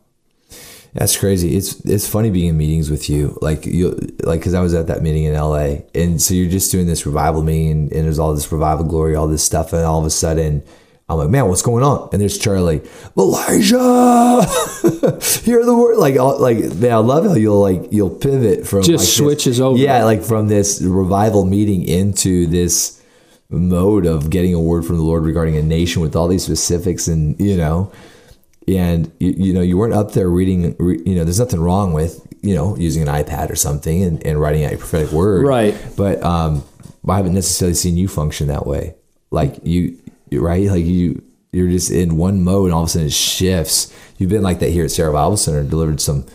[0.94, 1.58] That's crazy.
[1.58, 4.88] It's it's funny being in meetings with you, like you, like because I was at
[4.88, 5.86] that meeting in L.A.
[5.96, 9.16] and so you're just doing this revival meeting, and, and there's all this revival glory,
[9.16, 10.62] all this stuff, and all of a sudden,
[11.10, 12.10] I'm like, man, what's going on?
[12.14, 12.82] And there's Charlie,
[13.18, 13.78] Elijah,
[15.44, 18.90] hear the word, like, like man, I love how you'll like you'll pivot from Just
[18.90, 19.78] like, this- switches over.
[19.78, 23.02] yeah, like from this revival meeting into this
[23.50, 27.08] mode of getting a word from the Lord regarding a nation with all these specifics,
[27.08, 27.92] and you know
[28.68, 31.92] and you, you know you weren't up there reading re, you know there's nothing wrong
[31.92, 35.46] with you know using an ipad or something and, and writing out your prophetic word
[35.46, 35.76] Right.
[35.98, 36.64] but um
[37.06, 38.96] i haven't necessarily seen you function that way
[39.32, 40.00] like you-
[40.42, 43.94] right like you you're just in one mode and all of a sudden it shifts
[44.18, 46.26] you've been like that here at sarah bible center delivered some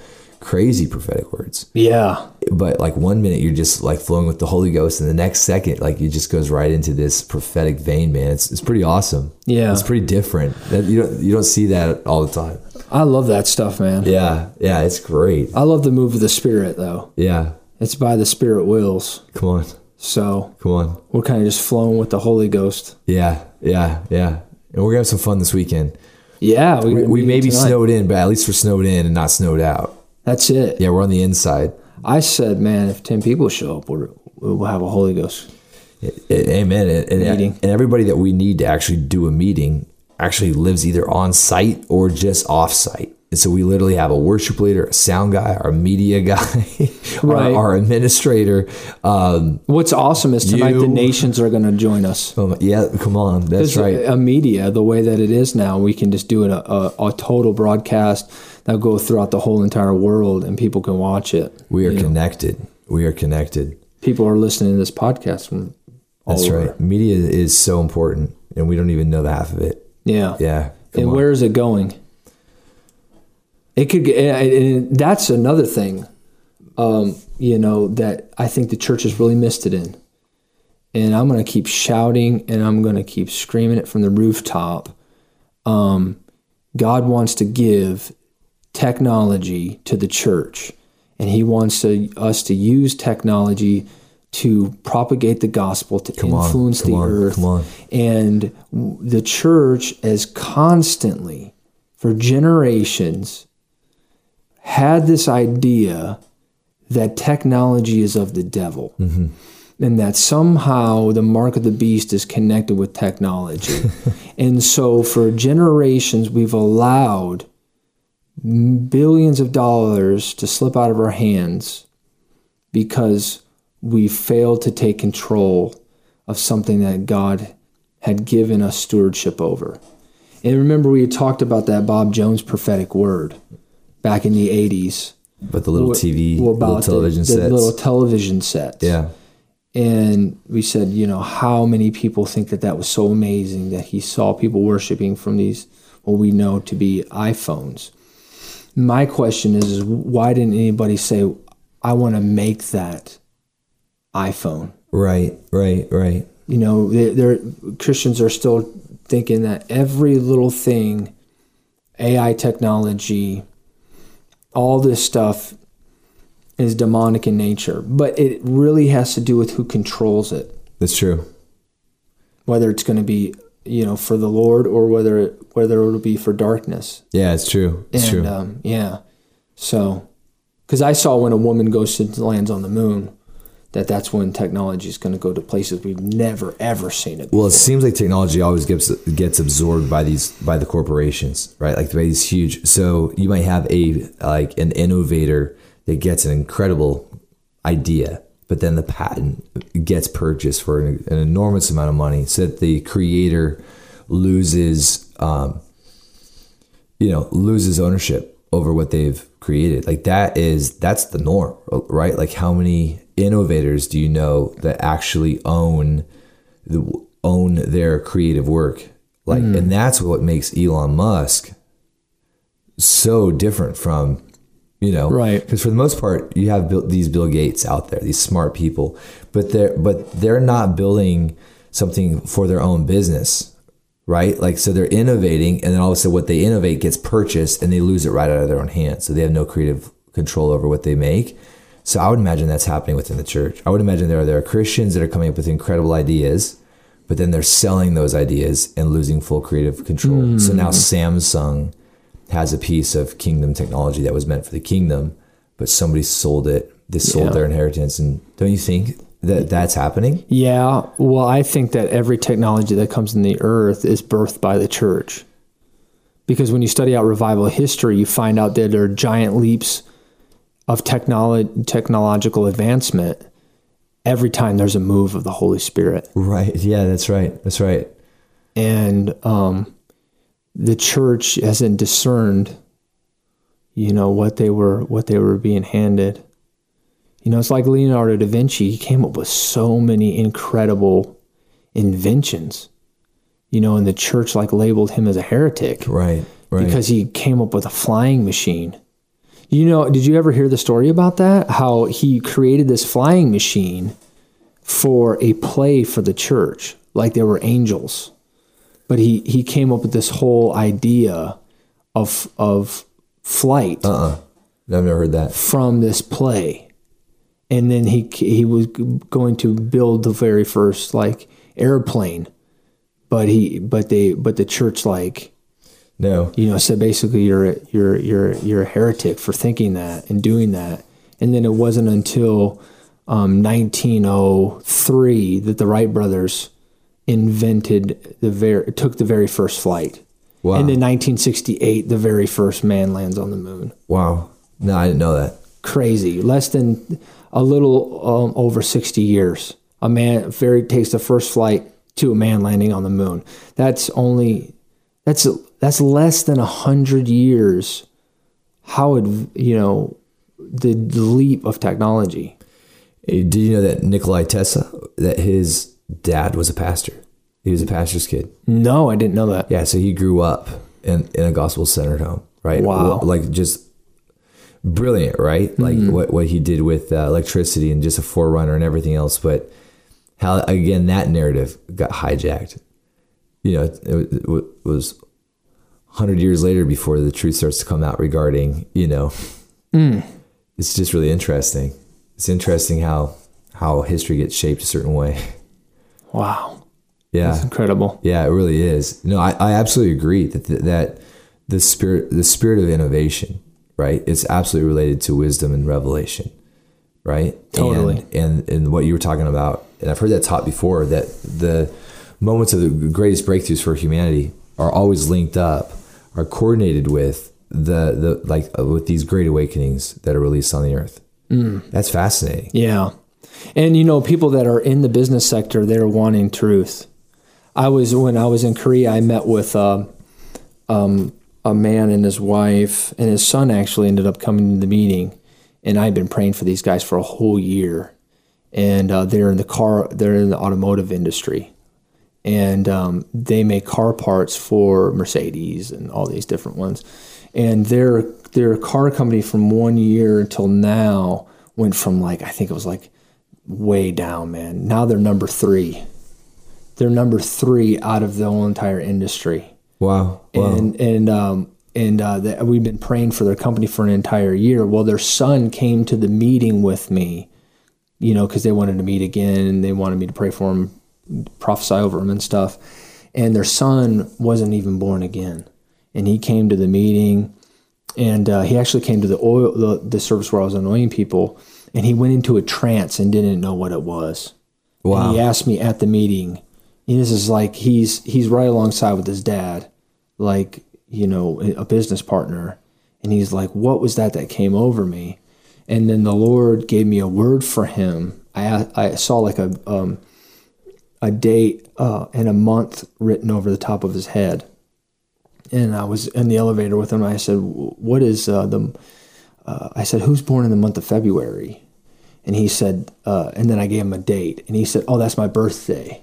[0.41, 1.70] crazy prophetic words.
[1.75, 2.27] Yeah.
[2.51, 5.41] But like one minute you're just like flowing with the Holy Ghost, and the next
[5.41, 8.31] second, like it just goes right into this prophetic vein, man.
[8.31, 9.33] It's it's pretty awesome.
[9.47, 9.73] Yeah.
[9.73, 10.57] It's pretty different.
[10.70, 12.59] That you don't you don't see that all the time.
[12.91, 14.05] I love that stuff, man.
[14.05, 15.51] Yeah, yeah, it's great.
[15.55, 17.12] I love the move of the Spirit, though.
[17.16, 17.53] Yeah.
[17.81, 19.25] It's by the Spirit wills.
[19.35, 19.66] Come on.
[19.99, 21.03] So Come on.
[21.11, 22.97] we're kind of just flowing with the Holy Ghost.
[23.07, 24.41] Yeah, yeah, yeah.
[24.73, 25.97] And we're gonna have some fun this weekend.
[26.41, 26.83] Yeah.
[26.83, 27.67] We, we may be tonight.
[27.67, 29.95] snowed in, but at least we're snowed in and not snowed out.
[30.25, 30.81] That's it.
[30.81, 31.73] Yeah, we're on the inside.
[32.05, 35.51] I said, man, if 10 people show up, we're, we'll have a Holy Ghost.
[36.31, 36.89] Amen.
[36.89, 37.59] And, and, Meeting.
[37.63, 39.87] and everybody that we need to actually do a meeting
[40.21, 43.15] actually lives either on site or just off site.
[43.31, 46.39] And so we literally have a worship leader, a sound guy, our media guy,
[47.23, 47.55] our, Right.
[47.55, 48.67] our administrator.
[49.05, 52.37] Um, What's awesome is tonight You- the nations are going to join us.
[52.39, 53.43] um, yeah, come on.
[53.43, 54.03] That's right.
[54.07, 57.13] A media, the way that it is now, we can just do it a, a,
[57.13, 58.31] total broadcast
[58.65, 61.53] that'll go throughout the whole entire world and people can watch it.
[61.69, 62.67] We are connected.
[62.89, 63.77] We are connected.
[64.01, 65.75] People are listening to this podcast from
[66.25, 66.67] all That's over.
[66.69, 66.81] right.
[66.81, 69.87] Media is so important, and we don't even know the half of it.
[70.05, 70.37] Yeah.
[70.41, 70.71] Yeah.
[70.95, 71.15] And on.
[71.15, 71.93] where is it going?
[73.79, 76.05] It could get, and that's another thing,
[76.77, 79.97] um, you know, that I think the church has really missed it in.
[80.95, 84.11] And I'm going to keep shouting and I'm going to keep screaming it from the
[84.11, 84.89] rooftop.
[85.65, 86.19] Um,
[86.77, 88.13] God wants to give
[88.73, 90.73] technology to the church,
[91.21, 93.87] and He wants to, us to use technology
[94.33, 97.39] to propagate the gospel, to on, influence come the on, earth.
[97.93, 101.55] And the church has constantly,
[101.97, 103.47] for generations,
[104.69, 106.19] had this idea
[106.90, 108.95] that technology is of the devil.
[109.01, 109.28] Mm-hmm.
[109.81, 113.90] And that somehow the mark of the beast is connected with technology.
[114.39, 117.47] and so for generations, we've allowed
[118.43, 121.86] billions of dollars to slip out of our hands
[122.73, 123.43] because
[123.81, 125.74] we failed to take control
[126.27, 127.55] of something that God
[128.01, 129.81] had given us stewardship over.
[130.45, 133.36] And remember, we had talked about that Bob Jones prophetic word
[134.03, 135.12] back in the 80s.
[135.41, 137.53] But the little TV, Well, little about the- television the, sets.
[137.53, 138.83] little television sets.
[138.85, 139.09] yeah.
[139.75, 143.85] And we said, you know, how many people think that that was so amazing that
[143.87, 145.66] he saw people worshiping from these,
[146.03, 147.91] what we know to be iPhones.
[148.75, 151.31] My question is, is why didn't anybody say,
[151.83, 153.19] I want to make that
[154.15, 154.73] iPhone?
[154.91, 155.39] Right.
[155.53, 155.87] Right.
[155.91, 156.27] Right.
[156.49, 157.39] You know, they-
[157.79, 158.69] Christians are still
[159.05, 161.15] thinking that every little thing,
[161.99, 163.43] AI technology,
[164.59, 165.55] all this stuff
[166.59, 170.53] is demonic in nature, but it really has to do with who controls it.
[170.81, 171.33] That's true.
[172.45, 176.01] Whether it's going to be, you know, for the Lord or whether it, whether it'll
[176.01, 177.05] be for darkness.
[177.13, 177.87] Yeah, it's true.
[177.93, 178.27] It's and true.
[178.27, 178.99] um, yeah,
[179.55, 180.09] so
[180.67, 183.17] because I saw when a woman goes to lands on the moon,
[183.73, 187.31] that that's when technology is going to go to places we've never ever seen it.
[187.32, 191.77] Well, it seems like technology always gets gets absorbed by these by the corporations, right?
[191.77, 192.66] Like by these huge.
[192.66, 197.09] So you might have a like an innovator that gets an incredible
[197.65, 202.47] idea, but then the patent gets purchased for an, an enormous amount of money, so
[202.47, 203.62] that the creator
[204.09, 205.61] loses, um,
[206.99, 209.86] you know, loses ownership over what they've created.
[209.86, 212.16] Like that is that's the norm, right?
[212.16, 216.05] Like how many innovators do you know that actually own
[216.66, 218.89] the, own their creative work?
[219.27, 219.55] Like, hmm.
[219.55, 221.51] and that's what makes Elon Musk
[222.78, 224.23] so different from,
[224.81, 225.40] you know, Right.
[225.40, 228.55] Because for the most part, you have built these Bill Gates out there, these smart
[228.55, 228.97] people,
[229.32, 231.36] but they're but they're not building
[231.70, 233.55] something for their own business,
[234.07, 234.39] right?
[234.39, 237.62] Like, so they're innovating, and then all of a sudden, what they innovate gets purchased,
[237.62, 239.05] and they lose it right out of their own hands.
[239.05, 241.39] So they have no creative control over what they make.
[241.89, 243.62] So I would imagine that's happening within the church.
[243.65, 246.59] I would imagine there are there are Christians that are coming up with incredible ideas,
[247.06, 250.20] but then they're selling those ideas and losing full creative control.
[250.20, 250.39] Hmm.
[250.39, 251.73] So now Samsung
[252.28, 255.16] has a piece of kingdom technology that was meant for the kingdom,
[255.56, 256.70] but somebody sold it.
[256.90, 257.31] They sold Yeah.
[257.31, 260.24] their inheritance, and don't you think that that's happening?
[260.28, 264.59] Yeah, well, I think that every technology that comes in the earth is birthed by
[264.59, 265.24] the church.
[266.27, 269.85] Because when you study out revival history, you find out that there are giant leaps
[270.69, 273.27] of technolo- technological advancement
[274.05, 276.09] every time there's a move of the Holy Spirit.
[276.15, 276.55] Right.
[276.57, 277.43] Yeah, that's right.
[277.43, 277.89] That's right.
[278.55, 279.74] And um,
[280.55, 282.57] the church hasn't discerned,
[283.74, 286.23] you know, what they were what they were being handed.
[287.23, 288.70] You know, it's like Leonardo da Vinci.
[288.70, 291.19] He came up with so many incredible
[291.74, 292.69] inventions.
[293.51, 296.24] You know, and the church like labeled him as a heretic Right.
[296.51, 296.65] Right.
[296.66, 298.78] because he came up with a flying machine.
[299.49, 301.49] You know, did you ever hear the story about that?
[301.49, 303.97] How he created this flying machine
[304.62, 308.12] for a play for the church, like they were angels.
[308.89, 311.39] But he he came up with this whole idea
[311.95, 312.85] of of
[313.23, 314.19] flight Uh uh
[314.70, 315.33] I've never heard that.
[315.33, 316.69] from this play,
[317.51, 322.29] and then he he was going to build the very first like airplane,
[323.09, 325.33] but he but they but the church like
[326.01, 326.33] No.
[326.37, 330.23] you know so basically you're a- you're you're you're a heretic for thinking that and
[330.23, 330.85] doing that,
[331.20, 332.61] and then it wasn't until
[333.09, 336.51] um, 1903 that the Wright brothers
[337.07, 340.03] invented the very took the very first flight.
[340.43, 340.53] Wow.
[340.55, 344.31] And in 1968, the very first man lands on the moon Wow.
[344.61, 345.35] No, I didn't know that.
[345.62, 346.23] crazy.
[346.23, 347.01] Less than
[347.33, 349.55] a little um, over 60 years.
[349.83, 351.65] A man very takes the first flight
[351.97, 353.25] to a man landing on the moon.
[353.57, 354.55] That's only
[355.05, 355.27] that's
[355.61, 357.87] that's less than a hundred years.
[358.63, 359.97] How would you know
[360.39, 362.37] the leap of technology?
[363.07, 366.93] Did you know that Nikolai Tesla, that his dad was a pastor?
[367.43, 368.31] He was a pastor's kid.
[368.47, 369.51] No, I didn't know that.
[369.51, 370.49] Yeah, so he grew up
[370.83, 372.63] in, in a gospel centered home, right?
[372.63, 373.01] Wow.
[373.01, 373.65] Like just
[374.63, 375.59] brilliant, right?
[375.59, 379.19] Like what, what he did with uh, electricity and just a forerunner and everything else.
[379.19, 379.51] But
[380.19, 382.61] how, again, that narrative got hijacked.
[383.43, 384.29] You know, it, it
[384.65, 385.03] was
[385.99, 389.09] 100 years later before the truth starts to come out regarding, you know,
[389.73, 390.05] mm.
[390.57, 391.73] it's just really interesting.
[392.15, 393.16] It's interesting how
[393.55, 395.20] how history gets shaped a certain way.
[396.12, 396.65] Wow,
[397.11, 397.33] Yeah.
[397.33, 397.99] that's incredible.
[398.03, 399.05] Yeah, it really is.
[399.05, 400.99] No, I, I absolutely agree that the, that
[401.49, 403.41] the spirit the spirit of innovation,
[403.77, 404.03] right?
[404.07, 406.31] It's absolutely related to wisdom and revelation,
[407.05, 407.35] right?
[407.53, 407.99] Totally.
[408.12, 411.07] And, and and what you were talking about, and I've heard that taught before that
[411.23, 411.73] the
[412.20, 415.73] moments of the greatest breakthroughs for humanity are always linked up,
[416.15, 420.63] are coordinated with the the like uh, with these great awakenings that are released on
[420.63, 421.01] the earth.
[421.71, 422.51] That's fascinating.
[422.55, 422.91] Yeah.
[423.55, 426.87] And you know, people that are in the business sector, they're wanting truth.
[427.55, 429.85] I was when I was in Korea, I met with uh,
[430.69, 431.13] um,
[431.45, 435.19] a man and his wife, and his son actually ended up coming to the meeting.
[435.63, 437.93] And I'd been praying for these guys for a whole year,
[438.53, 441.53] and uh, they're in the car, they're in the automotive industry,
[442.29, 446.85] and um, they make car parts for Mercedes and all these different ones.
[447.33, 448.03] And their
[448.33, 451.27] their car company from one year until now
[451.57, 452.91] went from like I think it was like
[453.47, 454.67] way down, man.
[454.69, 455.83] Now they're number three.
[456.77, 460.21] They're number three out of the whole entire industry, Wow.
[460.35, 460.55] Wow.
[460.57, 464.35] and and um, and uh, that we've been praying for their company for an entire
[464.35, 464.67] year.
[464.67, 467.29] Well, their son came to the meeting with me,
[467.99, 470.53] you know, because they wanted to meet again and they wanted me to pray for
[470.53, 470.78] him,
[471.39, 472.59] prophesy over him and stuff.
[473.15, 475.49] And their son wasn't even born again,
[475.95, 477.35] and he came to the meeting,
[477.97, 480.91] and uh, he actually came to the oil the, the service where I was anointing
[480.91, 481.41] people,
[481.75, 484.35] and he went into a trance and didn't know what it was.
[484.83, 485.09] wow.
[485.09, 486.43] And he asked me at the meeting,
[486.87, 489.71] and this is like he's he's right alongside with his dad,
[490.19, 492.59] like you know a business partner,
[493.03, 495.19] and he's like, "What was that that came over me?"
[495.67, 498.21] And then the Lord gave me a word for him.
[498.35, 499.99] I I saw like a um,
[501.01, 504.45] a date uh, and a month written over the top of his head,
[505.53, 507.03] and I was in the elevator with him.
[507.03, 508.75] I said, "What is uh, the?"
[509.47, 511.62] Uh, I said, "Who's born in the month of February?"
[512.25, 514.99] And he said, uh, and then I gave him a date, and he said, "Oh,
[514.99, 516.03] that's my birthday."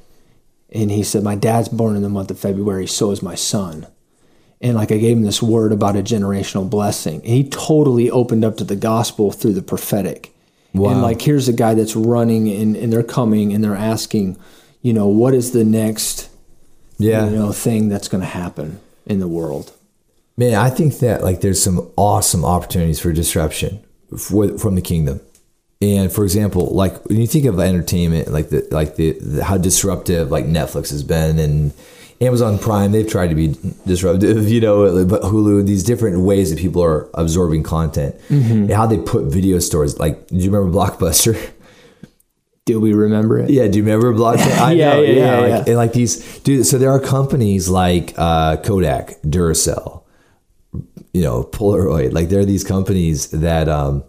[0.71, 3.85] And he said, "My dad's born in the month of February, so is my son."
[4.59, 8.43] And like I gave him this word about a generational blessing, and he totally opened
[8.43, 10.33] up to the gospel through the prophetic.
[10.73, 10.89] Wow.
[10.89, 14.37] And like here's a guy that's running, and, and they're coming, and they're asking,
[14.85, 16.29] you know, what is the next,
[16.99, 17.25] yeah.
[17.25, 19.73] you know, thing that's going to happen in the world?
[20.37, 23.83] Man, I think that like there's some awesome opportunities for disruption
[24.15, 25.21] for, from the kingdom.
[25.81, 29.57] And for example, like when you think of entertainment, like the like the, the how
[29.57, 31.73] disruptive like Netflix has been and
[32.21, 33.55] Amazon Prime, they've tried to be
[33.87, 38.15] disruptive, you know, but Hulu, these different ways that people are absorbing content.
[38.29, 38.51] Mm-hmm.
[38.51, 39.97] And how they put video stores.
[39.97, 41.53] Like, do you remember Blockbuster?
[42.65, 43.51] Do we remember it?
[43.51, 44.57] Yeah, do you remember Blockbuster?
[44.59, 45.63] I Yeah, know, yeah, yeah, like, yeah.
[45.67, 46.65] And like these, dude.
[46.65, 50.03] So there are companies like uh, Kodak, Duracell,
[51.13, 52.11] you know, Polaroid.
[52.13, 54.03] Like there are these companies that um,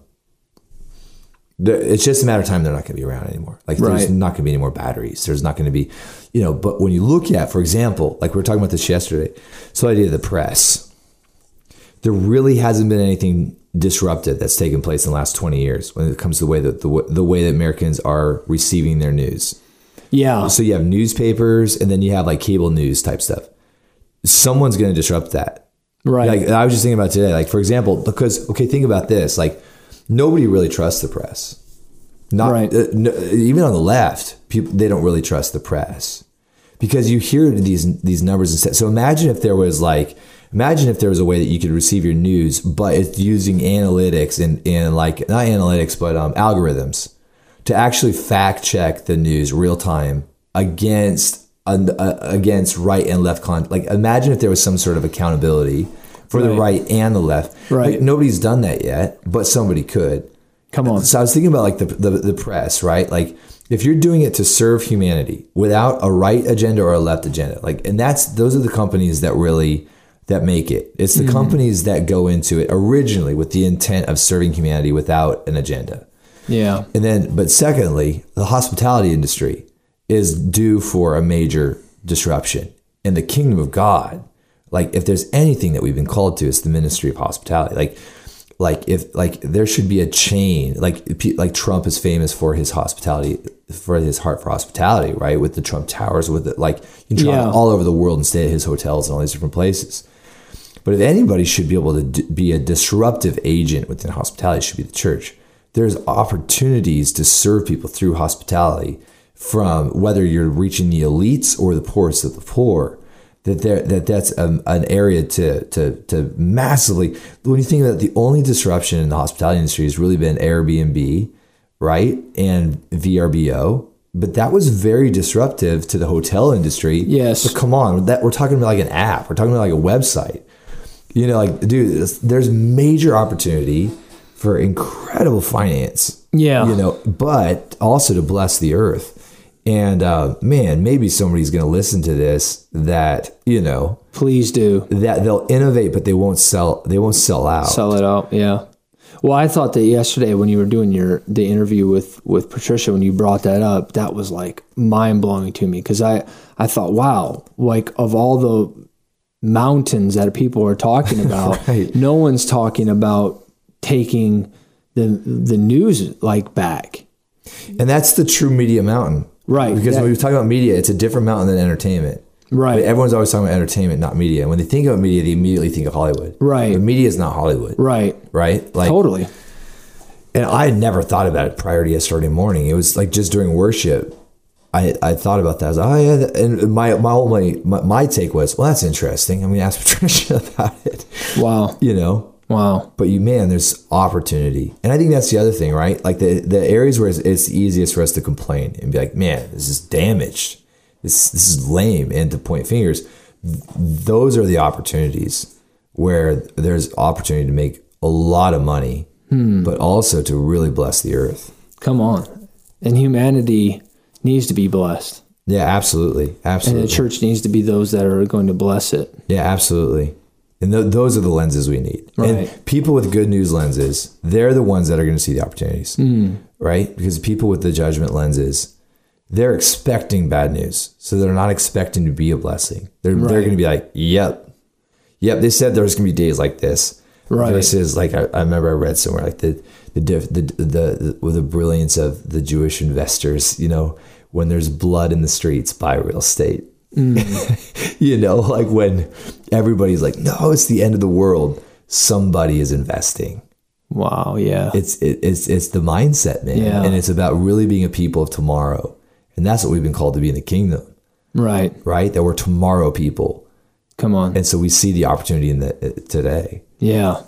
[1.59, 3.59] it's just a matter of time they're not going to be around anymore.
[3.67, 5.27] Like there's not going to be any more batteries.
[5.27, 5.91] There's not going to be,
[6.33, 6.55] you know.
[6.55, 9.35] But when you look at, for example, like we were talking about this yesterday,
[9.75, 10.91] so idea of the press,
[12.03, 16.09] there really hasn't been anything disruptive that's taken place in the last 20 years when
[16.11, 19.61] it comes to the way that the, the way that Americans are receiving their news.
[20.11, 20.47] Yeah.
[20.49, 23.45] So you have newspapers and then you have like cable news type stuff.
[24.25, 25.69] Someone's going to disrupt that.
[26.05, 26.29] Right.
[26.29, 27.33] Like I was just thinking about today.
[27.33, 29.37] Like for example, because okay, think about this.
[29.37, 29.61] Like
[30.09, 31.63] nobody really trusts the press.
[32.33, 32.73] Not Right.
[32.73, 36.25] uh, no, even on the left, people they don't really trust the press
[36.79, 38.77] because you hear these these numbers instead.
[38.77, 40.17] So imagine if there was like
[40.53, 43.59] imagine if there was a way that you could receive your news, but it's using
[43.61, 47.15] analytics and and like not analytics but um, algorithms
[47.65, 50.25] to actually fact check the news real time
[50.55, 53.65] against uh, against right and left con.
[53.71, 55.89] Like imagine if there was some sort of accountability
[56.29, 56.81] for the Right.
[56.81, 57.71] right and the left.
[57.71, 57.93] Right.
[57.93, 60.31] Like, nobody's done that yet, but somebody could.
[60.73, 61.03] Come on.
[61.05, 63.11] So I was thinking about like the, the the press, right?
[63.11, 63.37] Like
[63.71, 67.59] if you're doing it to serve humanity without a right agenda or a left agenda,
[67.63, 69.89] like and that's those are the companies that really
[70.27, 70.93] that make it.
[70.99, 71.33] It's the mm-hmm.
[71.33, 76.07] companies that go into it originally with the intent of serving humanity without an agenda.
[76.49, 76.85] Yeah.
[76.95, 79.67] And then but secondly, the hospitality industry
[80.09, 82.73] is due for a major disruption.
[83.05, 84.27] In the kingdom of God,
[84.71, 87.75] like if there's anything that we've been called to, it's the ministry of hospitality.
[87.77, 87.99] Like
[88.59, 92.71] like if like there should be a chain like like Trump is famous for his
[92.71, 93.39] hospitality
[93.71, 96.79] for his heart for hospitality right with the Trump Towers with it like
[97.09, 97.53] you can travel Yeah.
[97.53, 100.09] all over the world and stay at his hotels and all these different places
[100.87, 104.63] but if anybody should be able to d- be a disruptive agent within hospitality, it
[104.63, 105.35] should be the church.
[105.73, 109.01] There's opportunities to serve people through hospitality
[109.35, 113.01] from whether you're reaching the elites or the poorest of the poor.
[113.43, 117.17] That there, that that's um, an area to to to massively.
[117.43, 120.37] When you think about it, the only disruption in the hospitality industry has really been
[120.37, 121.33] Airbnb,
[121.81, 123.89] right, and VRBO.
[124.15, 126.99] But that was very disruptive to the hotel industry.
[126.99, 127.43] Yes.
[127.43, 129.29] But come on, that we're talking about like an app.
[129.29, 130.46] We're talking about like a website.
[131.17, 133.91] You know, like, dude, there's, major opportunity
[134.35, 136.27] for incredible finance.
[136.33, 136.67] Yeah.
[136.69, 139.15] You know, but also to bless the earth.
[139.65, 144.87] And uh, man, maybe somebody's going to listen to this that you know Please do
[144.91, 146.83] that they'll innovate, but they won't sell.
[146.87, 147.67] They won't sell out.
[147.67, 148.33] sell it out.
[148.33, 148.65] Yeah.
[149.23, 152.93] Well, I thought that yesterday when you were doing your the interview with with Patricia
[152.93, 156.27] when you brought that up, that was like mind blowing to me because I
[156.59, 158.89] I thought, wow, like of all the
[159.47, 161.95] mountains that people are talking about, Right.
[161.95, 163.43] no one's talking about
[163.81, 164.53] taking
[164.95, 167.05] the the news like back.
[167.79, 169.75] and that's the true media mountain, Right.
[169.77, 172.21] Because That- when we talk about media, it's a different mountain than entertainment.
[172.51, 172.77] Right.
[172.77, 174.49] But everyone's always talking about entertainment, not media.
[174.49, 176.37] When they think about media, they immediately think of Hollywood.
[176.41, 176.73] Right.
[176.75, 177.75] But media is not Hollywood.
[177.79, 178.17] Right.
[178.33, 178.75] Right.
[178.75, 179.27] Like Totally.
[180.35, 182.67] And I had never thought about it prior to yesterday morning.
[182.69, 184.15] It was like just during worship,
[184.79, 185.67] I, I thought about that.
[185.67, 188.83] I was like, oh yeah, and my my only my, my take was, well, that's
[188.83, 189.43] interesting.
[189.43, 191.05] I'm gonna ask Patricia about it.
[191.39, 191.77] Wow.
[191.81, 192.93] You know, Wow.
[192.97, 196.03] but you man, there's opportunity, and I think that's the other thing, right?
[196.05, 199.15] Like the the areas where it's, it's easiest for us to complain and be like,
[199.15, 200.61] man, this is damaged.
[201.03, 203.03] This this is lame, and to point fingers.
[203.43, 205.59] Th- Those are the opportunities
[205.93, 209.63] where there's opportunity to make a lot of money, hmm.
[209.65, 211.53] but also to really bless the earth.
[211.81, 212.49] Come on.
[212.83, 213.81] And humanity
[214.27, 215.23] needs to be blessed.
[215.47, 216.81] Yeah, absolutely, Absolutely.
[216.83, 219.15] And the church needs to be those that are going to bless it.
[219.29, 220.15] Yeah, absolutely.
[220.61, 222.11] And th- those are the lenses we need.
[222.17, 222.31] Right.
[222.31, 225.43] And people with good news lenses, they're the ones that are going to see the
[225.45, 226.37] opportunities, Hmm.
[226.59, 226.95] right?
[226.97, 228.75] Because people with the judgment lenses,
[229.31, 232.89] they're expecting bad news, so they're not expecting to be a blessing.
[233.03, 234.51] They're they're going to be like, "Yep,
[235.21, 237.03] yep." They said there's going to be days like this.
[237.29, 237.53] Right.
[237.53, 239.61] Versus, like I, I remember I read somewhere like the
[239.95, 243.59] the diff, the, the the with the brilliance of the Jewish investors.
[243.59, 243.99] You know,
[244.31, 246.65] when there's blood in the streets, buy real estate.
[246.95, 247.97] Mm.
[248.01, 249.11] you know, like when
[249.53, 253.43] everybody's like, "No, it's the end of the world." Somebody is investing.
[253.89, 254.37] Wow.
[254.39, 254.71] Yeah.
[254.75, 256.83] It's it, it's it's the mindset, man, Yeah.
[256.85, 258.97] and it's about really being a people of tomorrow,
[259.37, 260.83] and that's what we've been called to be in the kingdom,
[261.35, 261.73] right.
[261.85, 262.13] right?
[262.13, 263.47] That we're tomorrow people,
[263.99, 264.37] Come on.
[264.37, 266.63] and so we see the opportunity in the uh, today.
[266.79, 267.23] Yeah.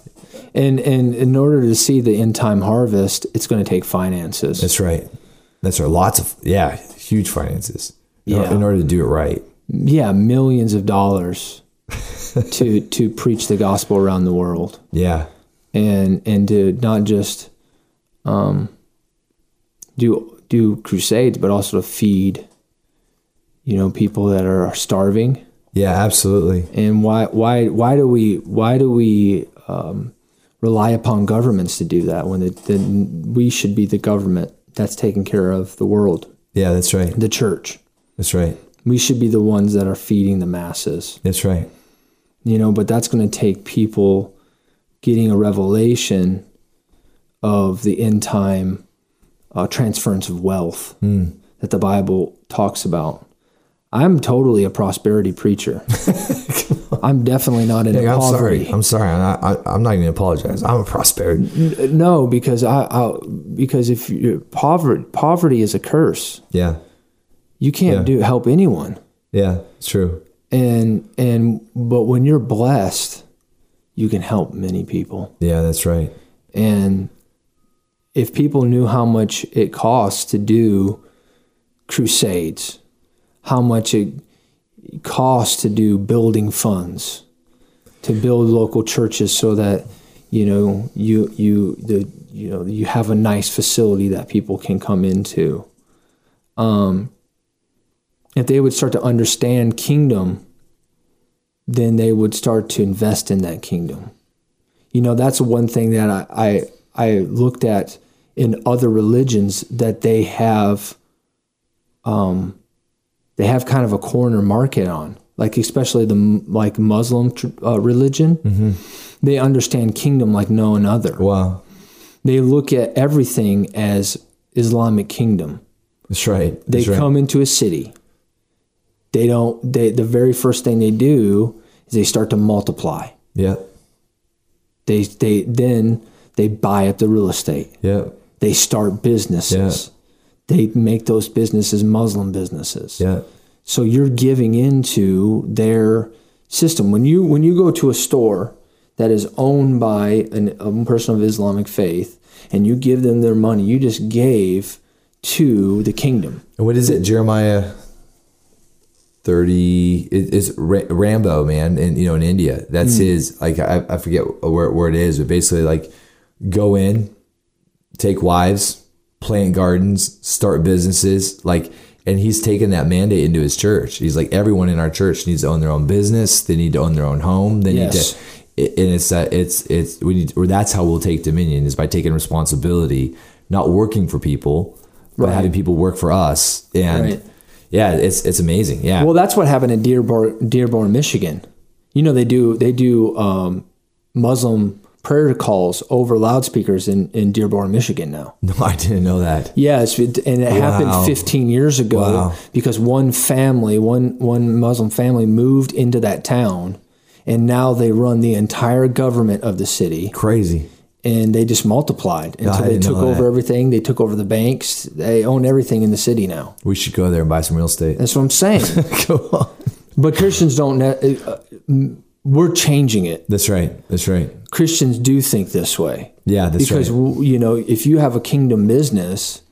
[0.54, 4.60] And and in order to see the end time harvest, it's going to take finances.
[4.60, 5.08] That's right.
[5.62, 5.89] That's right.
[5.89, 7.93] Lots of yeah, huge finances.
[8.26, 8.52] In Yeah.
[8.52, 9.43] In order to do it right.
[9.68, 11.62] yeah, millions of dollars
[12.52, 14.78] to to preach the gospel around the world.
[14.93, 15.26] Yeah.
[15.74, 17.51] And and to not just
[18.24, 18.68] um
[19.97, 22.47] do do crusades, but also to feed
[23.64, 25.44] you know people that are starving.
[25.72, 25.93] Yeah.
[25.93, 26.66] Absolutely.
[26.74, 30.14] And why why why do we why do we um,
[30.60, 34.96] rely upon governments to do that when the, the, we should be the government that's
[34.96, 36.72] taking care of the world, Yeah.
[36.72, 37.12] That's right.
[37.18, 37.78] the church.
[38.16, 38.56] That's right.
[38.86, 41.68] We should be the ones that are feeding the masses, That's right.
[42.44, 42.72] you know.
[42.72, 44.34] But that's going to take people
[45.02, 46.46] getting a revelation
[47.42, 48.84] of the end time
[49.55, 53.26] uh, transference of wealth that the Bible talks about.
[53.93, 55.82] I'm totally a prosperity preacher.
[57.02, 58.65] I'm definitely not into Hey, I'm poverty.
[58.65, 58.69] sorry.
[58.73, 59.09] I'm sorry.
[59.09, 60.62] I'm not, I, I'm not even apologize.
[60.62, 61.89] I'm a prosperity.
[61.89, 63.12] No, because I, I
[63.55, 66.43] because if you poverty poverty is a curse.
[66.51, 66.77] Yeah.
[67.60, 68.05] You can't Yeah.
[68.05, 68.98] do help anyone.
[69.32, 69.60] Yeah.
[69.78, 70.23] It's true.
[70.51, 73.24] And and but when you're blessed,
[73.94, 75.35] you can help many people.
[75.40, 76.12] Yeah, that's right.
[76.55, 77.09] And
[78.15, 81.02] if people knew how much it costs to do
[81.86, 82.78] crusades,
[83.43, 84.12] how much it
[85.02, 87.24] costs to do building funds,
[88.02, 89.86] to build local churches so that
[90.31, 94.78] you know you you the you know you have a nice facility that people can
[94.78, 95.65] come into.
[96.56, 97.10] Um,
[98.36, 100.47] if they would start to understand kingdom,
[101.66, 104.10] then they would start to invest in that kingdom
[104.93, 106.62] you know that's one thing that I, I
[107.06, 107.98] I looked at
[108.36, 110.97] in other religions that they have
[112.05, 112.59] um
[113.39, 117.32] they have kind of a corner market on like especially the like Muslim
[117.62, 118.39] uh, religion
[119.23, 121.62] they understand kingdom like no one other Wow.
[122.24, 124.16] they look at everything as
[124.55, 125.60] Islamic kingdom
[126.09, 126.60] That's right.
[126.66, 126.98] they That's right.
[126.98, 127.94] come into a city
[129.12, 131.55] they don't they the very first thing they do
[131.86, 133.56] is they start to multiply Yeah.
[134.86, 136.02] they they then
[136.36, 138.05] they buy up the real estate Yeah.
[138.40, 139.90] they start businesses
[140.48, 143.20] they make those businesses muslim businesses Yeah.
[143.64, 146.10] so you're giving into their
[146.48, 148.54] system when you when you go to a store
[148.96, 152.18] that is owned by an, a person of islamic faith
[152.52, 154.78] and you give them their money you just gave
[155.22, 157.02] to the kingdom And what is it?
[157.02, 157.72] Jeremiah
[159.24, 162.64] 30 is Rambo, man, and you know in India.
[162.70, 163.00] That's mm.
[163.00, 165.92] his like I, I forget where where it is, but basically like
[166.48, 167.14] go in,
[167.98, 168.82] take wives,
[169.20, 171.73] plant gardens, start businesses, like
[172.07, 173.97] and he's taken that mandate into his church.
[173.97, 176.78] He's like everyone in our church needs to own their own business, they need to
[176.78, 177.95] own their own home, they Yes.
[177.95, 178.16] need to
[178.81, 181.86] and it's that it's it's we need or that's how we'll take dominion is by
[181.86, 183.16] taking responsibility,
[183.51, 184.77] not working for people,
[185.16, 185.35] but Right.
[185.35, 186.66] having people work for us.
[186.74, 187.23] And Right.
[187.70, 188.85] yeah, it's it's amazing.
[188.85, 189.05] Yeah.
[189.05, 191.43] Well, that's what happened in Dearborn, Dearborn, Michigan.
[191.95, 193.65] You know, they do they do um,
[194.15, 198.35] Muslim prayer calls over loudspeakers in, in Dearborn, Michigan now.
[198.43, 199.52] no, I didn't know that.
[199.55, 200.60] Yes, it, and it Wow.
[200.70, 202.35] happened 15 years ago Wow.
[202.52, 206.76] because one family, one one Muslim family, moved into that town,
[207.26, 210.68] and now they run the entire government of the city, Crazy.
[211.05, 213.28] and they just multiplied until they took over that.
[213.28, 213.70] everything.
[213.70, 214.82] They took over the banks.
[214.94, 216.55] They own everything in the city now.
[216.64, 217.97] We should go there and buy some real estate.
[217.98, 218.64] That's what I'm saying.
[219.09, 219.47] Go on.
[219.97, 220.82] but Christians don't.
[220.82, 221.39] Uh,
[222.36, 223.28] we're changing it.
[223.28, 223.72] That's right.
[223.88, 224.28] That's right.
[224.50, 226.96] Christians do think this way Yeah, that's because right.
[226.96, 229.42] w you know if you have a kingdom business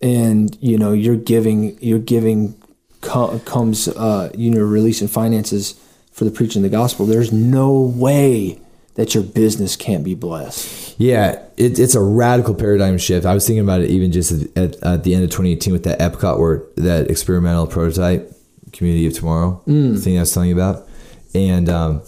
[0.00, 2.54] and you know you're giving you're giving
[3.02, 5.74] co- comes uh, you know releasing finances
[6.12, 8.58] for the preaching of the gospel there's no way
[8.94, 13.24] that your business can't be blessed Yeah, it, it's a radical paradigm shift.
[13.24, 15.84] I was thinking about it even just at, at, at the end of 2018 with
[15.84, 18.22] that Epcot word, that experimental prototype,
[18.72, 20.86] Community of Tomorrow thing I was telling you about,
[21.34, 22.02] and um,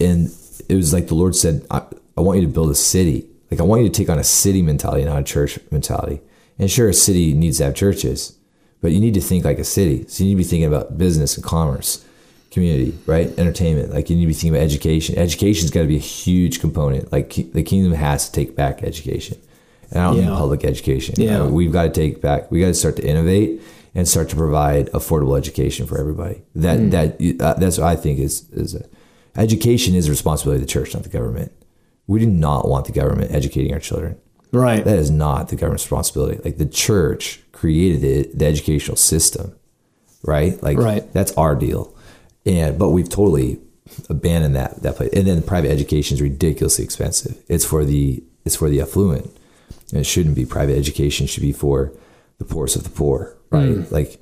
[0.00, 0.30] and
[0.68, 1.82] it was like the Lord said, I,
[2.16, 3.28] I want you to build a city.
[3.50, 6.20] Like I want you to take on a city mentality, not a church mentality.
[6.58, 8.36] And sure, a city needs to have churches,
[8.80, 10.06] but you need to think like a city.
[10.08, 12.04] So you need to be thinking about business and commerce,
[12.50, 13.26] community, right?
[13.38, 13.92] Entertainment.
[13.92, 15.16] Like you need to be thinking about education.
[15.18, 17.12] Education's got to be a huge component.
[17.12, 19.38] Like the kingdom has to take back education.
[19.90, 21.14] And I don't mean public education.
[21.18, 21.42] Yeah.
[21.42, 22.50] Uh, we've got to take back.
[22.50, 23.60] We got to start to innovate
[23.96, 26.42] and start to provide affordable education for everybody.
[26.54, 26.90] That Hmm.
[26.90, 27.08] that
[27.40, 28.84] uh, that's what I think is is a,
[29.36, 31.50] education is a responsibility of the church, not the government.
[32.06, 34.16] We do not want the government educating our children.
[34.52, 36.38] right That is not the government's responsibility.
[36.44, 39.46] Like the church created it, the educational system,
[40.22, 40.62] right?
[40.62, 41.04] Like Right.
[41.12, 41.82] that's our deal.
[42.44, 43.58] And but we've totally
[44.08, 45.10] abandoned that that place.
[45.12, 47.34] And then private education is ridiculously expensive.
[47.48, 49.26] It's for the it's for the affluent.
[49.90, 51.92] And it shouldn't be private education it should be for
[52.38, 53.20] the poorest of the poor,
[53.50, 53.90] right?
[53.90, 54.20] Like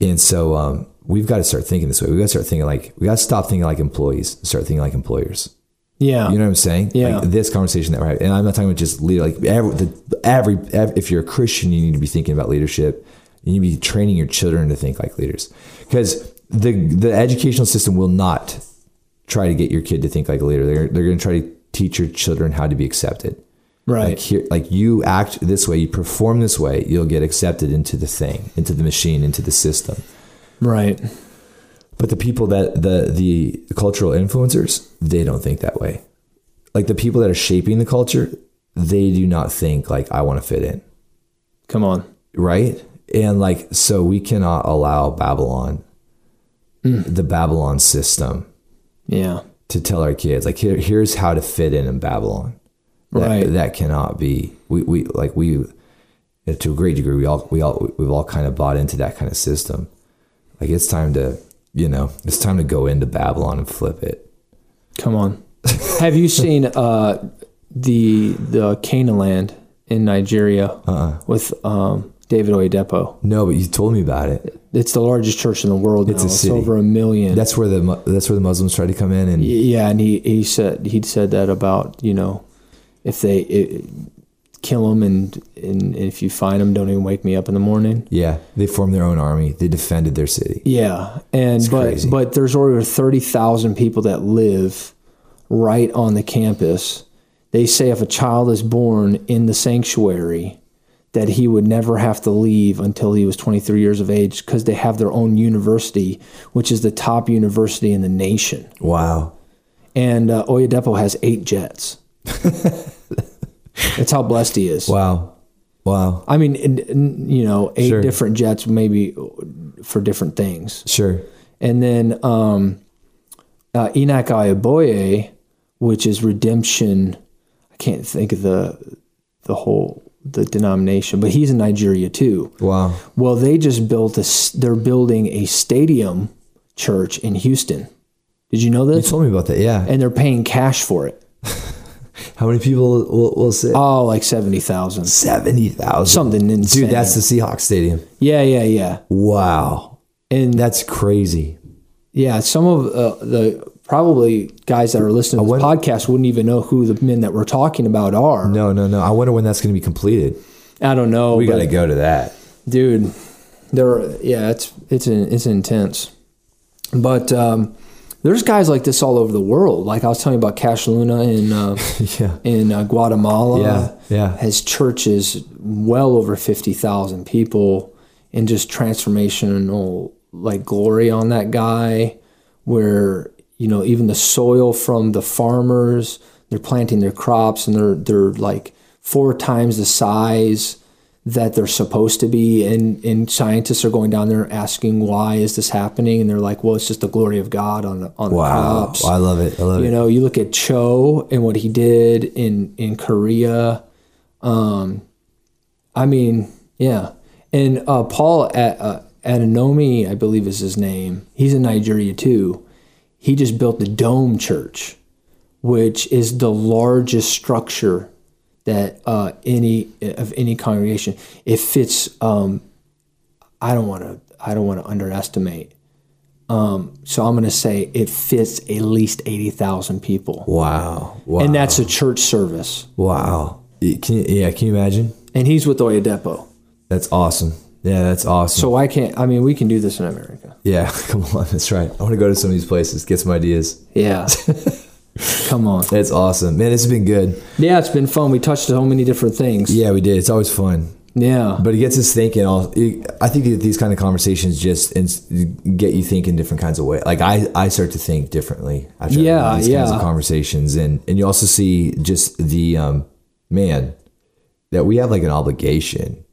[0.00, 2.10] and so um, we've got to start thinking this way.
[2.10, 4.80] We've got to start thinking like we got to stop thinking like employees start thinking
[4.80, 5.54] like employers.
[5.98, 6.92] yeah You know what I'm saying?
[6.94, 7.18] Yeah.
[7.18, 9.22] Like this conversation that we're having, and I'm not talking about just leader.
[9.22, 12.48] Like every, the, every, ev if you're a Christian, you need to be thinking about
[12.48, 13.06] leadership.
[13.44, 17.66] You need to be training your children to think like leaders, because the the educational
[17.66, 18.64] system will not
[19.26, 20.66] try to get your kid to think like a leader.
[20.66, 23.42] They're they're going to try to teach your children how to be accepted.
[23.86, 27.72] Right Like here, like you act this way, you perform this way, you'll get accepted
[27.72, 29.96] into the thing, into the machine, into the system.
[30.60, 31.00] right
[31.98, 36.02] But the people that the the cultural influencers, they don't think that way.
[36.74, 38.30] Like the people that are shaping the culture,
[38.74, 40.80] they do not think like I want to fit in,
[41.68, 42.04] come on
[42.34, 42.82] right?
[43.14, 45.84] and like so we cannot allow Babylon,
[46.82, 47.04] mm.
[47.14, 48.46] the Babylon system,
[49.06, 49.40] Yeah.
[49.68, 52.54] to tell our kids like here here's how to fit in in Babylon.
[53.12, 53.46] That, Right.
[53.46, 54.52] That cannot be.
[54.68, 55.64] We we like we
[56.46, 59.16] to a great degree we all we all we've all kind of bought into that
[59.16, 59.88] kind of system.
[60.60, 61.38] Like it's time to
[61.74, 64.30] you know it's time to go into Babylon and flip it.
[64.98, 65.42] Come on.
[66.00, 67.30] Have you seen uh,
[67.70, 69.54] the the Canaan land
[69.86, 71.20] in Nigeria Uh-uh.
[71.26, 73.22] with um, David Oyedepo?
[73.22, 74.58] No, but you told me about it.
[74.72, 76.52] It's the largest church in the world It's a It's city.
[76.54, 77.34] over a million.
[77.34, 80.18] That's where the that's where the Muslims try to come in and yeah, and he,
[80.20, 82.42] he said he'd said that about you know
[83.04, 83.84] if they it,
[84.62, 87.60] kill them and and if you find them, don't even wake me up in the
[87.60, 88.06] morning.
[88.10, 89.52] yeah, they formed their own army.
[89.52, 90.62] They defended their city.
[90.64, 92.10] Yeah, and but crazy.
[92.10, 94.94] but there's over thirty thousand people that live
[95.48, 97.04] right on the campus.
[97.50, 100.58] They say if a child is born in the sanctuary,
[101.12, 104.64] that he would never have to leave until he was 23 years of age because
[104.64, 106.18] they have their own university,
[106.52, 108.66] which is the top university in the nation.
[108.80, 109.34] Wow.
[109.94, 111.98] And uh, Oyedepo has eight jets.
[113.96, 114.88] That's how blessed he is.
[114.88, 115.34] Wow.
[115.84, 116.24] Wow.
[116.28, 116.54] I mean,
[117.28, 118.00] you know, eight Sure.
[118.02, 119.16] different jets maybe
[119.82, 120.84] for different things.
[120.86, 121.20] Sure.
[121.60, 122.80] And then um,
[123.74, 125.30] uh, Enoch Adeboye,
[125.78, 127.16] which is redemption.
[127.72, 128.78] I can't think of the
[129.44, 132.52] the whole the denomination, but he's in Nigeria too.
[132.60, 132.94] Wow.
[133.16, 134.56] Well, they just built a.
[134.56, 136.28] They're building a stadium
[136.76, 137.88] church in Houston.
[138.50, 139.06] Did you know this?
[139.06, 139.58] You told me about that.
[139.58, 139.84] Yeah.
[139.88, 141.24] And they're paying cash for it.
[142.42, 143.72] How many people will, will sit?
[143.74, 146.06] Oh, like seventy thousand, Seventy thousand.
[146.06, 146.82] something insane.
[146.82, 148.00] Dude, that's the Seahawks stadium.
[148.18, 148.98] yeah, yeah, yeah.
[149.08, 149.98] Wow.
[150.28, 151.58] And That's crazy.
[152.12, 156.46] Yeah, some of uh, the probably guys that are listening to wonder- podcast wouldn't even
[156.46, 158.48] know who the men that we're talking about are.
[158.48, 159.00] No, no, no.
[159.00, 160.36] I wonder when that's going to be completed.
[160.80, 161.36] I don't know.
[161.36, 162.34] We got to go to that.
[162.68, 163.12] dude.
[163.72, 166.10] There, yeah, it's it's it's intense.
[166.92, 167.74] But um,
[168.22, 169.84] there's guys like this all over the world.
[169.86, 171.76] Like I was telling you about Cash Luna in uh,
[172.20, 172.38] Yeah.
[172.44, 173.60] in uh, Guatemala.
[173.62, 174.36] Yeah, yeah.
[174.38, 177.94] Has churches well over fifty thousand people,
[178.32, 182.16] and just transformational like glory on that guy.
[182.64, 186.18] Where you know even the soil from the farmers,
[186.48, 190.76] they're planting their crops and they're they're like four times the size
[191.24, 195.54] that they're supposed to be and and scientists are going down there asking why is
[195.54, 198.30] this happening and they're like well it's just the glory of god on the on
[198.30, 198.92] the Wow.
[199.06, 199.58] I love it.
[199.60, 199.88] I love you it.
[199.88, 203.84] You know you look at cho and what he did in in korea
[204.40, 205.02] um
[205.94, 207.12] i mean yeah
[207.52, 212.66] and uh paul at uh, Ananomi, i believe is his name he's in nigeria too
[213.18, 214.96] he just built the dome church
[215.60, 218.10] which is the largest structure
[218.64, 221.16] that uh, any of any congregation.
[221.44, 222.08] It fits.
[222.20, 222.60] Um,
[223.60, 224.20] I don't want to.
[224.44, 225.72] I don't want to underestimate.
[226.48, 231.20] Um, so I'm going to say it fits at least eighty thousand people, Wow.
[231.24, 231.44] Wow.
[231.44, 232.86] and that's a church service.
[232.96, 233.60] wow.
[233.80, 234.50] Can you, yeah.
[234.52, 235.12] Can you imagine?
[235.34, 236.46] And he's with Oyedepo,
[236.88, 237.52] That's awesome.
[237.82, 238.60] Yeah, that's awesome.
[238.60, 239.18] so I can't.
[239.18, 240.56] I mean, we can do this in America.
[240.62, 241.46] yeah, come on.
[241.50, 241.90] That's right.
[241.90, 243.82] I want to go to some of these places, get some ideas.
[243.94, 244.28] Yeah.
[245.48, 245.84] Come on.
[245.90, 246.70] That's awesome, man.
[246.70, 247.42] Has been good.
[247.58, 248.30] Yeah, it's been fun.
[248.30, 249.74] We touched so many different things.
[249.74, 250.16] Yeah, we did.
[250.16, 250.90] It's always fun.
[251.14, 251.58] Yeah.
[251.62, 252.46] But it gets us thinking.
[252.46, 252.72] All
[253.20, 257.02] I think that these kind of conversations just get you thinking different kinds of ways.
[257.04, 261.18] Like I, I start to think differently after Yeah, these kinds of conversations, and and
[261.18, 263.04] you also see just the um,
[263.50, 263.94] man
[264.70, 266.24] that we have like an obligation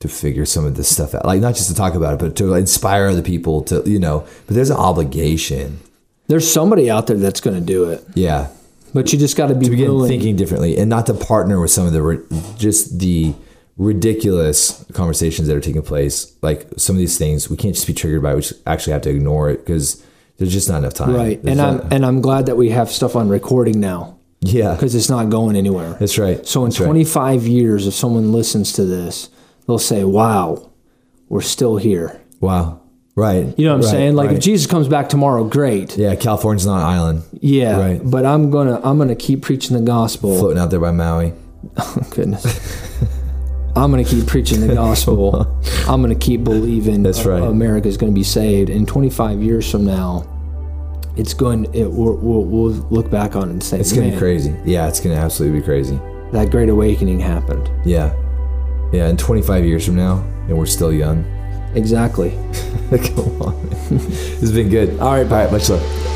[0.00, 1.24] to figure some of this stuff out.
[1.24, 4.26] Like not just to talk about it, but to inspire other people to you know.
[4.46, 5.80] But there's an obligation.
[6.28, 8.48] There's somebody out there that's going to do it, Yeah,
[8.94, 10.08] but you just got to be begin willing.
[10.08, 13.34] thinking differently and not to partner with some of the just the
[13.78, 17.92] ridiculous conversations that are taking place like some of these things we can't just be
[17.92, 20.02] triggered by it, we actually have to ignore it because
[20.38, 21.40] there's just not enough time Right.
[21.42, 24.94] There's And I'm and I'm glad that we have stuff on recording now yeah because
[24.94, 25.94] it's not going anywhere.
[26.00, 26.86] that's right So in That's right.
[26.86, 29.28] 25 years, if someone listens to this,
[29.66, 30.70] they'll say, "Wow,
[31.28, 32.80] we're still here." wow
[33.16, 34.14] right You know what I'm Right, saying?
[34.14, 34.36] Like right.
[34.36, 35.96] if Jesus comes back tomorrow, great.
[35.96, 37.78] yeah california's not an island Yeah.
[37.78, 38.00] Right.
[38.04, 40.38] But I'm gonna I'm gonna keep preaching the gospel.
[40.38, 41.32] floating out there by maui
[41.78, 42.44] Oh, goodness.
[43.76, 45.60] I'm gonna keep preaching the gospel.
[45.88, 47.42] I'm gonna keep believing That's right.
[47.42, 48.70] America's gonna be saved.
[48.70, 50.24] And 25 years from now,
[51.16, 51.64] it's going.
[51.74, 54.86] It we'll, we'll, we'll look back on it and say, it's gonna be crazy yeah
[54.88, 55.98] it's gonna absolutely be crazy
[56.32, 58.12] that great awakening happened." yeah
[58.92, 60.18] yeah in 25 years from now
[60.48, 61.24] and we're still young
[61.76, 62.30] Exactly.
[62.90, 63.68] come on.
[64.40, 64.98] Has been good.
[64.98, 66.15] All right, right much love